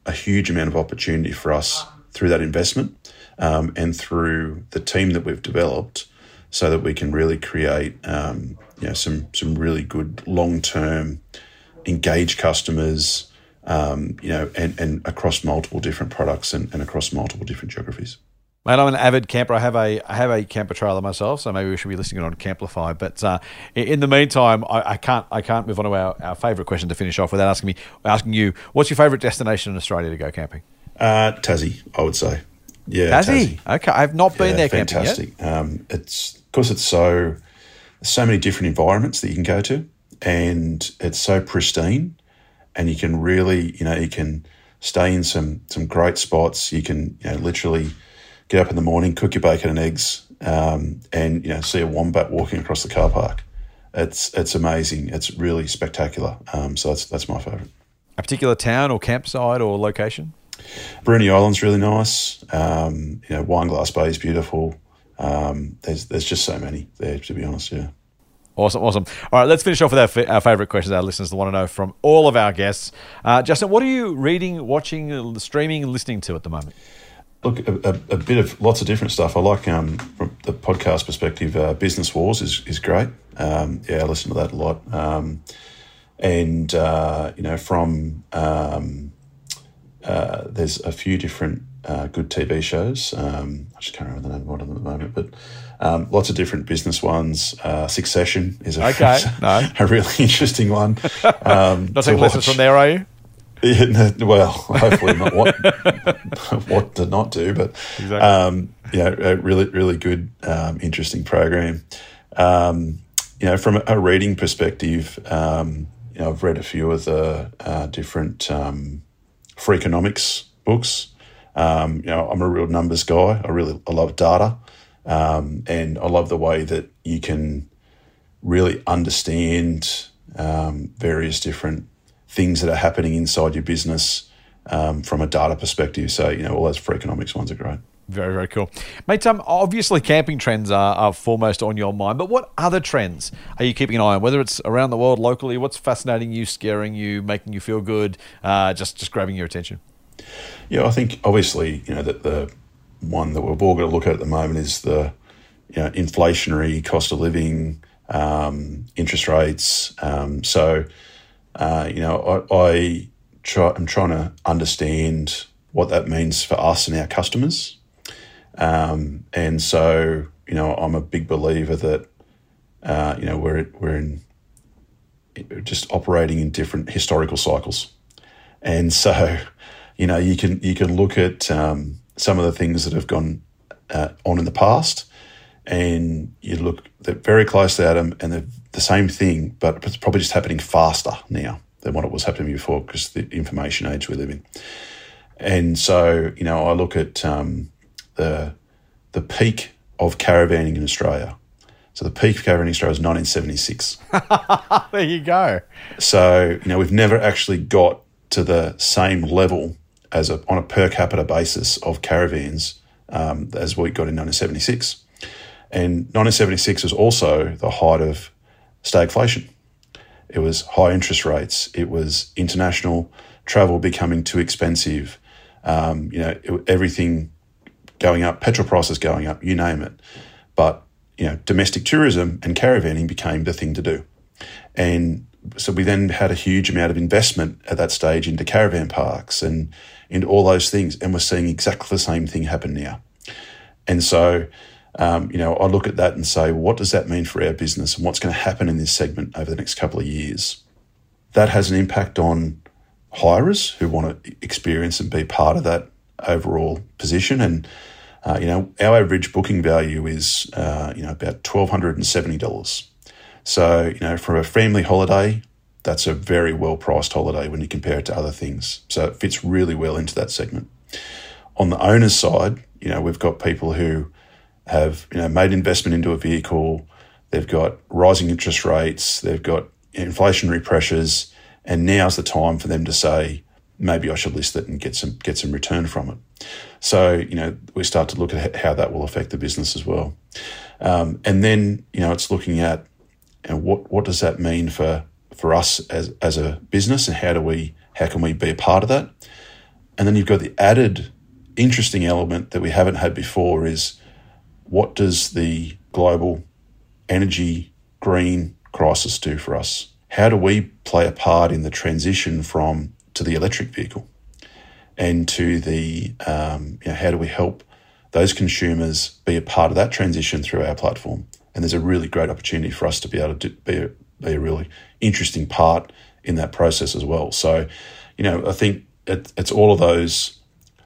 a 0.05 0.13
huge 0.13 0.49
amount 0.49 0.69
of 0.69 0.77
opportunity 0.77 1.33
for 1.33 1.51
us 1.51 1.85
through 2.13 2.29
that 2.29 2.41
investment 2.41 2.95
um, 3.39 3.73
and 3.75 3.95
through 3.95 4.63
the 4.71 4.79
team 4.79 5.11
that 5.11 5.25
we've 5.25 5.41
developed 5.41 6.05
so 6.51 6.69
that 6.69 6.79
we 6.79 6.93
can 6.93 7.11
really 7.11 7.37
create 7.37 7.95
um, 8.03 8.57
you 8.79 8.87
know, 8.87 8.93
some, 8.93 9.27
some 9.33 9.55
really 9.55 9.83
good 9.83 10.25
long 10.27 10.61
term 10.61 11.21
engaged 11.85 12.37
customers. 12.37 13.25
Um, 13.65 14.17
you 14.23 14.29
know, 14.29 14.49
and, 14.55 14.79
and 14.79 15.05
across 15.05 15.43
multiple 15.43 15.79
different 15.79 16.11
products 16.11 16.53
and, 16.53 16.73
and 16.73 16.81
across 16.81 17.11
multiple 17.13 17.45
different 17.45 17.71
geographies. 17.71 18.17
Mate, 18.65 18.73
I'm 18.73 18.87
an 18.87 18.95
avid 18.95 19.27
camper. 19.27 19.53
I 19.53 19.59
have 19.59 19.75
a 19.75 20.01
I 20.05 20.15
have 20.15 20.31
a 20.31 20.43
camper 20.43 20.73
trailer 20.73 21.01
myself, 21.01 21.41
so 21.41 21.51
maybe 21.53 21.69
we 21.69 21.77
should 21.77 21.87
be 21.87 21.95
listening 21.95 22.23
on 22.23 22.33
Camplify. 22.35 22.97
But 22.97 23.23
uh, 23.23 23.39
in 23.73 24.01
the 24.01 24.07
meantime, 24.07 24.65
I, 24.69 24.91
I, 24.91 24.97
can't 24.97 25.25
I 25.31 25.41
can't 25.41 25.65
move 25.65 25.79
on 25.79 25.85
to 25.85 25.93
our, 25.93 26.21
our 26.21 26.35
favourite 26.35 26.67
question 26.67 26.89
to 26.89 26.95
finish 26.95 27.19
off 27.19 27.31
without 27.31 27.47
asking 27.47 27.67
me 27.67 27.75
asking 28.03 28.33
you 28.33 28.53
what's 28.73 28.89
your 28.89 28.97
favourite 28.97 29.21
destination 29.21 29.71
in 29.71 29.77
Australia 29.77 30.09
to 30.09 30.17
go 30.17 30.29
camping? 30.31 30.61
Uh, 30.99 31.33
Tassie, 31.41 31.81
I 31.97 32.01
would 32.01 32.17
say. 32.17 32.41
Yeah, 32.89 33.15
Has 33.15 33.27
Tassie. 33.27 33.45
he? 33.45 33.59
Okay, 33.67 33.91
I've 33.91 34.15
not 34.15 34.37
been 34.37 34.51
yeah, 34.51 34.67
there. 34.67 34.69
Fantastic. 34.69 35.41
Um, 35.41 35.85
it's 35.89 36.33
because 36.33 36.71
it's 36.71 36.81
so 36.81 37.35
so 38.01 38.25
many 38.25 38.37
different 38.37 38.67
environments 38.67 39.21
that 39.21 39.29
you 39.29 39.35
can 39.35 39.43
go 39.43 39.61
to, 39.61 39.87
and 40.21 40.91
it's 40.99 41.19
so 41.19 41.39
pristine, 41.39 42.15
and 42.75 42.89
you 42.89 42.95
can 42.95 43.21
really, 43.21 43.77
you 43.77 43.85
know, 43.85 43.95
you 43.95 44.09
can 44.09 44.45
stay 44.79 45.13
in 45.13 45.23
some 45.23 45.61
some 45.67 45.85
great 45.85 46.17
spots. 46.17 46.71
You 46.71 46.81
can 46.81 47.17
you 47.21 47.31
know 47.31 47.37
literally 47.37 47.91
get 48.47 48.61
up 48.61 48.69
in 48.69 48.75
the 48.75 48.81
morning, 48.81 49.13
cook 49.13 49.35
your 49.35 49.41
bacon 49.41 49.69
and 49.69 49.79
eggs, 49.79 50.25
um, 50.41 51.01
and 51.13 51.45
you 51.45 51.53
know 51.53 51.61
see 51.61 51.81
a 51.81 51.87
wombat 51.87 52.31
walking 52.31 52.59
across 52.59 52.83
the 52.83 52.89
car 52.89 53.09
park. 53.09 53.43
It's 53.93 54.33
it's 54.33 54.55
amazing. 54.55 55.09
It's 55.09 55.31
really 55.31 55.67
spectacular. 55.67 56.37
Um, 56.53 56.75
so 56.75 56.89
that's 56.89 57.05
that's 57.05 57.29
my 57.29 57.39
favourite. 57.39 57.69
A 58.17 58.21
particular 58.21 58.55
town 58.55 58.91
or 58.91 58.99
campsite 58.99 59.61
or 59.61 59.77
location? 59.77 60.33
Bruny 61.03 61.31
Island's 61.31 61.61
really 61.61 61.77
nice. 61.77 62.43
Um, 62.53 63.21
you 63.27 63.35
know, 63.35 63.43
Wineglass 63.43 63.93
Bay 63.93 64.07
is 64.07 64.17
beautiful. 64.17 64.75
Um, 65.17 65.77
there's 65.81 66.05
there's 66.05 66.25
just 66.25 66.45
so 66.45 66.57
many 66.59 66.87
there, 66.97 67.19
to 67.19 67.33
be 67.33 67.43
honest. 67.43 67.71
Yeah. 67.71 67.89
Awesome, 68.55 68.83
awesome. 68.83 69.05
All 69.31 69.39
right, 69.39 69.47
let's 69.47 69.63
finish 69.63 69.81
off 69.81 69.93
with 69.93 70.17
our, 70.17 70.33
our 70.33 70.41
favourite 70.41 70.67
questions 70.67 70.91
our 70.91 71.01
listeners 71.01 71.33
want 71.33 71.47
to 71.47 71.51
know 71.53 71.65
from 71.65 71.93
all 72.01 72.27
of 72.27 72.35
our 72.35 72.51
guests. 72.51 72.91
Uh, 73.23 73.41
Justin, 73.41 73.69
what 73.69 73.81
are 73.81 73.85
you 73.85 74.15
reading, 74.15 74.67
watching, 74.67 75.39
streaming, 75.39 75.87
listening 75.87 76.19
to 76.21 76.35
at 76.35 76.43
the 76.43 76.49
moment? 76.49 76.75
Look, 77.41 77.65
a, 77.69 77.71
a, 77.71 78.15
a, 78.15 78.17
bit 78.17 78.37
of 78.37 78.59
lots 78.59 78.81
of 78.81 78.87
different 78.87 79.11
stuff. 79.11 79.37
I 79.37 79.39
like 79.39 79.65
um, 79.69 79.97
from 79.97 80.35
the 80.43 80.51
podcast 80.51 81.05
perspective. 81.05 81.55
Uh, 81.55 81.73
Business 81.73 82.13
Wars 82.13 82.41
is 82.41 82.61
is 82.65 82.79
great. 82.79 83.07
Um, 83.37 83.81
yeah, 83.87 83.99
I 83.99 84.03
listen 84.03 84.33
to 84.33 84.39
that 84.39 84.51
a 84.51 84.55
lot. 84.57 84.81
Um, 84.93 85.41
and 86.19 86.75
uh, 86.75 87.31
you 87.37 87.43
know, 87.43 87.55
from 87.55 88.25
um, 88.33 89.08
uh, 90.03 90.43
there's 90.47 90.79
a 90.81 90.91
few 90.91 91.17
different 91.17 91.63
uh, 91.85 92.07
good 92.07 92.29
TV 92.29 92.61
shows. 92.61 93.13
Um, 93.13 93.67
I 93.75 93.79
just 93.79 93.95
can't 93.95 94.09
remember 94.09 94.29
the 94.29 94.33
name 94.35 94.41
of 94.41 94.47
one 94.47 94.61
of 94.61 94.67
them 94.67 94.77
at 94.77 94.83
the 94.83 94.89
moment, 94.89 95.13
but 95.15 95.29
um, 95.79 96.09
lots 96.11 96.29
of 96.29 96.35
different 96.35 96.65
business 96.65 97.01
ones. 97.01 97.55
Uh, 97.63 97.87
Succession 97.87 98.59
is 98.65 98.77
a, 98.77 98.87
okay, 98.87 99.19
no. 99.41 99.67
a 99.79 99.87
really 99.87 100.13
interesting 100.19 100.69
one. 100.69 100.97
Um, 101.41 101.91
not 101.93 102.03
taking 102.03 102.19
lessons 102.19 102.45
from 102.45 102.57
there, 102.57 102.75
are 102.77 102.89
you? 102.89 103.05
Yeah, 103.61 104.11
well, 104.19 104.47
hopefully 104.47 105.15
not 105.15 105.33
what 105.33 105.55
what 106.69 106.95
to 106.95 107.05
not 107.05 107.31
do, 107.31 107.53
but 107.53 107.71
exactly. 107.97 108.17
um, 108.17 108.73
yeah, 108.93 109.07
a 109.07 109.35
really 109.35 109.65
really 109.65 109.97
good, 109.97 110.29
um, 110.43 110.79
interesting 110.81 111.23
program. 111.23 111.83
Um, 112.37 112.99
you 113.39 113.47
know, 113.47 113.57
from 113.57 113.81
a 113.85 113.99
reading 113.99 114.35
perspective, 114.35 115.19
um, 115.25 115.87
you 116.13 116.21
know, 116.21 116.29
I've 116.29 116.43
read 116.43 116.57
a 116.57 116.63
few 116.63 116.91
of 116.91 117.05
the 117.05 117.51
uh, 117.59 117.87
different 117.87 118.49
um, 118.49 119.01
Freakonomics 119.59 120.45
books. 120.65 121.09
Um, 121.55 121.97
you 121.97 122.07
know, 122.07 122.29
I'm 122.29 122.41
a 122.41 122.47
real 122.47 122.67
numbers 122.67 123.03
guy. 123.03 123.41
I 123.43 123.49
really 123.49 123.81
I 123.87 123.91
love 123.91 124.15
data, 124.15 124.57
um, 125.05 125.63
and 125.67 125.97
I 125.97 126.07
love 126.07 126.29
the 126.29 126.37
way 126.37 126.63
that 126.63 126.89
you 127.03 127.19
can 127.19 127.69
really 128.41 128.81
understand 128.87 130.07
um, 130.35 130.93
various 130.97 131.39
different 131.39 131.87
things 132.27 132.61
that 132.61 132.71
are 132.71 132.75
happening 132.75 133.15
inside 133.15 133.55
your 133.55 133.63
business 133.63 134.29
um, 134.67 135.01
from 135.03 135.21
a 135.21 135.27
data 135.27 135.55
perspective. 135.55 136.11
So, 136.11 136.29
you 136.29 136.43
know, 136.43 136.55
all 136.55 136.65
those 136.65 136.79
Freakonomics 136.79 137.35
ones 137.35 137.51
are 137.51 137.55
great. 137.55 137.79
Very, 138.09 138.33
very 138.33 138.47
cool. 138.47 138.71
Mate, 139.07 139.27
um, 139.27 139.43
obviously 139.45 140.01
camping 140.01 140.39
trends 140.39 140.71
are, 140.71 140.95
are 140.95 141.13
foremost 141.13 141.61
on 141.61 141.77
your 141.77 141.93
mind, 141.93 142.17
but 142.17 142.27
what 142.27 142.51
other 142.57 142.79
trends 142.79 143.31
are 143.59 143.65
you 143.65 143.75
keeping 143.75 143.97
an 143.97 144.01
eye 144.01 144.15
on? 144.15 144.21
Whether 144.21 144.41
it's 144.41 144.59
around 144.65 144.89
the 144.89 144.97
world, 144.97 145.19
locally, 145.19 145.57
what's 145.57 145.77
fascinating 145.77 146.31
you, 146.31 146.47
scaring 146.47 146.95
you, 146.95 147.21
making 147.21 147.53
you 147.53 147.59
feel 147.59 147.81
good, 147.81 148.17
uh, 148.43 148.73
just, 148.73 148.97
just 148.97 149.11
grabbing 149.11 149.35
your 149.35 149.45
attention? 149.45 149.79
Yeah, 150.69 150.87
I 150.87 150.89
think 150.89 151.19
obviously, 151.23 151.83
you 151.85 151.93
know, 151.93 152.01
that 152.01 152.23
the 152.23 152.51
one 152.99 153.33
that 153.33 153.41
we've 153.41 153.61
all 153.61 153.75
got 153.75 153.81
to 153.81 153.87
look 153.87 154.07
at 154.07 154.13
at 154.13 154.19
the 154.19 154.25
moment 154.25 154.57
is 154.57 154.81
the 154.81 155.13
you 155.69 155.83
know, 155.83 155.91
inflationary 155.91 156.83
cost 156.83 157.11
of 157.11 157.19
living, 157.19 157.83
um, 158.09 158.85
interest 158.95 159.27
rates. 159.27 159.93
Um, 160.01 160.43
so, 160.43 160.83
uh, 161.53 161.91
you 161.93 162.01
know, 162.01 162.45
I, 162.49 162.55
I 162.55 163.07
try, 163.43 163.71
I'm 163.75 163.85
trying 163.85 164.09
to 164.09 164.31
understand 164.47 165.45
what 165.73 165.89
that 165.89 166.07
means 166.07 166.43
for 166.43 166.59
us 166.59 166.87
and 166.87 166.97
our 166.97 167.05
customers. 167.05 167.75
Um, 168.59 169.25
and 169.33 169.61
so, 169.61 170.27
you 170.47 170.53
know, 170.53 170.75
I'm 170.75 170.93
a 170.93 171.01
big 171.01 171.27
believer 171.27 171.75
that, 171.75 172.07
uh, 172.83 173.15
you 173.17 173.25
know, 173.25 173.37
we're, 173.37 173.67
we're 173.79 173.95
in 173.95 174.21
just 175.63 175.91
operating 175.91 176.39
in 176.39 176.51
different 176.51 176.91
historical 176.91 177.37
cycles. 177.37 177.93
And 178.61 178.91
so, 178.91 179.39
you 179.95 180.05
know, 180.05 180.17
you 180.17 180.35
can, 180.35 180.59
you 180.61 180.75
can 180.75 180.95
look 180.95 181.17
at 181.17 181.49
um, 181.49 181.99
some 182.17 182.37
of 182.37 182.45
the 182.45 182.51
things 182.51 182.83
that 182.83 182.93
have 182.93 183.07
gone 183.07 183.41
uh, 183.89 184.09
on 184.25 184.37
in 184.37 184.45
the 184.45 184.51
past 184.51 185.05
and 185.65 186.35
you 186.41 186.55
look 186.57 186.89
they're 187.01 187.15
very 187.15 187.45
close 187.45 187.79
at 187.79 187.93
them 187.93 188.15
and 188.19 188.33
they're 188.33 188.45
the 188.71 188.81
same 188.81 189.07
thing, 189.07 189.55
but 189.59 189.83
it's 189.85 189.97
probably 189.97 190.19
just 190.19 190.33
happening 190.33 190.59
faster 190.59 191.11
now 191.29 191.61
than 191.81 191.93
what 191.93 192.03
it 192.03 192.11
was 192.11 192.23
happening 192.23 192.51
before 192.51 192.81
because 192.81 193.09
the 193.09 193.27
information 193.29 193.87
age 193.87 194.09
we 194.09 194.15
live 194.15 194.29
in. 194.29 194.43
And 195.37 195.79
so, 195.79 196.33
you 196.35 196.43
know, 196.43 196.65
I 196.65 196.73
look 196.73 196.95
at 196.95 197.23
um, 197.23 197.71
the 198.19 198.53
the 199.13 199.21
peak 199.21 199.71
of 199.97 200.17
caravanning 200.19 200.75
in 200.75 200.83
Australia. 200.83 201.35
So 201.93 202.05
the 202.05 202.11
peak 202.11 202.37
of 202.37 202.43
caravanning 202.43 202.61
in 202.61 202.69
Australia 202.69 202.91
was 202.91 202.99
1976. 202.99 203.97
there 204.91 205.03
you 205.03 205.21
go. 205.21 205.61
So, 205.97 206.59
you 206.61 206.69
know, 206.69 206.77
we've 206.77 206.91
never 206.91 207.19
actually 207.19 207.57
got 207.57 208.01
to 208.29 208.43
the 208.43 208.77
same 208.77 209.23
level 209.23 209.75
as 210.11 210.29
a, 210.29 210.43
on 210.47 210.57
a 210.57 210.61
per 210.61 210.89
capita 210.89 211.23
basis 211.23 211.77
of 211.77 212.01
caravans 212.01 212.79
um, 213.09 213.49
as 213.53 213.75
we 213.75 213.89
got 213.89 214.07
in 214.07 214.15
1976. 214.15 215.03
And 215.71 216.05
1976 216.13 216.83
was 216.83 216.93
also 216.93 217.55
the 217.55 217.69
height 217.69 218.01
of 218.01 218.31
stagflation. 218.83 219.49
It 220.29 220.39
was 220.39 220.61
high 220.61 220.93
interest 220.93 221.25
rates. 221.25 221.69
It 221.73 221.89
was 221.89 222.31
international 222.35 223.11
travel 223.45 223.79
becoming 223.79 224.23
too 224.23 224.39
expensive. 224.39 225.19
Um, 225.63 226.11
you 226.11 226.19
know, 226.19 226.39
it, 226.43 226.63
everything 226.67 227.31
going 227.99 228.23
up, 228.23 228.41
petrol 228.41 228.67
prices 228.67 228.97
going 228.97 229.27
up, 229.27 229.43
you 229.43 229.55
name 229.55 229.81
it. 229.81 229.93
But 230.55 230.83
you 231.17 231.25
know, 231.25 231.39
domestic 231.45 231.85
tourism 231.85 232.39
and 232.43 232.55
caravanning 232.55 233.07
became 233.07 233.43
the 233.43 233.53
thing 233.53 233.73
to 233.73 233.81
do, 233.81 234.05
and 234.75 235.25
so 235.57 235.71
we 235.71 235.83
then 235.83 236.09
had 236.09 236.31
a 236.31 236.35
huge 236.35 236.69
amount 236.69 236.91
of 236.91 236.97
investment 236.97 237.61
at 237.67 237.77
that 237.77 237.91
stage 237.91 238.27
into 238.27 238.43
caravan 238.43 238.89
parks 238.89 239.41
and 239.41 239.73
into 240.09 240.27
all 240.27 240.43
those 240.43 240.69
things, 240.69 240.97
and 240.99 241.13
we're 241.13 241.19
seeing 241.19 241.47
exactly 241.47 241.87
the 241.89 241.99
same 241.99 242.27
thing 242.27 242.43
happen 242.43 242.73
now. 242.73 243.01
And 243.87 244.03
so 244.03 244.47
um, 244.97 245.29
you 245.31 245.37
know, 245.37 245.55
I 245.55 245.67
look 245.67 245.87
at 245.87 245.97
that 245.97 246.13
and 246.13 246.25
say, 246.25 246.51
what 246.51 246.77
does 246.77 246.91
that 246.91 247.07
mean 247.07 247.25
for 247.25 247.43
our 247.43 247.53
business 247.53 247.95
and 247.95 248.05
what's 248.05 248.19
going 248.19 248.33
to 248.33 248.39
happen 248.39 248.67
in 248.69 248.77
this 248.77 248.91
segment 248.91 249.37
over 249.37 249.49
the 249.49 249.55
next 249.55 249.75
couple 249.75 249.99
of 249.99 250.05
years? 250.05 250.63
That 251.33 251.49
has 251.49 251.69
an 251.69 251.77
impact 251.77 252.17
on 252.17 252.61
hirers 253.13 253.71
who 253.71 253.87
want 253.87 254.23
to 254.23 254.35
experience 254.41 254.99
and 254.99 255.09
be 255.09 255.23
part 255.23 255.57
of 255.57 255.63
that 255.63 255.89
overall 256.27 256.81
position. 256.97 257.39
And, 257.39 257.67
uh, 258.23 258.37
you 258.39 258.47
know, 258.47 258.73
our 258.79 258.97
average 258.97 259.31
booking 259.31 259.61
value 259.61 260.05
is, 260.05 260.49
uh, 260.53 260.93
you 260.95 261.03
know, 261.03 261.11
about 261.11 261.43
$1,270. 261.43 262.87
So, 263.43 263.87
you 263.87 263.99
know, 263.99 264.17
for 264.17 264.35
a 264.35 264.43
family 264.43 264.83
holiday, 264.83 265.41
that's 265.83 266.07
a 266.07 266.13
very 266.13 266.53
well 266.53 266.77
priced 266.77 267.13
holiday 267.13 267.47
when 267.47 267.61
you 267.61 267.67
compare 267.67 267.99
it 267.99 268.05
to 268.07 268.17
other 268.17 268.31
things. 268.31 268.81
So 268.89 269.05
it 269.05 269.15
fits 269.15 269.43
really 269.43 269.75
well 269.75 269.97
into 269.97 270.13
that 270.15 270.31
segment. 270.31 270.69
On 271.57 271.69
the 271.69 271.81
owner's 271.81 272.17
side, 272.17 272.63
you 272.81 272.89
know, 272.89 273.01
we've 273.01 273.19
got 273.19 273.39
people 273.39 273.73
who 273.73 274.11
have 274.67 275.07
you 275.11 275.19
know 275.19 275.27
made 275.27 275.51
investment 275.51 275.95
into 275.95 276.11
a 276.11 276.17
vehicle. 276.17 276.87
They've 277.31 277.47
got 277.47 277.77
rising 277.89 278.29
interest 278.29 278.65
rates. 278.65 279.21
They've 279.21 279.41
got 279.41 279.67
inflationary 279.93 280.63
pressures, 280.63 281.33
and 281.65 281.85
now's 281.85 282.15
the 282.15 282.23
time 282.23 282.59
for 282.59 282.67
them 282.67 282.85
to 282.85 282.93
say, 282.93 283.43
maybe 283.79 284.11
I 284.11 284.15
should 284.15 284.35
list 284.35 284.55
it 284.55 284.67
and 284.67 284.79
get 284.79 284.95
some 284.95 285.17
get 285.23 285.37
some 285.37 285.51
return 285.51 285.87
from 285.87 286.09
it. 286.09 286.17
So 286.79 287.13
you 287.13 287.35
know 287.35 287.57
we 287.73 287.83
start 287.83 288.09
to 288.09 288.19
look 288.19 288.33
at 288.33 288.55
how 288.55 288.73
that 288.73 288.93
will 288.93 289.03
affect 289.03 289.31
the 289.31 289.37
business 289.37 289.75
as 289.75 289.85
well, 289.85 290.15
um, 290.79 291.19
and 291.25 291.43
then 291.43 291.85
you 291.93 292.01
know 292.01 292.11
it's 292.11 292.29
looking 292.29 292.59
at 292.59 292.85
you 293.47 293.55
know, 293.55 293.59
what 293.59 293.91
what 293.91 294.05
does 294.05 294.19
that 294.19 294.39
mean 294.39 294.69
for 294.69 295.05
for 295.33 295.53
us 295.53 295.79
as 295.87 296.13
as 296.21 296.37
a 296.37 296.61
business, 296.69 297.07
and 297.07 297.17
how 297.17 297.33
do 297.33 297.41
we 297.41 297.73
how 297.95 298.07
can 298.07 298.21
we 298.21 298.33
be 298.33 298.49
a 298.49 298.55
part 298.55 298.83
of 298.83 298.89
that, 298.89 299.09
and 299.97 300.07
then 300.07 300.15
you've 300.15 300.27
got 300.27 300.41
the 300.41 300.53
added 300.57 301.11
interesting 301.55 302.05
element 302.05 302.51
that 302.51 302.61
we 302.61 302.69
haven't 302.69 302.95
had 302.95 303.13
before 303.13 303.65
is 303.65 303.99
what 304.63 304.95
does 304.95 305.31
the 305.31 305.77
global 305.91 306.43
energy 307.09 307.73
green 307.99 308.55
crisis 308.71 309.19
do 309.19 309.37
for 309.37 309.55
us? 309.55 309.93
How 310.09 310.29
do 310.29 310.37
we 310.37 310.61
play 310.61 311.05
a 311.07 311.11
part 311.11 311.51
in 311.51 311.63
the 311.63 311.69
transition 311.69 312.43
from 312.43 312.93
to 313.13 313.23
the 313.23 313.35
electric 313.35 313.69
vehicle 313.69 314.07
and 314.97 315.27
to 315.29 315.59
the 315.59 316.13
um, 316.25 316.79
you 316.83 316.91
know, 316.91 316.95
how 316.95 317.11
do 317.11 317.17
we 317.17 317.27
help 317.27 317.63
those 318.11 318.33
consumers 318.33 319.19
be 319.25 319.35
a 319.35 319.41
part 319.41 319.71
of 319.71 319.75
that 319.75 319.91
transition 319.91 320.43
through 320.43 320.63
our 320.63 320.75
platform? 320.75 321.27
And 321.53 321.63
there's 321.63 321.73
a 321.73 321.79
really 321.79 322.07
great 322.07 322.29
opportunity 322.29 322.71
for 322.71 322.87
us 322.87 322.99
to 323.01 323.07
be 323.07 323.19
able 323.19 323.35
to 323.35 323.49
be 323.49 323.77
a, 323.77 323.89
be 324.21 324.33
a 324.33 324.39
really 324.39 324.69
interesting 325.01 325.47
part 325.47 325.91
in 326.23 326.35
that 326.35 326.51
process 326.51 326.95
as 326.95 327.05
well. 327.05 327.31
So, 327.31 327.67
you 328.17 328.23
know, 328.23 328.45
I 328.45 328.51
think 328.51 328.85
it, 329.07 329.31
it's 329.37 329.51
all 329.51 329.71
of 329.71 329.79
those 329.79 330.39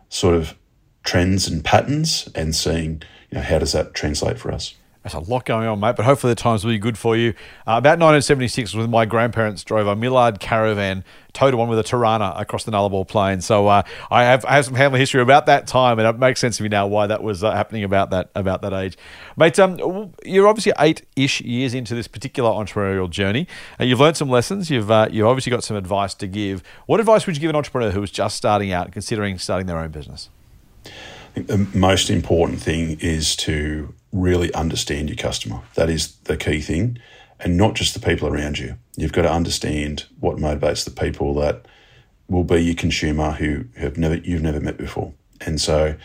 sort 0.10 0.36
of 0.36 0.56
trends 1.04 1.48
and 1.48 1.64
patterns 1.64 2.30
and 2.36 2.56
seeing 2.56 3.02
you 3.32 3.40
know, 3.40 3.42
how 3.42 3.58
does 3.58 3.72
that 3.72 3.94
translate 3.94 4.38
for 4.38 4.52
us? 4.52 4.76
There's 5.04 5.14
a 5.16 5.20
lot 5.20 5.44
going 5.46 5.68
on, 5.68 5.82
mate, 5.82 5.98
but 5.98 6.06
hopefully 6.06 6.32
the 6.32 6.40
times 6.40 6.64
will 6.64 6.72
be 6.72 6.80
good 6.80 6.98
for 6.98 7.18
you. 7.18 7.32
Uh, 7.68 7.76
about 7.76 8.00
1976 8.00 8.74
was 8.74 8.84
when 8.84 8.90
my 8.90 9.06
grandparents 9.06 9.62
drove 9.62 9.86
a 9.86 9.98
Millard 9.98 10.40
caravan, 10.40 11.04
towed 11.34 11.56
one 11.56 11.68
with 11.68 11.78
a 11.78 11.84
Torana 11.84 12.40
across 12.40 12.64
the 12.64 12.72
Nullarbor 12.72 13.06
Plain. 13.06 13.42
So 13.42 13.68
uh, 13.68 13.84
I, 14.10 14.24
have, 14.24 14.46
I 14.46 14.56
have 14.56 14.66
some 14.66 14.76
family 14.76 15.02
history 15.02 15.22
about 15.22 15.46
that 15.48 15.68
time, 15.68 16.00
and 16.00 16.08
it 16.08 16.18
makes 16.18 16.40
sense 16.40 16.56
to 16.58 16.64
me 16.64 16.70
now 16.70 16.88
why 16.88 17.06
that 17.08 17.22
was 17.22 17.44
uh, 17.44 17.52
happening 17.52 17.84
about 17.84 18.12
that 18.12 18.30
about 18.34 18.62
that 18.62 18.72
age. 18.72 18.98
Mate, 19.36 19.60
um, 19.60 20.14
you're 20.24 20.48
obviously 20.48 20.72
eight-ish 20.80 21.42
years 21.42 21.74
into 21.74 21.96
this 21.96 22.08
particular 22.08 22.50
entrepreneurial 22.50 23.10
journey. 23.10 23.46
Uh, 23.78 23.84
you've 23.84 24.00
learned 24.00 24.16
some 24.16 24.30
lessons. 24.30 24.70
You've, 24.70 24.90
uh, 24.90 25.10
you've 25.12 25.28
obviously 25.28 25.50
got 25.50 25.66
some 25.66 25.76
advice 25.76 26.14
to 26.14 26.28
give. 26.28 26.64
What 26.86 27.02
advice 27.02 27.28
would 27.28 27.36
you 27.36 27.42
give 27.42 27.50
an 27.50 27.58
entrepreneur 27.58 27.92
who 27.92 28.00
was 28.00 28.12
just 28.12 28.38
starting 28.38 28.72
out, 28.72 28.94
considering 28.94 29.38
starting 29.38 29.68
their 29.68 29.80
own 29.80 29.92
business? 29.92 30.30
I 30.86 30.90
think 31.34 31.48
the 31.48 31.78
most 31.78 32.10
important 32.10 32.62
thing 32.62 32.98
is 33.02 33.36
to 33.38 33.94
really 34.14 34.54
understand 34.54 35.10
your 35.10 35.18
customer. 35.18 35.60
That 35.74 35.90
is 35.90 36.16
the 36.24 36.38
key 36.38 36.62
thing, 36.62 37.00
and 37.40 37.58
not 37.58 37.74
just 37.74 37.94
the 37.94 38.00
people 38.00 38.30
around 38.30 38.60
you. 38.60 38.78
You've 38.96 39.12
got 39.12 39.24
to 39.24 39.32
understand 39.32 40.06
what 40.20 40.38
motivates 40.38 40.86
the 40.86 40.92
people 40.92 41.34
that 41.36 41.68
will 42.30 42.44
be 42.46 42.64
your 42.64 42.76
consumer 42.76 43.32
who 43.32 43.66
have 43.76 43.98
never 43.98 44.16
you've 44.16 44.44
never 44.44 44.62
met 44.62 44.78
before. 44.78 45.14
And 45.42 45.60
so, 45.60 45.96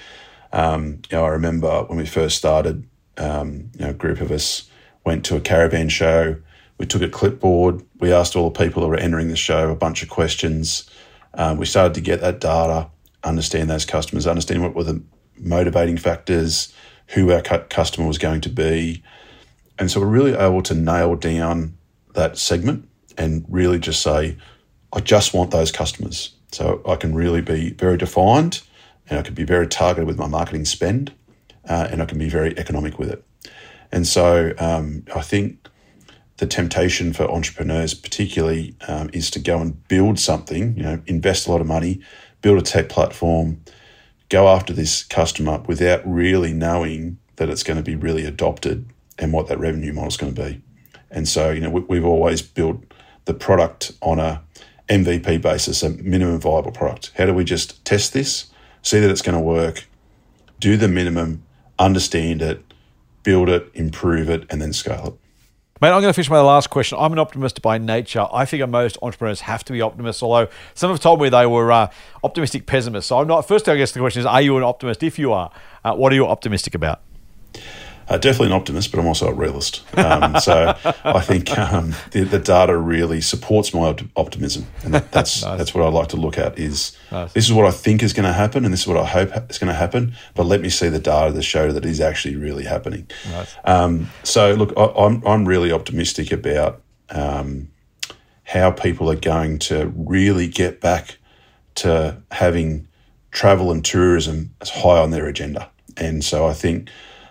um, 0.52 1.00
you 1.10 1.16
know, 1.16 1.24
I 1.24 1.28
remember 1.28 1.84
when 1.84 1.98
we 1.98 2.06
first 2.06 2.36
started, 2.36 2.88
um, 3.18 3.70
you 3.74 3.84
know, 3.84 3.90
a 3.90 3.94
group 3.94 4.20
of 4.20 4.32
us 4.32 4.68
went 5.04 5.24
to 5.26 5.36
a 5.36 5.40
caravan 5.40 5.88
show. 5.88 6.36
We 6.78 6.86
took 6.86 7.02
a 7.02 7.08
clipboard. 7.08 7.84
We 8.00 8.12
asked 8.12 8.36
all 8.36 8.50
the 8.50 8.58
people 8.64 8.82
that 8.82 8.88
were 8.88 8.96
entering 8.96 9.28
the 9.28 9.36
show 9.36 9.70
a 9.70 9.76
bunch 9.76 10.02
of 10.02 10.08
questions. 10.08 10.88
Um, 11.34 11.58
we 11.58 11.66
started 11.66 11.94
to 11.94 12.00
get 12.00 12.20
that 12.20 12.40
data, 12.40 12.88
understand 13.22 13.68
those 13.68 13.84
customers, 13.84 14.26
understand 14.26 14.62
what 14.62 14.74
were 14.74 14.84
the 14.84 15.02
motivating 15.36 15.96
factors, 15.96 16.72
who 17.08 17.32
our 17.32 17.40
customer 17.40 18.06
was 18.06 18.18
going 18.18 18.40
to 18.42 18.48
be. 18.48 19.02
And 19.78 19.90
so 19.90 20.00
we're 20.00 20.06
really 20.06 20.34
able 20.34 20.62
to 20.62 20.74
nail 20.74 21.14
down 21.14 21.76
that 22.14 22.38
segment 22.38 22.88
and 23.16 23.44
really 23.48 23.78
just 23.78 24.02
say, 24.02 24.36
I 24.92 25.00
just 25.00 25.34
want 25.34 25.50
those 25.50 25.72
customers. 25.72 26.34
So 26.52 26.82
I 26.86 26.96
can 26.96 27.14
really 27.14 27.42
be 27.42 27.70
very 27.70 27.96
defined 27.96 28.62
and 29.08 29.18
I 29.18 29.22
can 29.22 29.34
be 29.34 29.44
very 29.44 29.66
targeted 29.66 30.06
with 30.06 30.18
my 30.18 30.26
marketing 30.26 30.64
spend 30.64 31.12
uh, 31.68 31.88
and 31.90 32.02
I 32.02 32.06
can 32.06 32.18
be 32.18 32.28
very 32.28 32.58
economic 32.58 32.98
with 32.98 33.10
it. 33.10 33.24
And 33.92 34.06
so 34.06 34.54
um, 34.58 35.04
I 35.14 35.22
think 35.22 35.68
the 36.38 36.46
temptation 36.46 37.12
for 37.12 37.30
entrepreneurs, 37.30 37.94
particularly, 37.94 38.76
um, 38.86 39.10
is 39.12 39.30
to 39.32 39.40
go 39.40 39.58
and 39.58 39.86
build 39.88 40.18
something, 40.18 40.76
you 40.76 40.82
know, 40.82 41.02
invest 41.06 41.46
a 41.46 41.50
lot 41.50 41.60
of 41.60 41.66
money, 41.66 42.00
build 42.42 42.58
a 42.58 42.62
tech 42.62 42.88
platform, 42.88 43.60
go 44.28 44.48
after 44.48 44.72
this 44.72 45.02
customer 45.04 45.62
without 45.66 46.02
really 46.04 46.52
knowing 46.52 47.18
that 47.36 47.48
it's 47.48 47.62
going 47.62 47.76
to 47.76 47.82
be 47.82 47.96
really 47.96 48.24
adopted 48.24 48.86
and 49.18 49.32
what 49.32 49.48
that 49.48 49.58
revenue 49.58 49.92
model 49.92 50.08
is 50.08 50.16
going 50.16 50.34
to 50.34 50.42
be. 50.42 50.62
And 51.10 51.26
so, 51.26 51.50
you 51.50 51.60
know, 51.60 51.70
we, 51.70 51.80
we've 51.82 52.04
always 52.04 52.42
built 52.42 52.82
the 53.24 53.34
product 53.34 53.92
on 54.02 54.18
a 54.18 54.42
MVP 54.88 55.40
basis, 55.40 55.82
a 55.82 55.90
minimum 55.90 56.40
viable 56.40 56.72
product. 56.72 57.12
How 57.16 57.26
do 57.26 57.34
we 57.34 57.44
just 57.44 57.84
test 57.84 58.12
this, 58.12 58.50
see 58.82 59.00
that 59.00 59.10
it's 59.10 59.22
going 59.22 59.36
to 59.36 59.44
work, 59.44 59.86
do 60.60 60.76
the 60.76 60.88
minimum, 60.88 61.44
understand 61.78 62.42
it, 62.42 62.62
build 63.22 63.48
it, 63.48 63.70
improve 63.74 64.28
it, 64.28 64.44
and 64.50 64.60
then 64.60 64.72
scale 64.72 65.06
it? 65.06 65.27
Mate, 65.80 65.90
I'm 65.90 66.00
going 66.00 66.10
to 66.10 66.12
finish 66.12 66.28
my 66.28 66.40
last 66.40 66.70
question. 66.70 66.98
I'm 67.00 67.12
an 67.12 67.20
optimist 67.20 67.62
by 67.62 67.78
nature. 67.78 68.26
I 68.32 68.46
figure 68.46 68.66
most 68.66 68.98
entrepreneurs 69.00 69.42
have 69.42 69.62
to 69.62 69.72
be 69.72 69.80
optimists, 69.80 70.24
although 70.24 70.48
some 70.74 70.90
have 70.90 70.98
told 70.98 71.22
me 71.22 71.28
they 71.28 71.46
were 71.46 71.70
uh, 71.70 71.88
optimistic 72.24 72.66
pessimists. 72.66 73.10
So 73.10 73.20
I'm 73.20 73.28
not. 73.28 73.46
First, 73.46 73.68
I 73.68 73.76
guess 73.76 73.92
the 73.92 74.00
question 74.00 74.18
is: 74.18 74.26
Are 74.26 74.42
you 74.42 74.56
an 74.56 74.64
optimist? 74.64 75.04
If 75.04 75.20
you 75.20 75.32
are, 75.32 75.52
uh, 75.84 75.94
what 75.94 76.10
are 76.10 76.16
you 76.16 76.26
optimistic 76.26 76.74
about? 76.74 77.00
Uh, 78.08 78.16
definitely 78.16 78.46
an 78.46 78.52
optimist, 78.52 78.90
but 78.90 78.98
I'm 78.98 79.06
also 79.06 79.28
a 79.28 79.34
realist. 79.34 79.82
Um, 79.98 80.40
so 80.40 80.74
I 81.04 81.20
think 81.20 81.56
um, 81.58 81.94
the, 82.12 82.24
the, 82.24 82.38
data 82.38 82.76
really 82.76 83.20
supports 83.20 83.74
my 83.74 83.88
op- 83.88 84.00
optimism, 84.16 84.66
and 84.82 84.94
that, 84.94 85.12
that's 85.12 85.42
nice. 85.44 85.58
that's 85.58 85.74
what 85.74 85.84
I 85.84 85.88
like 85.88 86.08
to 86.08 86.16
look 86.16 86.38
at. 86.38 86.58
Is 86.58 86.96
nice. 87.12 87.32
this 87.34 87.44
is 87.44 87.52
what 87.52 87.66
I 87.66 87.70
think 87.70 88.02
is 88.02 88.14
going 88.14 88.24
to 88.24 88.32
happen, 88.32 88.64
and 88.64 88.72
this 88.72 88.82
is 88.82 88.86
what 88.86 88.96
I 88.96 89.04
hope 89.04 89.50
is 89.50 89.58
going 89.58 89.68
to 89.68 89.74
happen. 89.74 90.14
But 90.34 90.46
let 90.46 90.62
me 90.62 90.70
see 90.70 90.88
the 90.88 90.98
data 90.98 91.32
that 91.32 91.42
show 91.42 91.70
that 91.70 91.84
is 91.84 92.00
actually 92.00 92.36
really 92.36 92.64
happening. 92.64 93.08
Nice. 93.30 93.54
Um, 93.64 94.08
so 94.22 94.54
look, 94.54 94.72
I, 94.76 94.84
am 94.84 94.96
I'm, 94.96 95.26
I'm 95.26 95.48
really 95.48 95.70
optimistic 95.70 96.32
about 96.32 96.80
um, 97.10 97.68
how 98.44 98.70
people 98.70 99.10
are 99.10 99.16
going 99.16 99.58
to 99.58 99.92
really 99.94 100.48
get 100.48 100.80
back 100.80 101.18
to 101.76 102.22
having 102.30 102.88
travel 103.32 103.70
and 103.70 103.84
tourism 103.84 104.54
as 104.62 104.70
high 104.70 104.98
on 104.98 105.10
their 105.10 105.26
agenda, 105.26 105.70
and 105.98 106.24
so 106.24 106.46
I 106.46 106.54
think 106.54 106.88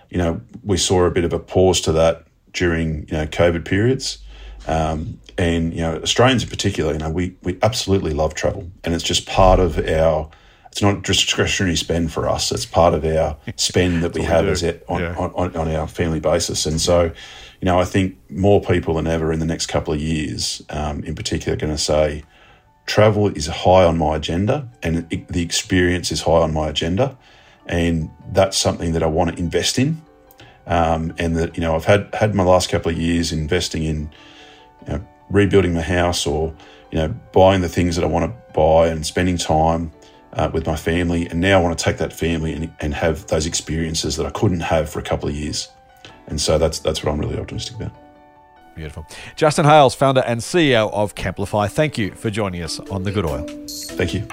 you 0.10 0.18
know, 0.18 0.42
we 0.64 0.78
saw 0.78 1.06
a 1.06 1.12
bit 1.12 1.24
of 1.24 1.34
a 1.34 1.40
pause 1.40 1.82
to 1.82 1.92
that 1.94 2.28
during 2.54 3.08
you 3.08 3.14
know 3.14 3.26
COVID 3.26 3.66
periods. 3.66 4.20
Um, 4.68 5.20
and 5.38 5.74
you 5.74 5.82
know, 5.82 5.98
Australians 5.98 6.44
in 6.44 6.50
particular, 6.50 6.94
you 6.94 7.00
know, 7.00 7.10
we 7.10 7.36
we 7.44 7.58
absolutely 7.62 8.14
love 8.14 8.34
travel, 8.34 8.70
and 8.84 8.94
it's 8.94 9.04
just 9.04 9.28
part 9.28 9.60
of 9.60 9.78
our. 9.88 10.30
It's 10.72 10.82
not 10.82 11.02
just 11.04 11.22
discretionary 11.22 11.76
spend 11.76 12.12
for 12.12 12.30
us. 12.30 12.52
It's 12.52 12.66
part 12.66 12.94
of 12.94 13.04
our 13.04 13.38
spend 13.56 14.04
that 14.04 14.14
we 14.14 14.22
have 14.24 14.46
we 14.46 14.52
as 14.52 14.62
it 14.62 14.86
on, 14.88 15.02
yeah. 15.02 15.16
on, 15.16 15.32
on, 15.34 15.56
on, 15.56 15.76
our 15.76 15.88
family 15.88 16.20
basis. 16.20 16.68
And 16.68 16.80
so, 16.80 17.06
you 17.06 17.66
know, 17.66 17.80
I 17.80 17.86
think 17.86 18.16
more 18.30 18.62
people 18.62 18.94
than 18.96 19.08
ever 19.08 19.32
in 19.32 19.40
the 19.40 19.46
next 19.46 19.68
couple 19.68 19.94
of 19.94 20.00
years, 20.00 20.62
um, 20.70 21.04
in 21.04 21.16
particular, 21.16 21.56
are 21.56 21.60
going 21.60 21.74
to 21.74 21.82
say, 21.82 22.24
travel 22.86 23.30
is 23.30 23.48
high 23.48 23.86
on 23.86 23.98
my 23.98 24.18
agenda, 24.18 24.70
and 24.84 25.08
it, 25.10 25.28
the 25.30 25.42
experience 25.42 26.12
is 26.12 26.22
high 26.22 26.44
on 26.44 26.54
my 26.54 26.68
agenda 26.70 27.18
and 27.68 28.10
that's 28.32 28.58
something 28.58 28.94
that 28.94 29.04
I 29.04 29.08
want 29.08 29.32
to 29.32 29.40
invest 29.40 29.80
in. 29.80 30.02
Um, 30.66 31.14
and 31.18 31.38
that 31.38 31.56
you 31.56 31.62
know 31.62 31.76
I've 31.76 31.86
had 31.86 32.14
had 32.14 32.36
my 32.36 32.44
last 32.44 32.70
couple 32.70 32.92
of 32.92 32.98
years 32.98 33.32
investing 33.32 33.84
in 33.84 34.10
you 34.86 34.94
know, 34.94 35.08
rebuilding 35.30 35.74
my 35.74 35.82
house 35.82 36.28
or 36.28 36.54
you 36.92 36.98
know 36.98 37.08
buying 37.32 37.62
the 37.62 37.70
things 37.70 37.96
that 37.96 38.04
I 38.04 38.08
want 38.08 38.26
to 38.26 38.54
buy 38.54 38.88
and 38.88 39.06
spending 39.06 39.38
time 39.38 39.92
uh, 40.34 40.50
with 40.54 40.66
my 40.66 40.76
family. 40.76 41.28
And 41.28 41.40
now 41.40 41.60
I 41.60 41.64
want 41.64 41.78
to 41.78 41.84
take 41.84 41.98
that 41.98 42.14
family 42.14 42.54
and, 42.54 42.74
and 42.80 42.94
have 42.94 43.28
those 43.28 43.46
experiences 43.46 44.16
that 44.18 44.26
I 44.26 44.30
couldn't 44.32 44.62
have 44.62 44.90
for 44.90 45.00
a 45.00 45.04
couple 45.04 45.30
of 45.30 45.36
years. 45.36 45.70
And 46.28 46.40
so 46.40 46.58
that's 46.58 46.80
that's 46.80 47.04
what 47.04 47.12
I'm 47.12 47.20
really 47.20 47.40
optimistic 47.40 47.78
about. 47.78 47.92
Beautiful. 48.76 49.08
Justin 49.36 49.66
Hales, 49.66 49.96
founder 49.96 50.22
and 50.22 50.40
CEO 50.40 50.92
of 50.92 51.16
Camplify. 51.16 51.70
Thank 51.70 51.98
you 51.98 52.14
for 52.14 52.30
joining 52.30 52.62
us 52.62 52.80
on 52.80 53.04
The 53.04 53.12
Good 53.12 53.26
Oil. 53.26 53.46
Thank 53.68 54.14
you. 54.14 54.28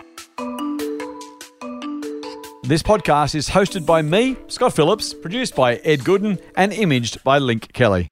This 2.64 2.82
podcast 2.82 3.34
is 3.34 3.50
hosted 3.50 3.84
by 3.84 4.00
me, 4.00 4.38
Scott 4.48 4.72
Phillips, 4.72 5.12
produced 5.12 5.54
by 5.54 5.74
Ed 5.84 5.98
Gooden, 5.98 6.40
and 6.56 6.72
imaged 6.72 7.22
by 7.22 7.36
Link 7.36 7.70
Kelly. 7.74 8.08